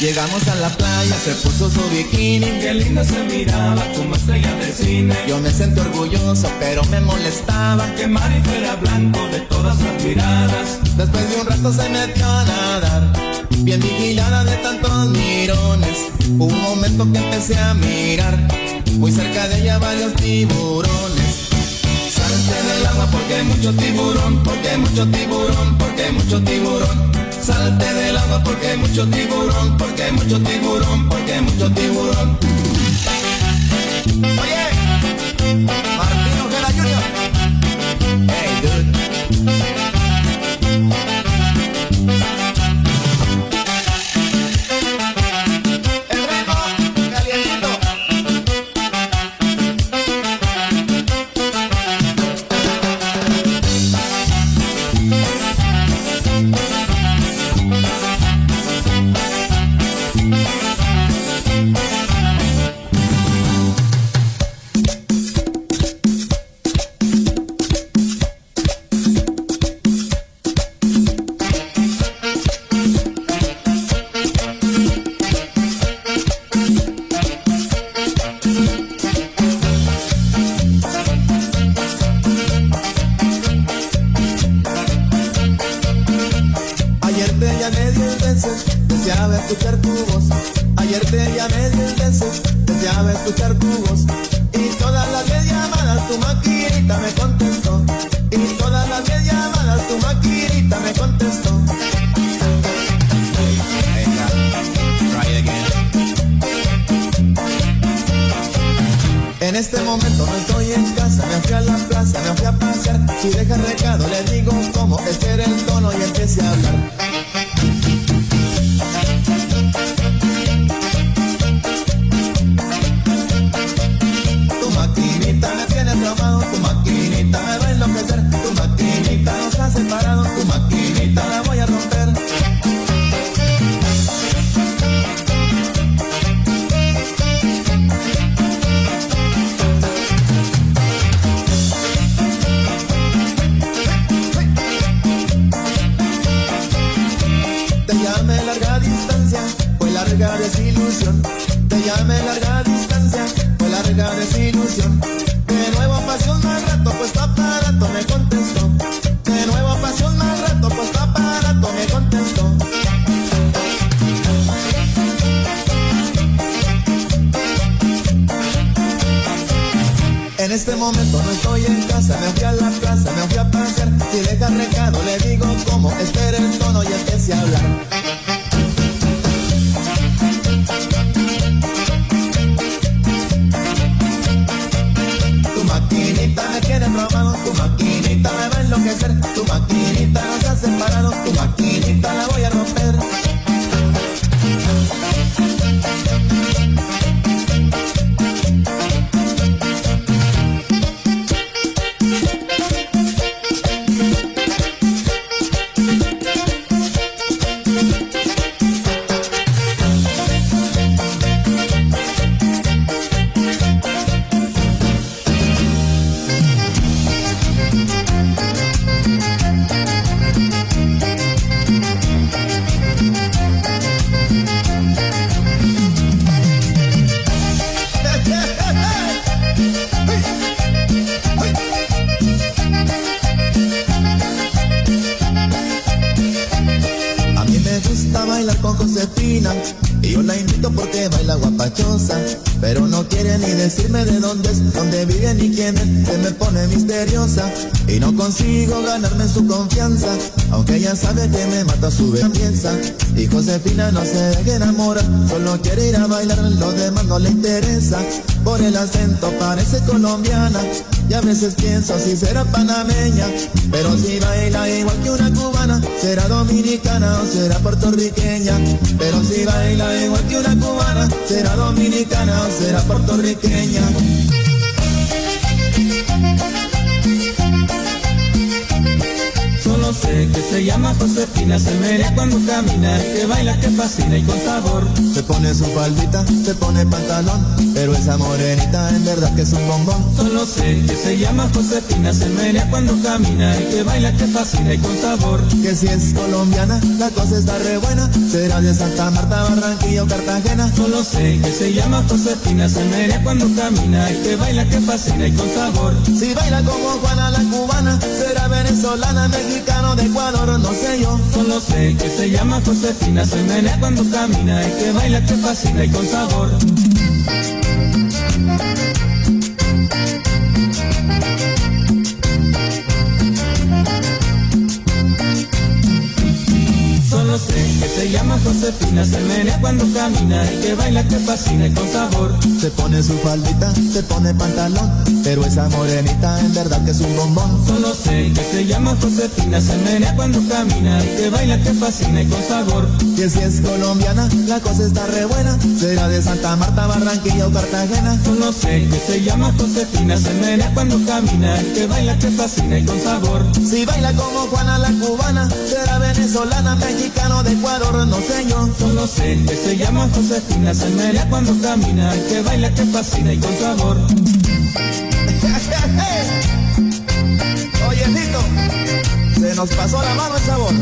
Llegamos 0.00 0.46
a 0.48 0.54
la 0.56 0.68
playa, 0.68 1.16
se 1.24 1.34
puso 1.36 1.70
su 1.70 1.88
bikini 1.90 2.58
Qué 2.60 2.74
linda 2.74 3.04
se 3.04 3.22
miraba 3.22 3.84
como 3.96 4.16
estrella 4.16 4.52
de 4.56 4.72
cine. 4.72 5.14
Yo 5.28 5.38
me 5.38 5.50
sentí 5.50 5.80
orgulloso, 5.80 6.50
pero 6.58 6.82
me 6.86 7.00
molestaba 7.00 7.86
Que 7.94 8.08
Mari 8.08 8.40
fuera 8.42 8.74
blanco 8.74 9.20
de 9.28 9.40
todas 9.42 9.78
las 9.80 10.02
miradas. 10.02 10.83
Después 10.96 11.28
de 11.28 11.40
un 11.40 11.46
rato 11.46 11.72
se 11.72 11.88
metió 11.88 12.24
a 12.24 12.44
nadar, 12.44 13.12
bien 13.58 13.80
vigilada 13.80 14.44
de 14.44 14.56
tantos 14.58 15.08
mirones. 15.08 15.98
Un 16.38 16.62
momento 16.62 17.10
que 17.12 17.18
empecé 17.18 17.58
a 17.58 17.74
mirar, 17.74 18.38
muy 18.92 19.10
cerca 19.10 19.48
de 19.48 19.62
ella 19.62 19.78
varios 19.78 20.14
tiburones. 20.14 21.48
Salte 22.10 22.74
del 22.74 22.86
agua 22.86 23.08
porque 23.10 23.34
hay 23.34 23.44
mucho 23.44 23.72
tiburón, 23.72 24.42
porque 24.44 24.68
hay 24.70 24.78
mucho 24.78 25.06
tiburón, 25.08 25.78
porque 25.78 26.04
hay 26.04 26.12
mucho 26.12 26.42
tiburón. 26.42 27.12
Salte 27.42 27.92
del 27.92 28.16
agua 28.16 28.42
porque 28.44 28.68
hay 28.68 28.76
mucho 28.78 29.06
tiburón, 29.08 29.76
porque 29.76 30.02
hay 30.04 30.12
mucho 30.12 30.40
tiburón, 30.40 31.08
porque 31.08 31.34
hay 31.34 31.40
mucho 31.40 31.70
tiburón. 31.72 32.38
Oye, 34.22 35.83
sabe 250.96 251.28
que 251.28 251.46
me 251.46 251.64
mata 251.64 251.90
su 251.90 252.10
belleza 252.10 252.72
y 253.16 253.26
Josefina 253.26 253.90
no 253.90 254.04
se 254.04 254.16
deja 254.16 254.56
enamorar, 254.56 255.04
solo 255.28 255.60
quiere 255.62 255.88
ir 255.88 255.96
a 255.96 256.06
bailar, 256.06 256.38
lo 256.38 256.72
demás 256.72 257.04
no 257.04 257.18
le 257.18 257.30
interesa, 257.30 257.98
por 258.44 258.60
el 258.60 258.76
acento 258.76 259.32
parece 259.38 259.80
colombiana 259.80 260.60
y 261.08 261.14
a 261.14 261.20
veces 261.20 261.54
pienso 261.54 261.98
si 261.98 262.16
será 262.16 262.44
panameña, 262.44 263.26
pero 263.70 263.96
si 263.98 264.18
baila 264.20 264.68
igual 264.68 264.96
que 265.02 265.10
una 265.10 265.32
cubana, 265.32 265.80
será 266.00 266.28
dominicana 266.28 267.20
o 267.20 267.26
será 267.26 267.58
puertorriqueña. 267.58 268.58
Pero 268.98 269.22
si 269.22 269.44
baila 269.44 270.04
igual 270.04 270.26
que 270.28 270.38
una 270.38 270.56
cubana, 270.58 271.08
será 271.26 271.56
dominicana 271.56 272.42
o 272.42 272.50
será 272.50 272.80
puertorriqueña. 272.82 273.82
Se 280.50 280.64
llama 280.64 280.94
Josefina, 280.98 281.58
se 281.58 281.74
cuando 282.14 282.38
camina, 282.46 282.96
que 283.14 283.26
baila, 283.26 283.58
que 283.60 283.68
fascina 283.70 284.16
y 284.18 284.22
con 284.22 284.38
sabor. 284.40 284.86
Se 285.12 285.22
pone 285.22 285.54
su 285.54 285.64
faldita, 285.66 286.24
se 286.44 286.54
pone 286.54 286.86
pantalón, 286.86 287.44
pero 287.74 287.94
esa 287.94 288.16
morenita 288.16 288.88
en 288.90 289.04
verdad 289.04 289.34
que 289.34 289.42
es 289.42 289.52
un 289.52 289.66
bombón. 289.66 290.16
Solo 290.16 290.46
sé 290.46 290.82
que 290.86 290.96
se 290.96 291.18
llama 291.18 291.48
Josefina, 291.54 292.12
se 292.12 292.28
cuando 292.70 292.94
camina, 293.02 293.56
y 293.60 293.64
que 293.64 293.82
baila, 293.82 294.12
que 294.16 294.26
fascina 294.26 294.74
y 294.74 294.78
con 294.78 294.96
sabor. 294.98 295.40
Que 295.62 295.74
si 295.74 295.86
es 295.86 296.12
colombiana, 296.14 296.80
la 296.98 297.10
cosa 297.10 297.38
está 297.38 297.58
re 297.58 297.78
buena. 297.78 298.10
Será 298.30 298.60
de 298.60 298.74
Santa 298.74 299.10
Marta, 299.10 299.42
Barranquilla 299.42 300.04
o 300.04 300.06
Cartagena. 300.06 300.70
Solo 300.74 301.04
sé 301.04 301.40
que 301.42 301.50
se 301.50 301.72
llama 301.72 302.04
Josefina, 302.08 302.68
se 302.68 302.84
cuando 303.22 303.46
camina, 303.54 304.10
y 304.10 304.14
que 304.22 304.36
baila, 304.36 304.68
que 304.68 304.80
fascina 304.80 305.26
y 305.26 305.32
con 305.32 305.48
sabor. 305.54 305.94
Si 306.04 306.34
baila 306.34 306.62
como 306.62 306.90
Juana 307.00 307.30
la 307.30 307.40
cubana, 307.50 307.98
será 308.00 308.48
venezolana, 308.48 309.28
mexicano 309.28 309.96
de 309.96 310.08
No 310.34 310.72
sé 310.72 311.00
yo. 311.00 311.18
Solo 311.32 311.60
sé 311.60 311.96
que 311.96 312.10
se 312.10 312.28
llama 312.28 312.60
Josefina, 312.66 313.24
se 313.24 313.40
menea 313.44 313.78
cuando 313.78 314.02
camina, 314.10 314.66
y 314.66 314.82
que 314.82 314.92
baila, 314.92 315.24
que 315.24 315.34
fascina 315.36 315.84
y 315.84 315.88
con 315.90 316.06
sabor. 316.06 316.50
Se 328.04 328.10
llama 328.10 328.38
Josefina, 328.44 329.02
se 329.02 329.18
menea 329.20 329.58
cuando 329.62 329.86
camina, 329.94 330.44
y 330.52 330.60
que 330.60 330.74
baila, 330.74 331.02
que 331.08 331.16
fascina 331.20 331.68
y 331.68 331.70
con 331.72 331.90
sabor. 331.90 332.36
Se 332.60 332.70
pone 332.70 333.02
su 333.02 333.14
faldita, 333.20 333.72
se 333.74 334.02
pone 334.02 334.34
pantalón, 334.34 334.90
pero 335.24 335.42
esa 335.46 335.70
morenita 335.70 336.38
en 336.40 336.52
verdad 336.52 336.84
que 336.84 336.90
es 336.90 337.00
un 337.00 337.16
bombón. 337.16 337.66
Solo 337.66 337.94
sé 337.94 338.30
que 338.34 338.44
se 338.44 338.66
llama 338.66 338.94
Josefina, 339.00 339.58
se 339.58 339.78
menea 339.78 340.14
cuando 340.16 340.38
camina, 340.50 341.02
y 341.02 341.16
que 341.16 341.30
baila, 341.30 341.58
que 341.62 341.72
fascina 341.72 342.20
y 342.20 342.26
con 342.26 342.42
sabor. 342.42 342.86
Que 343.16 343.30
si 343.30 343.38
es 343.38 343.62
colombiana, 343.62 344.28
la 344.48 344.60
cosa 344.60 344.84
está 344.84 345.06
re 345.06 345.24
buena. 345.24 345.56
Será 345.78 346.06
de 346.06 346.20
Santa 346.20 346.56
Marta, 346.56 346.86
Barranquilla 346.86 347.46
o 347.46 347.52
Cartagena. 347.52 348.18
Solo 348.22 348.52
sé 348.52 348.86
que 348.86 348.98
se 348.98 349.22
llama 349.22 349.50
Josefina, 349.58 350.18
se 350.18 350.34
menea 350.34 350.70
cuando 350.74 350.98
camina, 351.06 351.58
y 351.62 351.72
que 351.72 351.86
baila, 351.86 352.18
que 352.18 352.28
fascina 352.32 352.78
y 352.78 352.84
con 352.84 353.00
sabor. 353.00 353.46
Si 353.64 353.86
baila 353.86 354.12
como 354.12 354.40
Juana 354.50 354.78
la 354.78 354.90
cubana, 354.90 355.48
será 355.66 355.98
venezolana, 355.98 356.74
mexicano 356.74 357.42
de 357.42 357.52
Ecuador, 357.52 357.93
no 358.06 358.20
sé 358.20 358.44
yo. 358.48 358.68
Solo 358.78 359.06
sé 359.06 359.38
que 359.46 359.54
se 359.56 359.76
llama 359.76 360.08
Josefina, 360.14 360.74
se 360.74 360.88
menea 360.90 361.28
cuando 361.30 361.58
camina, 361.60 362.12
que 362.28 362.42
baila, 362.42 362.74
que 362.74 362.84
fascina 362.86 363.32
y 363.32 363.38
con 363.38 363.56
sabor. 363.58 363.96
Oye, 367.88 368.04
Tito, 368.06 368.40
se 369.40 369.54
nos 369.54 369.70
pasó 369.70 370.02
la 370.02 370.14
mano 370.14 370.36
el 370.36 370.42
sabor. 370.42 370.74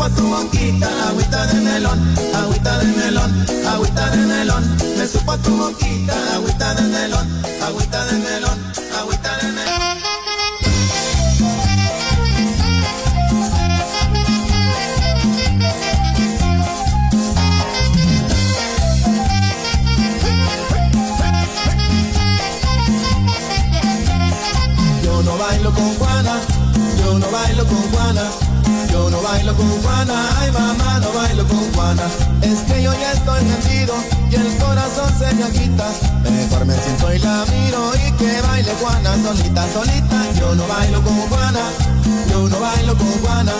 Supo 0.00 0.14
tu 0.16 0.28
boquita, 0.28 0.88
agüita 1.08 1.46
de 1.46 1.60
melón, 1.60 2.14
agüita 2.34 2.78
de 2.78 2.86
melón, 2.86 3.46
agüita 3.68 4.10
de 4.10 4.16
melón, 4.16 4.76
me 4.96 5.06
supo 5.06 5.36
tu 5.38 5.56
boquita, 5.58 6.14
agüita 6.36 6.74
de 6.74 6.82
melón, 6.82 7.28
agüita 7.62 8.04
de 8.06 8.18
melón, 8.18 8.58
agüita 8.98 9.36
de 9.36 9.52
melón. 9.52 9.80
Yo 25.04 25.22
no 25.22 25.36
bailo 25.36 25.74
con 25.74 25.94
Juana, 25.98 26.40
yo 27.02 27.18
no 27.18 27.30
bailo 27.30 27.66
con 27.66 27.90
Juana, 27.92 28.30
bailo 29.22 29.54
con 29.54 29.82
Juana, 29.82 30.28
ay 30.40 30.50
mamá, 30.52 30.98
no 31.00 31.12
bailo 31.12 31.46
con 31.46 31.72
Juana. 31.72 32.02
Es 32.42 32.60
que 32.60 32.82
yo 32.82 32.92
ya 32.92 33.12
estoy 33.12 33.40
rendido 33.40 33.94
y 34.30 34.34
el 34.34 34.56
corazón 34.58 35.12
se 35.18 35.34
me 35.34 35.44
agita. 35.44 35.88
Mejor 36.22 36.64
me 36.66 36.74
siento 36.74 37.14
y 37.14 37.18
la 37.18 37.44
miro 37.46 37.92
y 38.06 38.12
que 38.12 38.40
baile 38.42 38.72
Juana 38.80 39.14
solita, 39.22 39.66
solita. 39.72 40.32
Yo 40.38 40.54
no 40.54 40.66
bailo 40.66 41.02
con 41.02 41.16
Juana, 41.28 41.60
yo 42.30 42.48
no 42.48 42.60
bailo 42.60 42.96
con 42.96 43.12
Juana. 43.22 43.52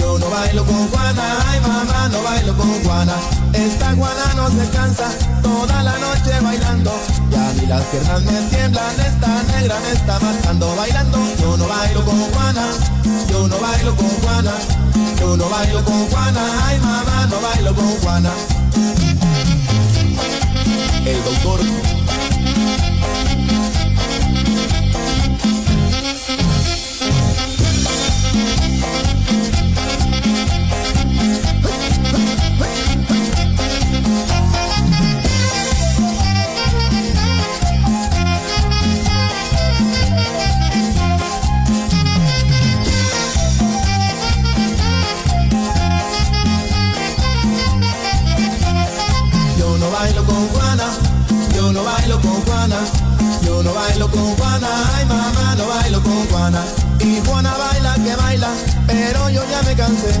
Yo 0.00 0.18
no 0.18 0.30
bailo 0.30 0.64
con 0.64 0.88
Juana, 0.88 1.22
ay 1.48 1.60
mamá, 1.60 2.08
no 2.08 2.22
bailo 2.22 2.56
con 2.56 2.84
Juana. 2.84 3.14
Esta 3.52 3.94
Juana 3.94 4.32
no 4.36 4.48
se 4.48 4.68
cansa, 4.70 5.10
toda 5.42 5.82
la 5.82 5.98
noche 5.98 6.40
bailando. 6.42 6.92
Y 7.30 7.34
a 7.34 7.52
mí 7.54 7.66
las 7.66 7.82
piernas 7.84 8.22
me 8.22 8.40
tiemblan, 8.42 9.00
esta 9.00 9.42
negra 9.54 9.76
me 9.80 9.92
está 9.92 10.18
matando 10.20 10.74
bailando. 10.76 11.18
Yo 11.40 11.56
no 11.56 11.68
bailo 11.68 12.04
con 12.04 12.20
Juana, 12.32 12.66
yo 13.28 13.48
no 13.48 13.58
bailo 13.58 13.96
con 13.96 14.08
Juana. 14.08 14.52
Yo 15.18 15.36
no 15.36 15.48
bailo 15.48 15.84
con 15.84 16.08
Juana, 16.08 16.40
ay 16.66 16.78
mamá, 16.80 17.26
no 17.30 17.40
bailo 17.40 17.74
con 17.74 17.88
Juana. 18.00 18.30
El 21.04 21.24
doctor 21.24 21.60
yo 59.30 59.42
ya 59.50 59.62
me 59.62 59.74
cansé. 59.74 60.12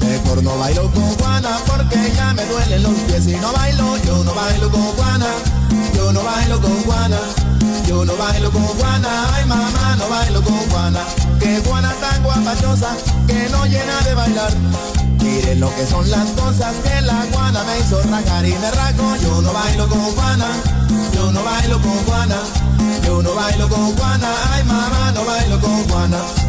Mejor 0.00 0.42
no 0.42 0.56
bailo 0.58 0.90
con 0.92 1.04
Juana 1.16 1.58
porque 1.66 2.12
ya 2.14 2.32
me 2.32 2.44
duelen 2.46 2.82
los 2.82 2.94
pies 3.06 3.26
y 3.26 3.36
no 3.36 3.52
bailo, 3.52 3.96
yo 4.04 4.24
no 4.24 4.34
bailo 4.34 4.70
con 4.70 4.82
Juana, 4.82 5.26
yo 5.94 6.12
no 6.12 6.22
bailo 6.22 6.60
con 6.60 6.82
Juana, 6.84 7.18
yo 7.86 8.04
no 8.04 8.16
bailo 8.16 8.50
con 8.50 8.62
Juana, 8.62 9.08
ay 9.34 9.44
mamá, 9.44 9.96
no 9.98 10.08
bailo 10.08 10.42
con 10.42 10.56
Juana. 10.70 11.00
Que 11.38 11.60
Juana 11.66 11.92
tan 12.00 12.22
guapachosa 12.22 12.96
que 13.26 13.48
no 13.50 13.66
llena 13.66 14.00
de 14.02 14.14
bailar. 14.14 14.52
Miren 15.22 15.60
lo 15.60 15.74
que 15.74 15.86
son 15.86 16.10
las 16.10 16.28
cosas 16.30 16.74
que 16.84 17.00
la 17.02 17.26
Juana 17.32 17.64
me 17.64 17.78
hizo 17.80 18.00
rajar 18.02 18.46
y 18.46 18.52
me 18.52 18.70
rajo. 18.70 19.16
Yo 19.22 19.42
no 19.42 19.52
bailo 19.52 19.88
con 19.88 20.00
Juana, 20.16 20.46
yo 21.12 21.32
no 21.32 21.42
bailo 21.44 21.80
con 21.80 22.04
Juana, 22.06 22.36
yo 23.04 23.22
no 23.22 23.34
bailo 23.34 23.68
con 23.68 23.96
Juana, 23.96 24.28
ay 24.52 24.64
mamá, 24.64 25.12
no 25.12 25.24
bailo 25.24 25.60
con 25.60 25.88
Juana. 25.88 26.47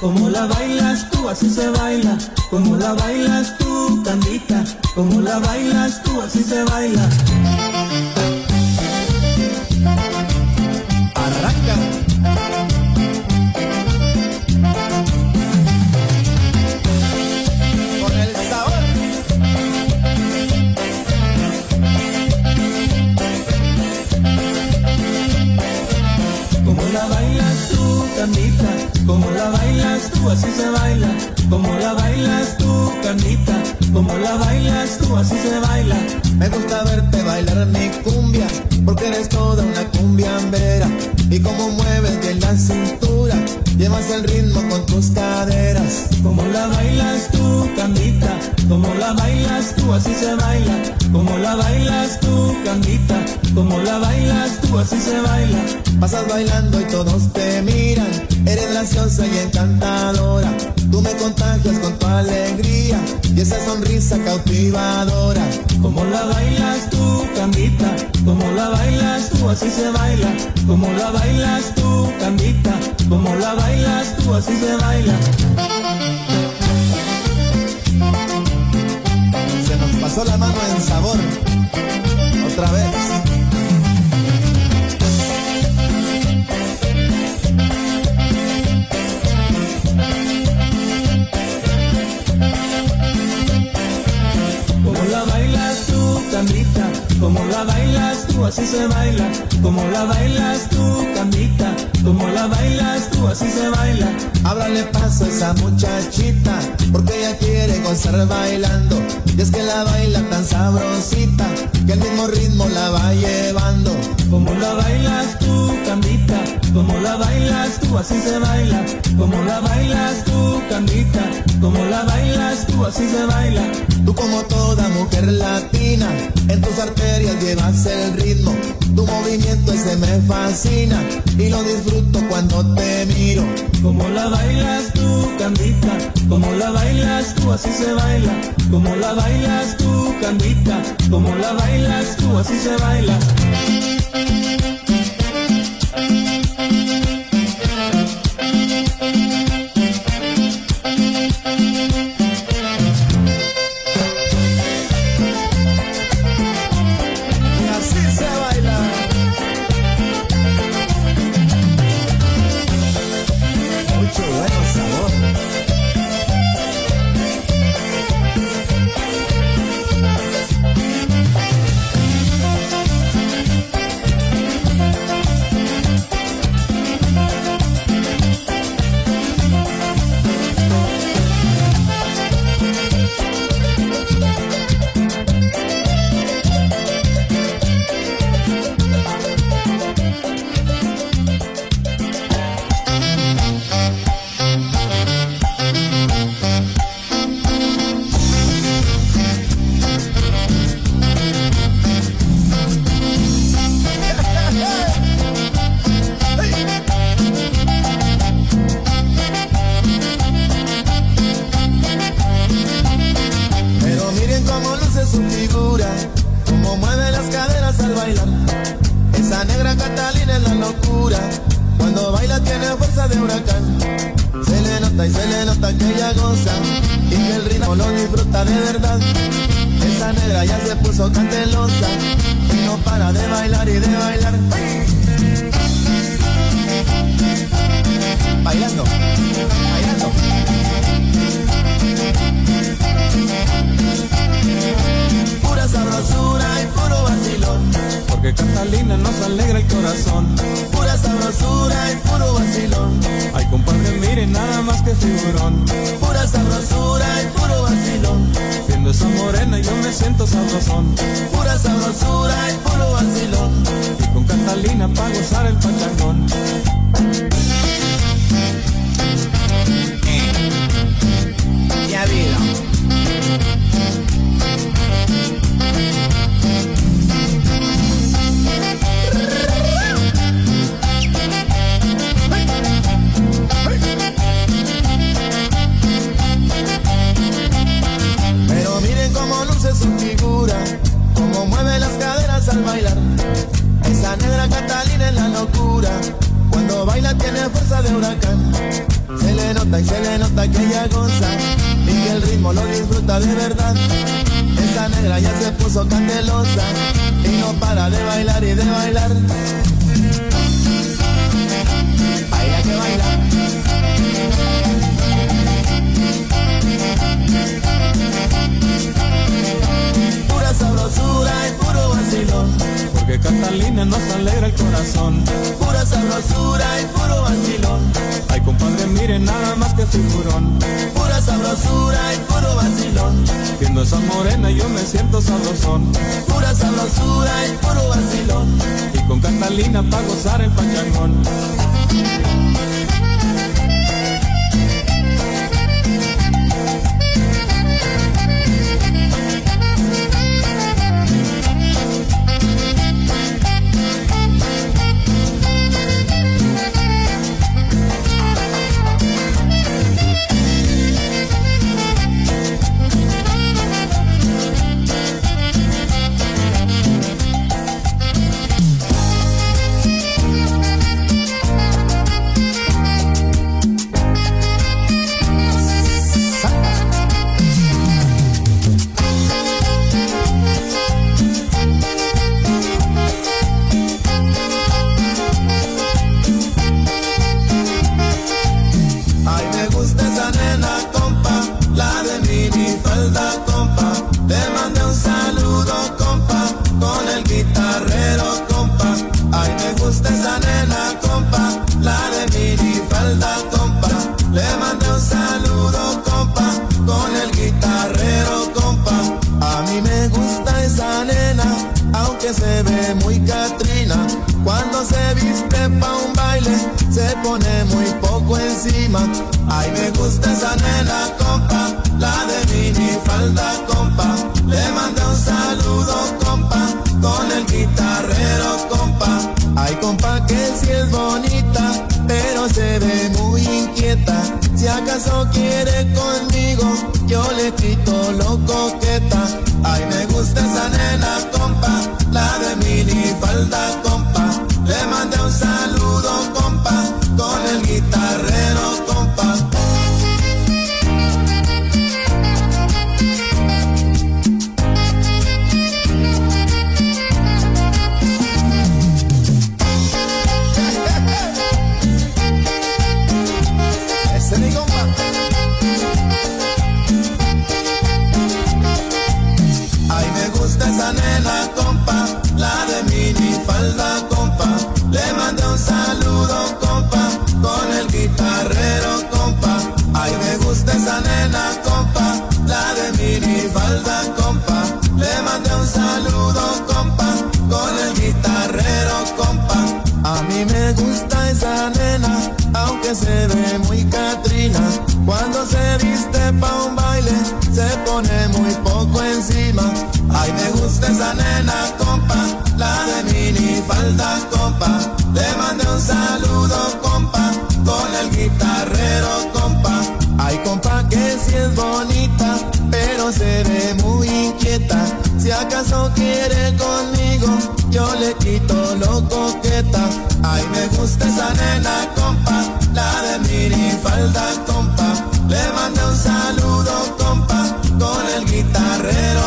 Como 0.00 0.28
la 0.28 0.46
bailas 0.46 1.10
tú, 1.10 1.28
así 1.28 1.50
se 1.50 1.68
baila. 1.70 2.16
Como 2.50 2.76
la 2.76 2.94
bailas 2.94 3.58
tú, 3.58 4.02
Candita. 4.04 4.64
Como 4.94 5.20
la 5.20 5.40
bailas 5.40 6.02
tú, 6.04 6.20
así 6.20 6.42
se 6.44 6.62
baila. 6.64 7.08
Como 29.08 29.30
la 29.30 29.48
bailas 29.48 30.10
tú, 30.10 30.28
así 30.28 30.48
se 30.54 30.68
baila, 30.68 31.08
como 31.48 31.74
la 31.76 31.94
bailas 31.94 32.58
tú, 32.58 32.92
Carlita, 33.02 33.56
como 33.90 34.14
la 34.18 34.34
bailas 34.34 34.98
tú, 34.98 35.16
así 35.16 35.34
se 35.38 35.58
baila. 35.58 35.96
Me 36.36 36.48
gusta 36.50 36.84
verte 36.84 37.22
bailar 37.22 37.66
mi 37.68 37.88
cumbia, 38.04 38.46
porque 38.84 39.08
eres 39.08 39.30
toda 39.30 39.64
una 39.64 39.84
cumbiambera. 39.92 40.88
Y 41.30 41.40
como 41.40 41.70
mueves 41.70 42.20
bien 42.20 42.38
la 42.40 42.54
cintura, 42.54 43.34
llevas 43.78 44.10
el 44.10 44.24
ritmo 44.24 44.62
con 44.68 44.84
tus 44.84 45.06
caderas. 45.10 46.08
Como 46.22 46.42
la 46.44 46.66
bailas 46.66 47.30
tú, 47.32 47.70
Candita, 47.76 48.38
como 48.68 48.92
la 48.94 49.12
bailas 49.14 49.74
tú, 49.76 49.92
así 49.92 50.14
se 50.14 50.34
baila. 50.34 50.74
Como 51.12 51.38
la 51.38 51.56
bailas 51.56 52.20
tú, 52.20 52.54
Candita, 52.64 53.18
como 53.54 53.78
la 53.80 53.98
bailas 53.98 54.60
tú, 54.60 54.78
así 54.78 55.00
se 55.00 55.20
baila. 55.20 55.58
Pasas 55.98 56.28
bailando 56.28 56.80
y 56.80 56.84
todos 56.84 57.32
te 57.32 57.62
miran, 57.62 58.08
eres 58.46 58.70
graciosa 58.72 59.26
y 59.26 59.38
encantadora. 59.38 60.52
Tú 60.90 61.00
me 61.00 61.12
contagias 61.12 61.78
con 61.78 61.98
tu 61.98 62.06
alegría 62.06 63.00
y 63.34 63.40
esa 63.40 63.64
sonrisa 63.64 64.18
cautivadora. 64.24 65.42
Como 65.82 66.04
la 66.04 66.24
bailas 66.24 66.90
tú, 66.90 67.26
Candita, 67.34 67.90
como 68.24 68.50
la 68.52 68.68
bailas 68.68 69.30
tú, 69.30 69.48
así 69.48 69.70
se 69.70 69.90
baila. 69.90 70.28
Como 70.66 70.92
la 70.92 71.10
bailas 71.10 71.74
tú, 71.74 72.12
Candita, 72.20 72.74
como 73.08 73.34
la 73.36 73.54
bailas 73.54 74.16
tú, 74.16 74.34
así 74.34 74.56
se 74.56 74.76
baila. 74.76 75.14
Pasó 80.18 80.30
la 80.32 80.36
mano 80.36 80.58
en 80.74 80.82
sabor. 80.82 81.16
Otra 82.50 82.72
vez. 82.72 83.07
Como 97.20 97.44
la 97.46 97.64
bailas 97.64 98.26
tú, 98.26 98.44
así 98.44 98.66
se 98.66 98.86
baila. 98.86 99.28
Como 99.62 99.84
la 99.90 100.04
bailas 100.04 100.68
tú, 100.70 101.06
Candita, 101.14 101.74
como 102.04 102.26
la 102.28 102.46
bailas 102.46 103.10
tú, 103.10 103.26
así 103.26 103.48
se 103.48 103.68
baila. 103.68 104.12
Ábrale 104.44 104.84
paso 104.84 105.24
a 105.24 105.28
esa 105.28 105.52
muchachita, 105.54 106.58
porque 106.92 107.18
ella 107.18 107.36
quiere 107.38 107.80
gozar 107.80 108.26
bailando. 108.26 108.96
Y 109.36 109.40
es 109.40 109.50
que 109.50 109.62
la 109.62 109.84
baila 109.84 110.20
tan 110.30 110.44
sabrosita, 110.44 111.46
que 111.86 111.92
el 111.92 112.00
mismo 112.00 112.26
ritmo 112.28 112.68
la 112.68 112.90
va 112.90 113.12
llevando. 113.14 113.96
Como 114.30 114.52
la 114.54 114.74
bailas 114.74 115.38
tú, 115.38 115.72
Candita, 115.86 116.40
como 116.72 116.96
la 116.98 117.16
bailas 117.16 117.80
tú, 117.80 117.98
así 117.98 118.20
se 118.20 118.38
baila. 118.38 118.84
Como 119.18 119.42
la 119.44 119.60
bailas 119.60 120.24
tú, 120.24 120.62
Candita, 120.68 121.24
como 121.60 121.84
la 121.84 122.02
bailas 122.04 122.66
tú, 122.66 122.84
así 122.84 123.08
se 123.08 123.24
baila. 123.24 123.62
Tú 124.04 124.14
como 124.14 124.42
toda 124.44 124.88
mujer 124.90 125.24
latina, 125.32 126.08
en 126.48 126.60
tus 126.60 126.78
arterias 126.78 127.42
llevas 127.42 127.86
el 127.86 128.12
ritmo. 128.14 128.54
Tu 128.94 129.06
movimiento 129.06 129.72
ese 129.72 129.96
me 129.96 130.20
fascina 130.22 131.00
y 131.38 131.48
lo 131.48 131.62
disfruto 131.62 132.20
cuando 132.28 132.74
te 132.74 133.06
miro. 133.06 133.44
Como 133.82 134.08
la 134.08 134.28
bailas 134.28 134.92
tú, 134.92 135.30
Candita, 135.38 135.92
como 136.28 136.50
la 136.52 136.70
bailas 136.70 137.34
tú, 137.34 137.52
así 137.52 137.70
se 137.70 137.92
baila. 137.92 138.32
Como 138.70 138.94
la 138.96 139.12
bailas 139.14 139.76
tú, 139.76 140.14
Candita, 140.20 140.82
como 141.10 141.34
la 141.36 141.52
bailas 141.52 142.16
tú, 142.16 142.38
así 142.38 142.58
se 142.58 142.76
baila. 142.76 143.18
Nos 249.18 249.26
alegra 249.26 249.58
el 249.58 249.66
corazón. 249.66 250.26
Pura 250.72 250.96
sabrosura 250.96 251.92
y 251.92 251.96
puro 252.08 252.34
vacilón. 252.34 253.00
Ay, 253.34 253.46
compadre, 253.50 253.92
miren 254.00 254.32
nada 254.32 254.62
más 254.62 254.82
que 254.82 254.94
figurón. 254.94 255.64
Pura 256.00 256.26
sabrosura 256.26 257.06
y 257.22 257.38
puro 257.38 257.62
vacilón. 257.62 258.32
Viendo 258.66 258.90
esa 258.90 259.08
morena 259.08 259.58
yo 259.58 259.70
me 259.82 259.92
siento 259.92 260.26
sabrosón. 260.26 260.94
Pura 261.32 261.58
sabrosura 261.58 262.36
y 262.50 262.68
puro 262.68 262.92
vacilón. 262.92 263.62
Y 264.00 264.14
con 264.14 264.24
Catalina 264.24 264.88
pa' 264.88 265.08
gozar 265.08 265.46
el 265.46 265.54
pachangón. 265.54 266.26
Ya 271.88 272.04
vida. 272.06 272.38
De 297.68 297.94
huracán. 297.94 298.52
Se 299.20 299.34
le 299.34 299.52
nota 299.52 299.78
y 299.78 299.84
se 299.84 300.00
le 300.00 300.18
nota 300.18 300.48
que 300.48 300.64
ella 300.64 300.86
goza 300.88 301.28
y 301.86 302.02
que 302.02 302.10
el 302.12 302.22
ritmo 302.22 302.52
lo 302.54 302.64
disfruta 302.64 303.20
de 303.20 303.34
verdad. 303.34 303.76
Esa 304.58 304.88
negra 304.88 305.20
ya 305.20 305.38
se 305.38 305.52
puso 305.52 305.86
candelosa 305.86 306.64
y 307.24 307.40
no 307.40 307.52
para 307.60 307.90
de 307.90 308.02
bailar 308.04 308.42
y 308.42 308.54
de 308.54 308.64
bailar. 308.64 309.10
de 323.18 323.28
Catalina 323.28 323.84
nos 323.84 324.02
alegra 324.14 324.46
el 324.46 324.54
corazón. 324.54 325.22
Pura 325.58 325.84
sabrosura 325.84 326.80
y 326.80 326.86
puro 326.86 327.22
vacilón. 327.22 327.80
Ay, 328.28 328.40
compadre, 328.40 328.86
miren 328.86 329.24
nada 329.24 329.56
más 329.56 329.74
que 329.74 329.86
figurón. 329.86 330.58
Pura 330.94 331.20
sabrosura 331.20 332.14
y 332.14 332.18
puro 332.30 332.54
vacilón. 332.56 333.24
Viendo 333.60 333.82
esa 333.82 333.98
morena 334.00 334.50
yo 334.50 334.68
me 334.68 334.80
siento 334.80 335.20
sabrosón. 335.20 335.92
Pura 336.26 336.54
sabrosura 336.54 337.32
y 337.46 337.56
puro 337.58 337.88
vacilón. 337.88 338.58
Y 338.94 339.08
con 339.08 339.20
Catalina 339.20 339.82
pa' 339.82 340.02
gozar 340.02 340.40
el 340.42 340.50
pachangón. 340.50 341.14
no 515.78 515.94
quiere 515.94 516.56
conmigo, 516.56 517.30
yo 517.70 517.86
le 518.00 518.12
quito 518.14 518.54
lo 518.82 518.92
coqueta. 519.08 519.82
Ay, 520.22 520.42
me 520.54 520.64
gusta 520.76 521.04
esa 521.06 521.28
nena, 521.40 521.74
compa, 521.94 522.38
la 522.74 522.90
de 523.06 523.14
mini 523.28 523.70
falda, 523.82 524.26
compa. 524.46 524.88
Le 525.28 525.44
manda 525.56 525.80
un 525.90 525.96
saludo, 525.96 526.74
compa, 526.98 527.40
con 527.82 528.02
el 528.16 528.24
guitarrero, 528.32 529.26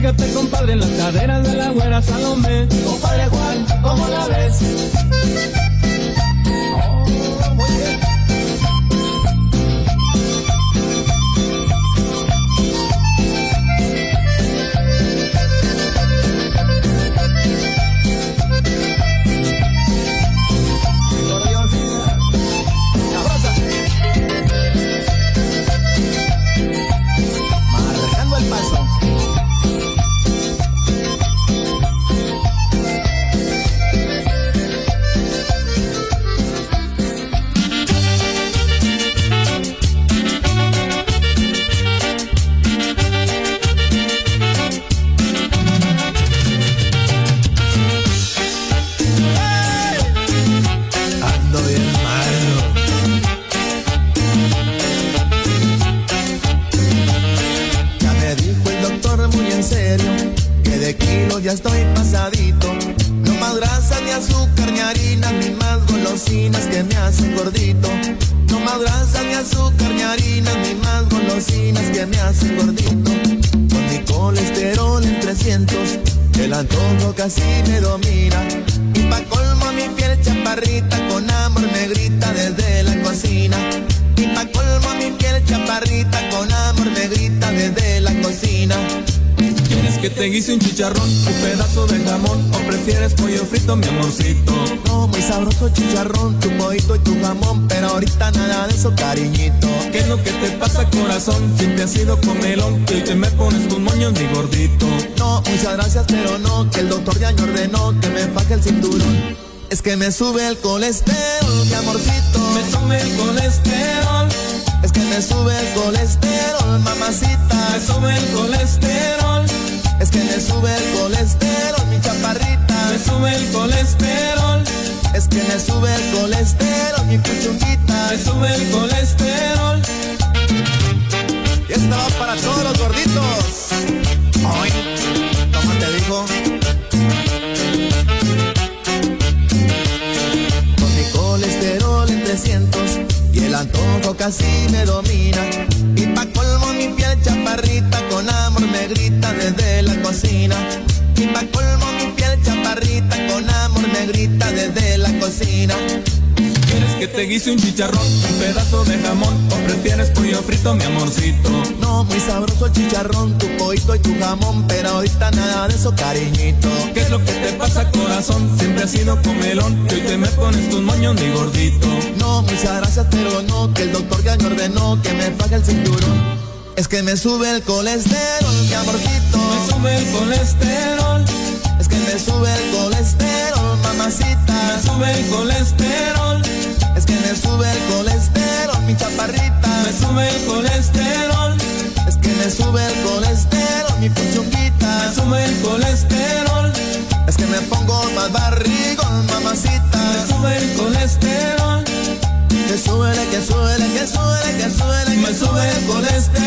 Fíjate 0.00 0.32
compadre 0.32 0.76
las 0.76 0.88
caderas 0.88 1.46
de 1.46 1.56
la 1.58 1.68
güera 1.72 2.00
Salomé. 2.00 2.66
Compadre 2.86 3.26
Juan, 3.26 3.66
¿cómo 3.82 4.08
la 4.08 4.26
ves? 4.28 5.69
Es 109.80 109.84
que 109.84 109.96
me 109.96 110.12
sube 110.12 110.46
el 110.46 110.58
colesterol, 110.58 111.64
mi 111.64 111.72
amorcito. 111.72 112.38
Me 112.52 112.70
sube 112.70 113.00
el 113.00 113.16
colesterol, 113.16 114.28
Es 114.82 114.92
que 114.92 115.00
me 115.00 115.22
sube 115.22 115.58
el 115.58 115.72
colesterol, 115.72 116.80
mamacita. 116.80 117.70
me 117.72 117.80
sube 117.80 118.14
el 118.14 118.26
colesterol, 118.34 119.46
Es 119.98 120.10
que 120.10 120.22
me 120.22 120.38
sube 120.38 120.70
el 120.76 121.00
colesterol, 121.00 121.86
mi 121.88 121.98
chaparrita. 121.98 122.90
me 122.90 122.98
sube 122.98 123.34
el 123.34 123.52
colesterol, 123.52 124.64
Es 125.14 125.28
que 125.28 125.42
me 125.44 125.58
sube 125.58 125.94
el 125.94 126.14
colesterol, 126.14 127.06
mi 127.06 127.16
puchunguita. 127.16 128.08
me 128.10 128.22
sube 128.22 128.54
el 128.54 128.70
colesterol. 128.70 129.80
Y 131.66 131.72
esta 131.72 131.96
va 131.96 132.08
para 132.18 132.36
todos 132.36 132.64
los 132.64 132.78
gorditos. 132.78 133.68
Ay, 134.44 134.70
¿cómo 135.54 135.72
te 135.72 135.92
digo? 135.94 136.49
Casi 144.16 144.66
me 144.70 144.84
domina. 144.84 145.42
Y 145.96 146.06
pa' 146.14 146.26
colmo 146.26 146.72
mi 146.72 146.88
piel 146.88 147.18
chaparrita 147.22 148.00
con 148.08 148.28
amor 148.28 148.62
me 148.62 148.88
grita 148.88 149.32
desde 149.32 149.82
la 149.82 149.94
cocina. 150.02 150.56
Y 151.16 151.26
pa' 151.26 151.44
colmo 151.52 151.92
mi 151.98 152.12
piel 152.12 152.38
chaparrita 152.42 153.16
con 153.28 153.48
amor 153.48 153.86
me 153.88 154.06
grita 154.06 154.50
desde 154.52 154.98
la 154.98 155.10
cocina. 155.18 155.74
¿Quieres 157.00 157.16
que 157.16 157.22
te 157.22 157.32
guise 157.32 157.50
un 157.50 157.56
chicharrón, 157.56 158.06
un 158.06 158.38
pedazo 158.38 158.84
de 158.84 158.98
jamón 158.98 159.34
o 159.50 159.54
prefieres 159.66 160.10
pollo 160.10 160.42
frito, 160.42 160.74
mi 160.74 160.84
amorcito? 160.84 161.50
No, 161.80 162.04
muy 162.04 162.20
sabroso 162.20 162.66
el 162.66 162.72
chicharrón, 162.72 163.38
tu 163.38 163.46
pollito 163.56 163.94
y 163.94 163.98
tu 164.00 164.20
jamón, 164.20 164.66
pero 164.68 164.90
ahorita 164.90 165.30
nada 165.30 165.68
de 165.68 165.76
eso, 165.76 165.94
cariñito. 165.96 166.68
¿Qué 166.92 167.00
es 167.00 167.08
lo 167.08 167.18
que 167.24 167.32
te 167.32 167.54
pasa, 167.54 167.90
corazón? 167.90 168.54
Siempre 168.58 168.84
has 168.84 168.90
sido 168.90 169.18
comelón 169.22 169.86
y 169.88 169.94
hoy 169.94 170.00
te 170.02 170.18
me 170.18 170.28
pones 170.28 170.68
tus 170.68 170.82
moños, 170.82 171.14
mi 171.14 171.30
gordito. 171.30 171.88
No, 172.18 172.42
muchas 172.42 172.76
gracias, 172.76 173.06
pero 173.10 173.40
no, 173.44 173.72
que 173.72 173.84
el 173.84 173.92
doctor 173.92 174.22
ya 174.22 174.36
me 174.36 174.48
ordenó 174.48 175.00
que 175.00 175.14
me 175.14 175.30
faje 175.30 175.54
el 175.54 175.64
cinturón. 175.64 176.20
Es 176.76 176.86
que 176.86 177.02
me 177.02 177.16
sube 177.16 177.50
el 177.50 177.62
colesterol, 177.62 178.54
mi 178.68 178.74
amorcito. 178.74 179.38
Me 179.38 179.72
sube 179.72 179.96
el 179.96 180.12
colesterol, 180.18 181.24
Es 181.80 181.88
que 181.88 181.96
me 181.96 182.18
sube 182.18 182.50
el 182.52 182.76
colesterol, 182.76 183.78
mamacita. 183.84 184.36
Me 184.50 184.82
sube 184.82 185.18
el 185.18 185.26
colesterol, 185.28 186.29
sube 187.50 187.70
el 187.70 187.78
colesterol, 187.94 188.82
mi 188.86 188.96
chaparrita. 188.96 189.68
me 189.84 189.92
sube 189.92 190.28
el 190.28 190.46
colesterol, 190.46 191.56
Es 192.06 192.16
que 192.16 192.28
me 192.28 192.50
sube 192.50 192.86
el 192.86 193.02
colesterol, 193.02 193.98
mi 194.00 194.08
me 194.08 194.14
puchunguita. 194.14 195.12
sube 195.14 195.44
el 195.44 195.60
colesterol, 195.60 196.72
Es 197.26 197.36
que 197.36 197.46
me 197.46 197.60
pongo 197.62 198.04
más 198.14 198.30
barrigón, 198.32 199.26
me 199.26 199.32
mamacita. 199.32 200.00
sube 200.28 200.56
el 200.56 200.74
colesterol, 200.74 201.84
Que 202.68 202.78
suele, 202.78 203.26
que 203.32 203.42
suele, 203.42 203.86
que 203.94 204.06
suele, 204.06 204.50
que 204.58 204.70
suele, 204.70 205.16
me 205.16 205.28
que 205.28 205.34
sube 205.34 205.68
el 205.70 205.84
colesterol, 205.86 206.39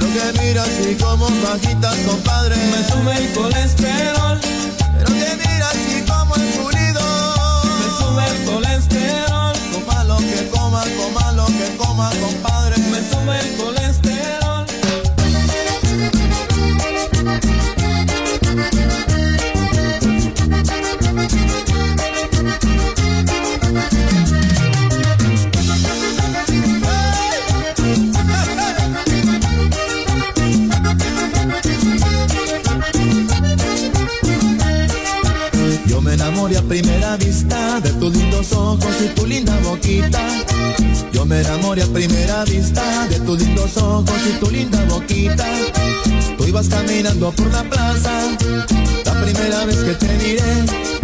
Pero 0.00 0.12
que 0.14 0.40
mira 0.40 0.62
así 0.62 0.94
como 0.94 1.26
bajitas, 1.42 1.94
compadre. 2.08 2.56
me 2.56 2.82
sube 2.88 3.16
el 3.18 3.32
colesterol, 3.34 4.40
Pero 4.96 5.06
que 5.06 5.36
mira 5.36 5.68
así 5.68 6.02
como 6.08 6.36
el 6.36 6.42
pulido. 6.56 7.02
me 7.78 7.86
sube 7.98 8.24
el 8.26 8.44
colesterol, 8.46 9.52
Coma 9.74 10.04
lo 10.04 10.16
que 10.16 10.48
coma, 10.50 10.82
coma 10.96 11.32
lo 11.32 11.46
que 11.46 11.76
coma, 11.76 12.10
compadre. 12.18 12.78
me 12.78 12.98
sube 13.10 13.40
el 13.40 13.56
colesterol. 13.56 13.69
Lindos 38.40 38.58
ojos 38.58 38.96
y 39.04 39.08
tu 39.08 39.26
linda 39.26 39.54
boquita. 39.62 40.20
Yo 41.12 41.26
me 41.26 41.40
enamoré 41.40 41.82
a 41.82 41.86
primera 41.86 42.44
vista 42.44 42.82
de 43.08 43.20
tus 43.20 43.38
lindos 43.38 43.76
ojos 43.76 44.14
y 44.28 44.32
tu 44.40 44.50
linda 44.50 44.82
boquita. 44.88 45.46
Tú 46.38 46.46
ibas 46.46 46.68
caminando 46.68 47.32
por 47.32 47.52
la 47.52 47.62
plaza, 47.64 48.10
la 49.04 49.20
primera 49.22 49.64
vez 49.66 49.76
que 49.76 49.94
te 49.94 50.08
miré. 50.16 50.99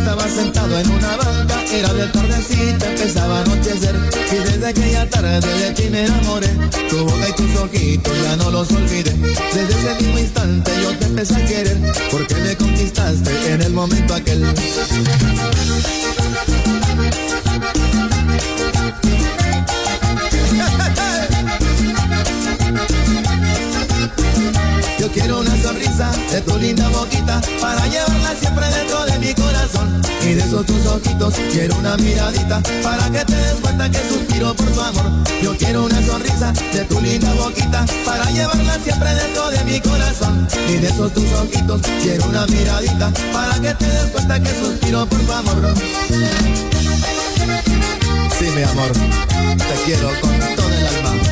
Estaba 0.00 0.26
sentado 0.30 0.78
en 0.78 0.90
una 0.90 1.16
banca, 1.16 1.62
era 1.70 1.92
de 1.92 2.06
tardecita, 2.06 2.90
empezaba 2.90 3.38
a 3.38 3.42
anochecer. 3.42 3.94
Y 4.32 4.34
desde 4.34 4.66
aquella 4.66 5.08
tarde 5.10 5.40
de 5.40 5.72
ti 5.72 5.90
me 5.90 6.06
enamoré. 6.06 6.48
Tu 6.88 7.04
boca 7.04 7.28
y 7.28 7.32
tus 7.34 7.56
ojitos 7.56 8.22
ya 8.22 8.36
no 8.36 8.50
los 8.50 8.70
olvidé. 8.72 9.12
Desde 9.12 9.78
ese 9.78 9.94
mismo 10.02 10.18
instante 10.18 10.72
yo 10.82 10.96
te 10.96 11.04
empecé 11.04 11.36
a 11.36 11.44
querer, 11.44 11.76
porque 12.10 12.34
me 12.36 12.56
conquistaste 12.56 13.52
en 13.52 13.60
el 13.60 13.72
momento 13.74 14.14
aquel. 14.14 14.42
Quiero 25.12 25.40
una 25.40 25.56
sonrisa 25.60 26.12
de 26.30 26.40
tu 26.42 26.56
linda 26.58 26.88
boquita 26.88 27.40
para 27.60 27.84
llevarla 27.88 28.34
siempre 28.38 28.66
dentro 28.70 29.04
de 29.06 29.18
mi 29.18 29.34
corazón. 29.34 30.00
Y 30.22 30.34
de 30.34 30.40
esos 30.40 30.64
tus 30.64 30.86
ojitos 30.86 31.34
quiero 31.52 31.76
una 31.76 31.96
miradita 31.96 32.62
para 32.82 33.10
que 33.10 33.24
te 33.24 33.34
des 33.34 33.54
cuenta 33.60 33.90
que 33.90 33.98
suspiro 34.08 34.54
por 34.54 34.66
tu 34.70 34.80
amor. 34.80 35.04
Yo 35.42 35.56
quiero 35.56 35.84
una 35.84 36.00
sonrisa 36.06 36.52
de 36.72 36.84
tu 36.84 37.00
linda 37.00 37.32
boquita 37.34 37.84
para 38.04 38.24
llevarla 38.30 38.78
siempre 38.84 39.14
dentro 39.14 39.50
de 39.50 39.64
mi 39.64 39.80
corazón. 39.80 40.46
Y 40.68 40.76
de 40.76 40.88
esos 40.88 41.12
tus 41.12 41.32
ojitos 41.32 41.80
quiero 42.02 42.26
una 42.26 42.46
miradita 42.46 43.12
para 43.32 43.54
que 43.60 43.74
te 43.74 43.86
des 43.86 44.10
cuenta 44.12 44.40
que 44.40 44.50
suspiro 44.50 45.06
por 45.06 45.18
tu 45.18 45.32
amor. 45.32 45.74
Sí, 48.38 48.46
mi 48.54 48.62
amor, 48.62 48.92
te 48.92 49.74
quiero 49.84 50.08
con 50.20 50.38
todo 50.56 50.68
el 50.68 50.86
alma. 50.86 51.29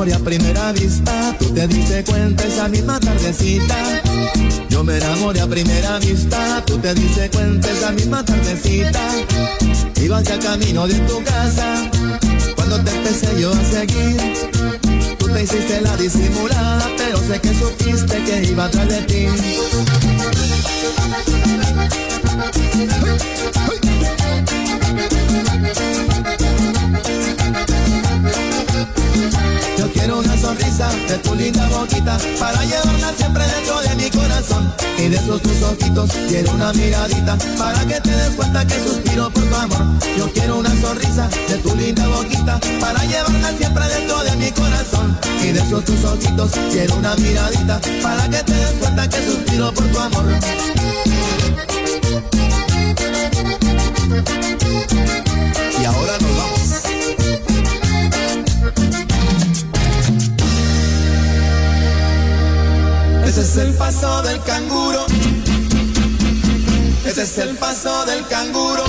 Enamoré 0.00 0.14
a 0.14 0.24
primera 0.24 0.72
vista, 0.72 1.36
tú 1.38 1.52
te 1.52 1.68
diste 1.68 2.02
cuenta 2.04 2.42
esa 2.44 2.68
misma 2.68 2.98
tardecita. 2.98 3.76
Yo 4.70 4.82
me 4.82 4.96
enamoré 4.96 5.42
a 5.42 5.46
primera 5.46 5.98
vista, 5.98 6.64
tú 6.64 6.78
te 6.78 6.94
diste 6.94 7.28
cuenta 7.28 7.70
esa 7.70 7.92
misma 7.92 8.24
tardecita. 8.24 8.98
Iba 10.02 10.22
ya 10.22 10.38
camino 10.38 10.86
de 10.86 10.94
tu 11.00 11.22
casa, 11.22 11.90
cuando 12.56 12.82
te 12.82 12.90
empecé 12.96 13.28
yo 13.38 13.52
a 13.52 13.62
seguir. 13.62 14.48
Tú 15.18 15.28
te 15.28 15.42
hiciste 15.42 15.82
la 15.82 15.94
disimulada, 15.98 16.88
pero 16.96 17.18
sé 17.18 17.38
que 17.38 17.52
supiste 17.52 18.24
que 18.24 18.44
iba 18.44 18.64
atrás 18.64 18.88
de 18.88 19.02
ti. 19.02 19.26
Sonrisa 30.60 30.88
de 31.08 31.18
tu 31.18 31.34
linda 31.34 31.66
boquita 31.68 32.18
para 32.38 32.64
llevarla 32.64 33.12
siempre 33.16 33.44
dentro 33.46 33.80
de 33.80 33.96
mi 33.96 34.10
corazón. 34.10 34.72
Y 34.98 35.08
de 35.08 35.16
esos 35.16 35.40
tus 35.42 35.62
ojitos 35.62 36.10
quiero 36.28 36.52
una 36.52 36.72
miradita 36.72 37.36
para 37.58 37.80
que 37.86 38.00
te 38.00 38.10
des 38.10 38.30
cuenta 38.30 38.66
que 38.66 38.74
suspiro 38.74 39.30
por 39.30 39.42
tu 39.44 39.54
amor. 39.54 39.84
Yo 40.16 40.30
quiero 40.32 40.58
una 40.58 40.70
sonrisa 40.80 41.28
de 41.48 41.56
tu 41.58 41.74
linda 41.76 42.06
boquita 42.08 42.60
para 42.80 43.04
llevarla 43.04 43.52
siempre 43.56 43.84
dentro 43.88 44.22
de 44.22 44.36
mi 44.36 44.50
corazón. 44.50 45.18
Y 45.42 45.52
de 45.52 45.60
esos 45.60 45.84
tus 45.84 46.04
ojitos 46.04 46.50
quiero 46.70 46.96
una 46.96 47.14
miradita 47.16 47.80
para 48.02 48.28
que 48.28 48.42
te 48.42 48.52
des 48.52 48.72
cuenta 48.80 49.08
que 49.08 49.24
suspiro 49.24 49.72
por 49.72 49.86
tu 49.86 49.98
amor. 49.98 50.24
Es 63.50 63.56
el 63.56 63.74
paso 63.74 64.22
del 64.22 64.40
canguro. 64.44 65.04
Ese 67.04 67.22
es 67.22 67.38
el 67.38 67.56
paso 67.56 68.04
del 68.04 68.24
canguro. 68.28 68.84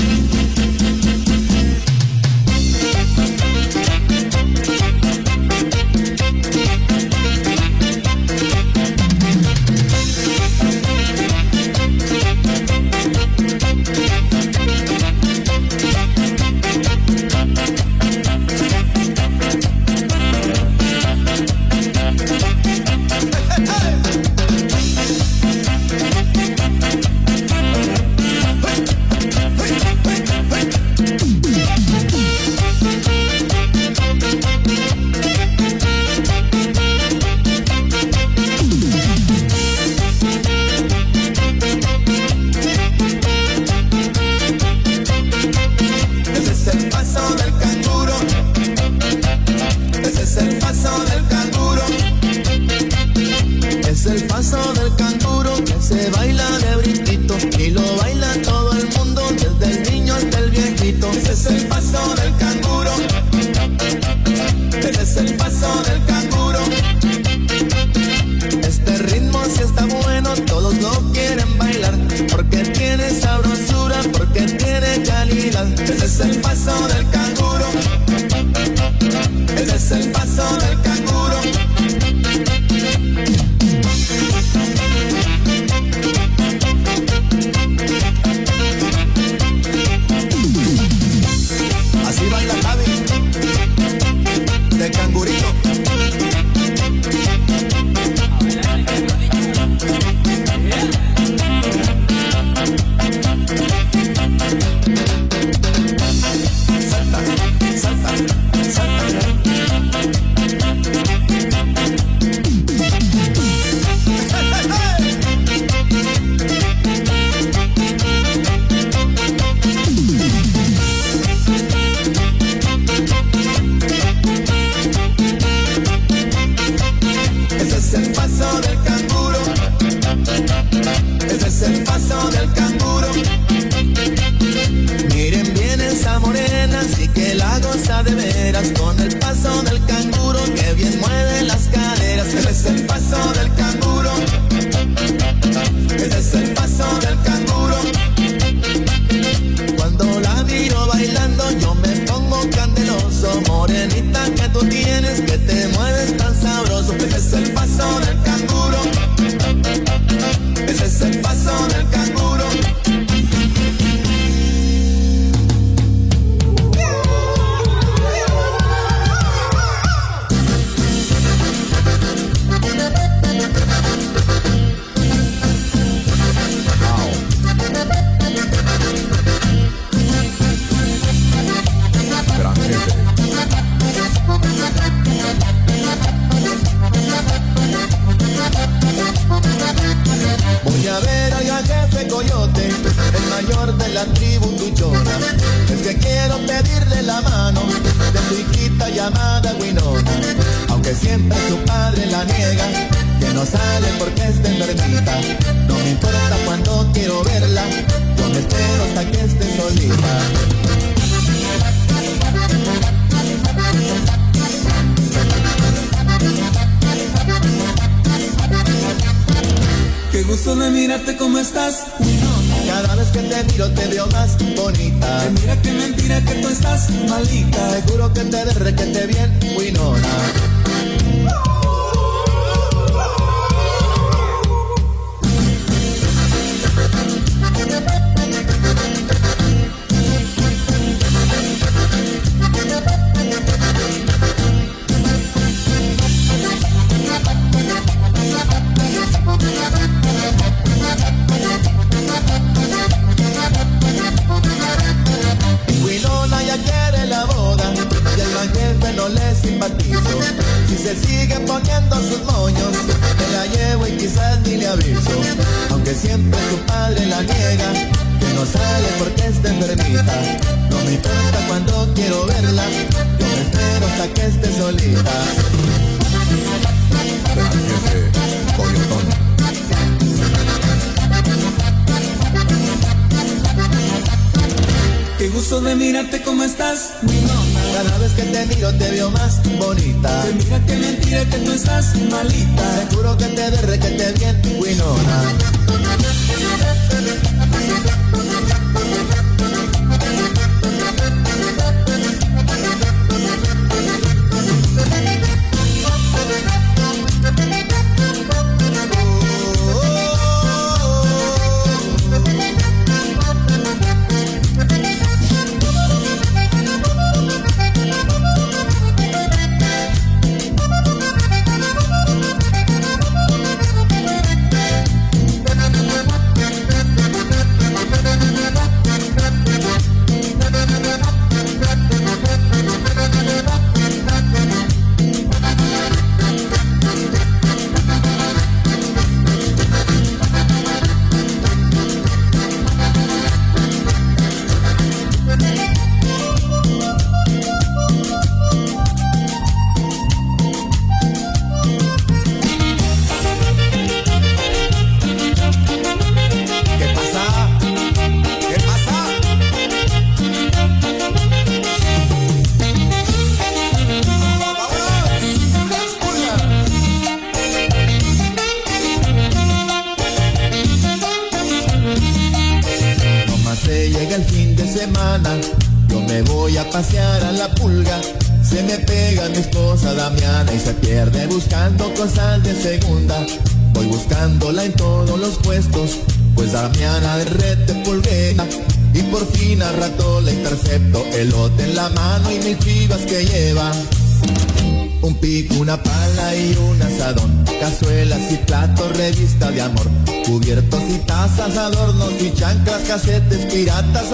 cartas 403.93 404.11